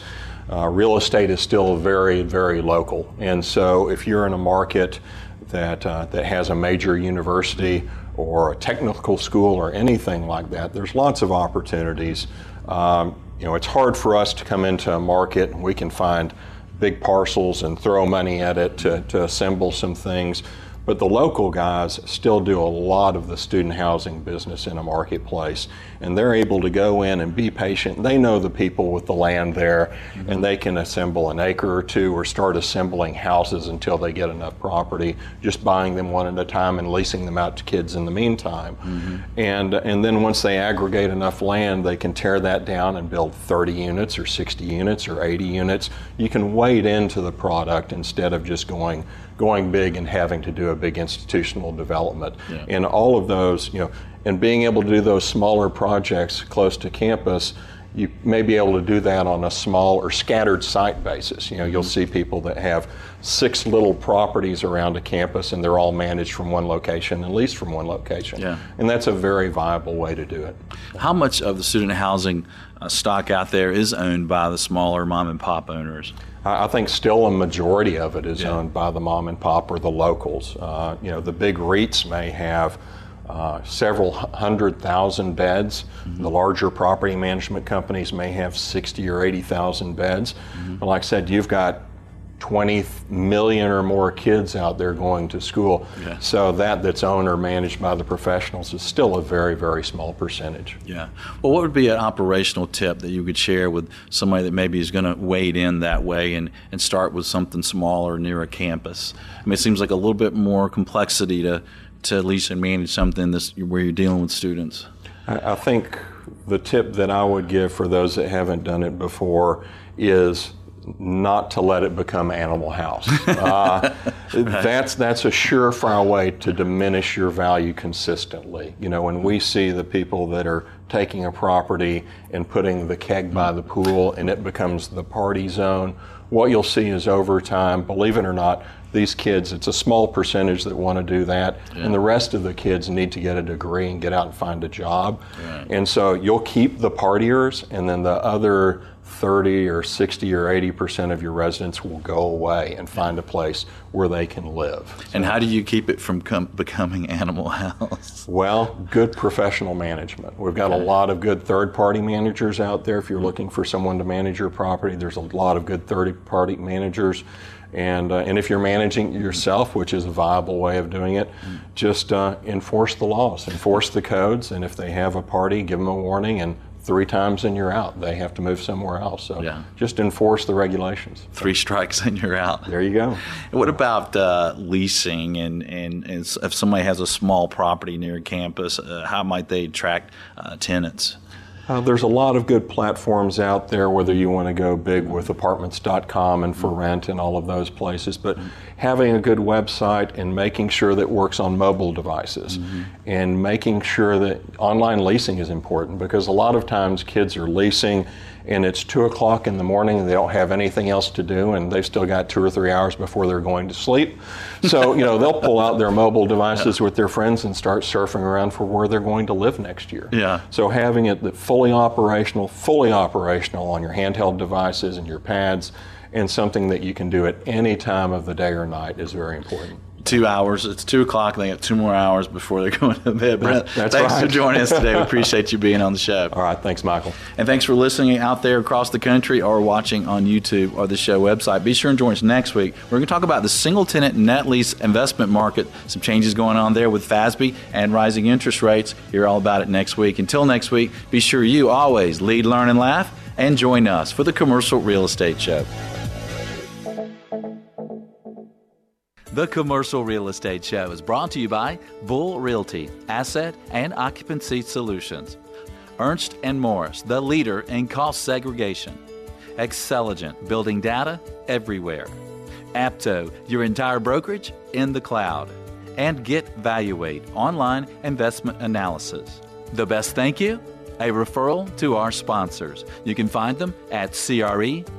Uh, 0.50 0.66
real 0.66 0.96
estate 0.96 1.30
is 1.30 1.40
still 1.40 1.76
very, 1.76 2.22
very 2.22 2.60
local, 2.60 3.14
and 3.18 3.42
so 3.42 3.88
if 3.88 4.06
you're 4.06 4.26
in 4.26 4.32
a 4.32 4.38
market 4.38 5.00
that 5.48 5.86
uh, 5.86 6.04
that 6.06 6.24
has 6.24 6.50
a 6.50 6.54
major 6.54 6.98
university 6.98 7.88
or 8.16 8.52
a 8.52 8.56
technical 8.56 9.16
school 9.16 9.54
or 9.54 9.72
anything 9.72 10.26
like 10.26 10.50
that, 10.50 10.72
there's 10.72 10.94
lots 10.94 11.22
of 11.22 11.32
opportunities. 11.32 12.26
Um, 12.68 13.14
you 13.38 13.46
know, 13.46 13.54
it's 13.54 13.66
hard 13.66 13.96
for 13.96 14.16
us 14.16 14.34
to 14.34 14.44
come 14.44 14.64
into 14.64 14.94
a 14.94 15.00
market 15.00 15.50
and 15.50 15.62
we 15.62 15.74
can 15.74 15.90
find 15.90 16.32
big 16.78 17.00
parcels 17.00 17.62
and 17.62 17.78
throw 17.78 18.04
money 18.04 18.40
at 18.42 18.58
it 18.58 18.76
to, 18.78 19.00
to 19.08 19.24
assemble 19.24 19.72
some 19.72 19.94
things. 19.94 20.42
But 20.84 20.98
the 20.98 21.06
local 21.06 21.50
guys 21.50 22.00
still 22.06 22.40
do 22.40 22.60
a 22.60 22.66
lot 22.66 23.14
of 23.14 23.28
the 23.28 23.36
student 23.36 23.74
housing 23.74 24.22
business 24.22 24.66
in 24.66 24.78
a 24.78 24.82
marketplace, 24.82 25.68
and 26.00 26.18
they're 26.18 26.34
able 26.34 26.60
to 26.60 26.70
go 26.70 27.02
in 27.02 27.20
and 27.20 27.34
be 27.34 27.50
patient. 27.50 28.02
They 28.02 28.18
know 28.18 28.40
the 28.40 28.50
people 28.50 28.90
with 28.90 29.06
the 29.06 29.14
land 29.14 29.54
there, 29.54 29.96
mm-hmm. 30.14 30.30
and 30.30 30.44
they 30.44 30.56
can 30.56 30.78
assemble 30.78 31.30
an 31.30 31.38
acre 31.38 31.72
or 31.72 31.82
two 31.82 32.12
or 32.12 32.24
start 32.24 32.56
assembling 32.56 33.14
houses 33.14 33.68
until 33.68 33.96
they 33.96 34.12
get 34.12 34.28
enough 34.28 34.58
property, 34.58 35.16
just 35.40 35.62
buying 35.62 35.94
them 35.94 36.10
one 36.10 36.26
at 36.26 36.36
a 36.36 36.44
time 36.44 36.80
and 36.80 36.90
leasing 36.90 37.24
them 37.26 37.38
out 37.38 37.56
to 37.58 37.64
kids 37.64 37.94
in 37.94 38.04
the 38.04 38.10
meantime. 38.10 38.74
Mm-hmm. 38.76 39.16
And, 39.38 39.74
and 39.74 40.04
then 40.04 40.22
once 40.22 40.42
they 40.42 40.58
aggregate 40.58 41.10
enough 41.10 41.42
land, 41.42 41.86
they 41.86 41.96
can 41.96 42.12
tear 42.12 42.40
that 42.40 42.64
down 42.64 42.96
and 42.96 43.08
build 43.08 43.34
30 43.34 43.72
units 43.72 44.18
or 44.18 44.26
60 44.26 44.64
units 44.64 45.06
or 45.06 45.22
80 45.22 45.44
units. 45.44 45.90
You 46.16 46.28
can 46.28 46.54
wade 46.54 46.86
into 46.86 47.20
the 47.20 47.32
product 47.32 47.92
instead 47.92 48.32
of 48.32 48.44
just 48.44 48.66
going 48.66 49.04
going 49.42 49.72
big 49.72 49.96
and 49.96 50.06
having 50.06 50.40
to 50.40 50.52
do 50.52 50.68
a 50.68 50.76
big 50.76 50.96
institutional 50.96 51.72
development. 51.72 52.36
Yeah. 52.48 52.64
And 52.68 52.86
all 52.86 53.18
of 53.18 53.26
those, 53.26 53.74
you 53.74 53.80
know, 53.80 53.90
and 54.24 54.38
being 54.38 54.62
able 54.62 54.82
to 54.82 54.88
do 54.88 55.00
those 55.00 55.24
smaller 55.24 55.68
projects 55.68 56.42
close 56.44 56.76
to 56.76 56.88
campus, 56.88 57.54
you 57.94 58.10
may 58.24 58.40
be 58.40 58.56
able 58.56 58.72
to 58.72 58.80
do 58.80 59.00
that 59.00 59.26
on 59.26 59.44
a 59.44 59.50
small 59.50 59.96
or 59.96 60.10
scattered 60.10 60.64
site 60.64 61.04
basis. 61.04 61.50
You 61.50 61.58
know, 61.58 61.66
you'll 61.66 61.82
mm-hmm. 61.82 62.06
see 62.06 62.06
people 62.06 62.40
that 62.42 62.56
have 62.56 62.88
six 63.20 63.66
little 63.66 63.92
properties 63.92 64.64
around 64.64 64.96
a 64.96 65.00
campus 65.00 65.52
and 65.52 65.62
they're 65.62 65.78
all 65.78 65.92
managed 65.92 66.32
from 66.32 66.50
one 66.50 66.66
location 66.66 67.22
and 67.22 67.34
leased 67.34 67.56
from 67.56 67.70
one 67.70 67.86
location. 67.86 68.40
Yeah. 68.40 68.58
And 68.78 68.88
that's 68.88 69.08
a 69.08 69.12
very 69.12 69.48
viable 69.48 69.96
way 69.96 70.14
to 70.14 70.24
do 70.24 70.42
it. 70.42 70.56
How 70.98 71.12
much 71.12 71.42
of 71.42 71.58
the 71.58 71.64
student 71.64 71.92
housing 71.92 72.46
uh, 72.80 72.88
stock 72.88 73.30
out 73.30 73.50
there 73.50 73.70
is 73.70 73.92
owned 73.92 74.26
by 74.26 74.48
the 74.48 74.58
smaller 74.58 75.04
mom 75.04 75.28
and 75.28 75.38
pop 75.38 75.68
owners? 75.68 76.14
I 76.44 76.66
think 76.66 76.88
still 76.88 77.26
a 77.26 77.30
majority 77.30 77.98
of 77.98 78.16
it 78.16 78.26
is 78.26 78.42
yeah. 78.42 78.50
owned 78.50 78.72
by 78.72 78.90
the 78.90 78.98
mom 78.98 79.28
and 79.28 79.38
pop 79.38 79.70
or 79.70 79.78
the 79.78 79.90
locals. 79.90 80.56
Uh, 80.56 80.96
you 81.00 81.10
know, 81.10 81.20
the 81.20 81.32
big 81.32 81.56
REITs 81.56 82.08
may 82.08 82.30
have 82.30 82.78
uh, 83.28 83.62
several 83.62 84.12
hundred 84.12 84.80
thousand 84.80 85.34
beds. 85.34 85.84
Mm-hmm. 86.04 86.22
The 86.22 86.30
larger 86.30 86.70
property 86.70 87.16
management 87.16 87.66
companies 87.66 88.12
may 88.12 88.32
have 88.32 88.56
60 88.56 89.08
or 89.08 89.24
80,000 89.24 89.94
beds. 89.94 90.34
Mm-hmm. 90.34 90.76
But 90.76 90.86
like 90.86 91.02
I 91.02 91.04
said, 91.04 91.30
you've 91.30 91.48
got 91.48 91.82
20 92.42 92.84
million 93.08 93.68
or 93.70 93.84
more 93.84 94.10
kids 94.10 94.56
out 94.56 94.76
there 94.76 94.92
going 94.92 95.28
to 95.28 95.40
school. 95.40 95.86
Yeah. 96.00 96.18
So 96.18 96.50
that 96.50 96.82
that's 96.82 97.04
owned 97.04 97.28
or 97.28 97.36
managed 97.36 97.80
by 97.80 97.94
the 97.94 98.02
professionals 98.02 98.74
is 98.74 98.82
still 98.82 99.16
a 99.16 99.22
very, 99.22 99.54
very 99.54 99.84
small 99.84 100.12
percentage. 100.12 100.76
Yeah. 100.84 101.08
Well, 101.40 101.52
what 101.52 101.62
would 101.62 101.72
be 101.72 101.86
an 101.86 101.98
operational 101.98 102.66
tip 102.66 102.98
that 102.98 103.10
you 103.10 103.22
could 103.22 103.38
share 103.38 103.70
with 103.70 103.88
somebody 104.10 104.42
that 104.42 104.50
maybe 104.50 104.80
is 104.80 104.90
going 104.90 105.04
to 105.04 105.14
wade 105.14 105.56
in 105.56 105.78
that 105.80 106.02
way 106.02 106.34
and, 106.34 106.50
and 106.72 106.80
start 106.80 107.12
with 107.12 107.26
something 107.26 107.62
smaller 107.62 108.18
near 108.18 108.42
a 108.42 108.48
campus? 108.48 109.14
I 109.38 109.44
mean, 109.44 109.52
it 109.52 109.60
seems 109.60 109.78
like 109.78 109.92
a 109.92 109.94
little 109.94 110.12
bit 110.12 110.34
more 110.34 110.68
complexity 110.68 111.42
to, 111.42 111.62
to 112.02 112.22
lease 112.22 112.50
and 112.50 112.60
manage 112.60 112.90
something 112.90 113.30
that's, 113.30 113.56
where 113.56 113.82
you're 113.82 113.92
dealing 113.92 114.22
with 114.22 114.30
students. 114.30 114.86
I, 115.26 115.52
I 115.52 115.54
think 115.54 115.98
the 116.46 116.58
tip 116.58 116.94
that 116.94 117.10
I 117.10 117.24
would 117.24 117.48
give 117.48 117.72
for 117.72 117.88
those 117.88 118.14
that 118.16 118.28
haven't 118.28 118.64
done 118.64 118.82
it 118.82 118.98
before 118.98 119.64
is 119.96 120.52
not 120.98 121.50
to 121.52 121.60
let 121.60 121.82
it 121.84 121.94
become 121.94 122.30
Animal 122.30 122.70
House. 122.70 123.08
Uh, 123.32 123.94
right. 124.34 124.62
That's 124.62 124.94
that's 124.94 125.24
a 125.24 125.30
surefire 125.30 126.06
way 126.06 126.30
to 126.30 126.52
diminish 126.52 127.16
your 127.16 127.30
value 127.30 127.72
consistently. 127.72 128.74
You 128.80 128.88
know, 128.88 129.02
when 129.02 129.22
we 129.22 129.40
see 129.40 129.70
the 129.70 129.84
people 129.84 130.26
that 130.28 130.46
are 130.46 130.66
taking 130.88 131.24
a 131.24 131.32
property 131.32 132.04
and 132.30 132.48
putting 132.48 132.86
the 132.86 132.96
keg 132.96 133.32
by 133.34 133.52
the 133.52 133.62
pool 133.62 134.12
and 134.12 134.30
it 134.30 134.44
becomes 134.44 134.88
the 134.88 135.02
party 135.02 135.48
zone, 135.48 135.96
what 136.30 136.50
you'll 136.50 136.62
see 136.62 136.88
is 136.88 137.08
over 137.08 137.40
time, 137.40 137.82
believe 137.82 138.16
it 138.16 138.24
or 138.24 138.32
not, 138.32 138.64
these 138.92 139.14
kids, 139.14 139.52
it's 139.52 139.66
a 139.66 139.72
small 139.72 140.06
percentage 140.06 140.64
that 140.64 140.76
want 140.76 140.98
to 140.98 141.02
do 141.02 141.24
that, 141.24 141.58
yeah. 141.74 141.84
and 141.84 141.94
the 141.94 142.00
rest 142.00 142.34
of 142.34 142.42
the 142.42 142.54
kids 142.54 142.88
need 142.88 143.12
to 143.12 143.20
get 143.20 143.36
a 143.36 143.42
degree 143.42 143.90
and 143.90 144.00
get 144.00 144.12
out 144.12 144.26
and 144.26 144.34
find 144.34 144.62
a 144.64 144.68
job. 144.68 145.22
Right. 145.44 145.66
And 145.70 145.88
so 145.88 146.14
you'll 146.14 146.40
keep 146.40 146.78
the 146.78 146.90
partiers, 146.90 147.64
and 147.70 147.88
then 147.88 148.02
the 148.02 148.22
other 148.22 148.82
30 149.04 149.68
or 149.68 149.82
60 149.82 150.34
or 150.34 150.48
80 150.48 150.72
percent 150.72 151.12
of 151.12 151.22
your 151.22 151.32
residents 151.32 151.84
will 151.84 151.98
go 151.98 152.18
away 152.18 152.74
and 152.76 152.88
find 152.88 153.18
a 153.18 153.22
place 153.22 153.66
where 153.92 154.08
they 154.08 154.26
can 154.26 154.46
live. 154.46 155.10
And 155.14 155.24
how 155.24 155.38
do 155.38 155.46
you 155.46 155.62
keep 155.62 155.90
it 155.90 156.00
from 156.00 156.22
com- 156.22 156.46
becoming 156.46 157.08
Animal 157.08 157.48
House? 157.48 158.10
Well, 158.32 158.86
good 158.90 159.12
professional 159.12 159.74
management. 159.74 160.38
We've 160.38 160.54
got 160.54 160.70
okay. 160.70 160.80
a 160.80 160.84
lot 160.84 161.10
of 161.10 161.20
good 161.20 161.42
third 161.42 161.74
party 161.74 162.00
managers 162.00 162.60
out 162.60 162.84
there. 162.84 162.98
If 162.98 163.10
you're 163.10 163.18
mm-hmm. 163.18 163.26
looking 163.26 163.50
for 163.50 163.64
someone 163.64 163.98
to 163.98 164.04
manage 164.04 164.38
your 164.38 164.48
property, 164.48 164.94
there's 164.96 165.16
a 165.16 165.20
lot 165.20 165.56
of 165.56 165.66
good 165.66 165.86
third 165.86 166.24
party 166.24 166.56
managers. 166.56 167.24
And, 167.72 168.12
uh, 168.12 168.18
and 168.18 168.38
if 168.38 168.50
you're 168.50 168.58
managing 168.58 169.12
yourself, 169.12 169.74
which 169.74 169.94
is 169.94 170.04
a 170.04 170.10
viable 170.10 170.58
way 170.58 170.78
of 170.78 170.90
doing 170.90 171.14
it, 171.14 171.30
just 171.74 172.12
uh, 172.12 172.36
enforce 172.44 172.94
the 172.94 173.06
laws, 173.06 173.48
enforce 173.48 173.88
the 173.90 174.02
codes, 174.02 174.50
and 174.50 174.64
if 174.64 174.76
they 174.76 174.90
have 174.90 175.16
a 175.16 175.22
party, 175.22 175.62
give 175.62 175.78
them 175.78 175.88
a 175.88 175.94
warning 175.94 176.40
and 176.40 176.56
three 176.82 177.06
times 177.06 177.44
and 177.44 177.56
you're 177.56 177.72
out. 177.72 178.00
They 178.00 178.16
have 178.16 178.34
to 178.34 178.42
move 178.42 178.60
somewhere 178.60 178.98
else. 178.98 179.22
So 179.24 179.40
yeah. 179.40 179.62
just 179.76 180.00
enforce 180.00 180.44
the 180.44 180.54
regulations. 180.54 181.26
Three 181.32 181.54
strikes 181.54 182.00
and 182.04 182.20
you're 182.20 182.36
out. 182.36 182.68
There 182.68 182.82
you 182.82 182.92
go. 182.92 183.16
what 183.52 183.68
about 183.68 184.14
uh, 184.16 184.54
leasing 184.58 185.36
and, 185.36 185.62
and, 185.62 186.04
and, 186.04 186.38
if 186.42 186.54
somebody 186.54 186.82
has 186.82 187.00
a 187.00 187.06
small 187.06 187.46
property 187.46 187.96
near 187.98 188.20
campus, 188.20 188.78
uh, 188.78 189.06
how 189.06 189.22
might 189.22 189.48
they 189.48 189.64
attract 189.64 190.12
uh, 190.36 190.56
tenants? 190.56 191.16
Uh, 191.68 191.80
there's 191.80 192.02
a 192.02 192.08
lot 192.08 192.34
of 192.34 192.46
good 192.46 192.68
platforms 192.68 193.38
out 193.38 193.68
there, 193.68 193.88
whether 193.88 194.12
you 194.12 194.28
want 194.28 194.48
to 194.48 194.52
go 194.52 194.76
big 194.76 195.06
with 195.06 195.30
apartments.com 195.30 196.42
and 196.42 196.56
for 196.56 196.70
rent 196.70 197.08
and 197.08 197.20
all 197.20 197.36
of 197.36 197.46
those 197.46 197.70
places. 197.70 198.18
But 198.18 198.36
having 198.76 199.14
a 199.14 199.20
good 199.20 199.38
website 199.38 200.18
and 200.18 200.34
making 200.34 200.70
sure 200.70 200.96
that 200.96 201.08
works 201.08 201.38
on 201.38 201.56
mobile 201.56 201.92
devices 201.92 202.58
mm-hmm. 202.58 202.82
and 203.06 203.40
making 203.40 203.80
sure 203.82 204.18
that 204.18 204.40
online 204.58 205.04
leasing 205.04 205.38
is 205.38 205.50
important 205.50 205.98
because 205.98 206.26
a 206.26 206.32
lot 206.32 206.56
of 206.56 206.66
times 206.66 207.04
kids 207.04 207.36
are 207.36 207.46
leasing 207.46 208.06
and 208.46 208.64
it's 208.64 208.84
two 208.84 209.04
o'clock 209.04 209.46
in 209.46 209.56
the 209.56 209.64
morning 209.64 210.00
and 210.00 210.08
they 210.08 210.12
don't 210.12 210.30
have 210.30 210.50
anything 210.52 210.88
else 210.88 211.10
to 211.10 211.22
do 211.22 211.52
and 211.52 211.70
they've 211.70 211.86
still 211.86 212.06
got 212.06 212.28
two 212.28 212.42
or 212.42 212.50
three 212.50 212.70
hours 212.70 212.96
before 212.96 213.26
they're 213.26 213.40
going 213.40 213.68
to 213.68 213.74
sleep. 213.74 214.18
So, 214.62 214.94
you 214.94 215.04
know, 215.04 215.18
they'll 215.18 215.40
pull 215.40 215.58
out 215.58 215.78
their 215.78 215.90
mobile 215.90 216.26
devices 216.26 216.80
with 216.80 216.94
their 216.94 217.08
friends 217.08 217.44
and 217.44 217.56
start 217.56 217.82
surfing 217.82 218.20
around 218.20 218.52
for 218.52 218.64
where 218.64 218.88
they're 218.88 219.00
going 219.00 219.26
to 219.26 219.34
live 219.34 219.58
next 219.58 219.92
year. 219.92 220.08
Yeah. 220.12 220.40
So 220.50 220.68
having 220.68 221.06
it 221.06 221.36
fully 221.36 221.72
operational, 221.72 222.48
fully 222.48 222.92
operational 222.92 223.70
on 223.70 223.82
your 223.82 223.92
handheld 223.92 224.38
devices 224.38 224.96
and 224.96 225.06
your 225.06 225.18
pads 225.18 225.72
and 226.12 226.30
something 226.30 226.68
that 226.68 226.82
you 226.82 226.94
can 226.94 227.08
do 227.08 227.26
at 227.26 227.36
any 227.46 227.76
time 227.76 228.12
of 228.12 228.26
the 228.26 228.34
day 228.34 228.52
or 228.52 228.66
night 228.66 228.98
is 229.00 229.12
very 229.12 229.36
important. 229.36 229.80
Two 230.04 230.26
hours. 230.26 230.66
It's 230.66 230.84
two 230.84 231.02
o'clock. 231.02 231.36
They 231.36 231.48
got 231.48 231.62
two 231.62 231.76
more 231.76 231.94
hours 231.94 232.26
before 232.26 232.60
they're 232.60 232.70
going 232.78 233.00
to 233.02 233.12
bed. 233.12 233.40
Brent, 233.40 233.62
uh, 233.62 233.72
that's 233.74 233.94
thanks 233.94 234.12
right. 234.12 234.20
for 234.22 234.28
joining 234.28 234.60
us 234.60 234.70
today. 234.70 234.94
We 234.94 235.00
appreciate 235.02 235.52
you 235.52 235.58
being 235.58 235.80
on 235.80 235.92
the 235.92 235.98
show. 235.98 236.28
All 236.32 236.42
right. 236.42 236.58
Thanks, 236.58 236.82
Michael. 236.82 237.12
And 237.38 237.46
thanks 237.46 237.64
for 237.64 237.74
listening 237.74 238.18
out 238.18 238.42
there 238.42 238.58
across 238.58 238.90
the 238.90 238.98
country 238.98 239.40
or 239.40 239.60
watching 239.60 240.08
on 240.08 240.26
YouTube 240.26 240.74
or 240.74 240.86
the 240.86 240.96
show 240.96 241.20
website. 241.20 241.62
Be 241.64 241.74
sure 241.74 241.90
and 241.90 241.98
join 241.98 242.12
us 242.12 242.22
next 242.22 242.54
week. 242.54 242.74
We're 242.84 242.98
going 242.98 243.02
to 243.02 243.06
talk 243.06 243.22
about 243.22 243.42
the 243.42 243.48
single 243.48 243.84
tenant 243.84 244.16
net 244.16 244.48
lease 244.48 244.72
investment 244.74 245.30
market, 245.30 245.68
some 245.86 246.02
changes 246.02 246.34
going 246.34 246.56
on 246.56 246.74
there 246.74 246.90
with 246.90 247.08
FASB 247.08 247.54
and 247.72 247.92
rising 247.92 248.26
interest 248.26 248.62
rates. 248.62 248.94
Hear 249.10 249.26
all 249.26 249.38
about 249.38 249.62
it 249.62 249.68
next 249.68 249.96
week. 249.96 250.18
Until 250.18 250.44
next 250.44 250.70
week, 250.70 250.90
be 251.10 251.20
sure 251.20 251.44
you 251.44 251.68
always 251.70 252.20
lead, 252.20 252.46
learn, 252.46 252.68
and 252.68 252.78
laugh 252.78 253.12
and 253.36 253.56
join 253.56 253.86
us 253.86 254.12
for 254.12 254.24
the 254.24 254.32
Commercial 254.32 254.80
Real 254.80 255.04
Estate 255.04 255.40
Show. 255.40 255.64
The 259.32 259.46
Commercial 259.46 260.04
Real 260.04 260.28
Estate 260.28 260.62
Show 260.62 260.90
is 260.90 261.00
brought 261.00 261.30
to 261.30 261.40
you 261.40 261.48
by 261.48 261.78
Bull 262.02 262.38
Realty, 262.38 262.90
Asset 263.08 263.54
and 263.70 263.94
Occupancy 263.94 264.60
Solutions. 264.60 265.38
Ernst 265.98 266.36
Morris, 266.44 267.00
the 267.00 267.18
leader 267.18 267.60
in 267.60 267.88
cost 267.88 268.24
segregation. 268.24 268.98
Xceligent, 269.56 270.46
building 270.48 270.82
data 270.82 271.18
everywhere. 271.48 272.08
Apto, 272.74 273.32
your 273.48 273.64
entire 273.64 273.98
brokerage 274.00 274.52
in 274.74 274.92
the 274.92 275.00
cloud. 275.00 275.48
And 275.96 276.22
Get 276.22 276.54
Valuate, 276.58 277.22
online 277.34 277.86
investment 278.02 278.60
analysis. 278.60 279.40
The 279.72 279.86
best 279.86 280.14
thank 280.14 280.40
you? 280.40 280.60
A 281.00 281.08
referral 281.08 281.74
to 281.78 281.96
our 281.96 282.12
sponsors. 282.12 282.84
You 283.04 283.14
can 283.14 283.28
find 283.28 283.58
them 283.58 283.72
at 283.90 284.12
creshow.com. 284.12 284.92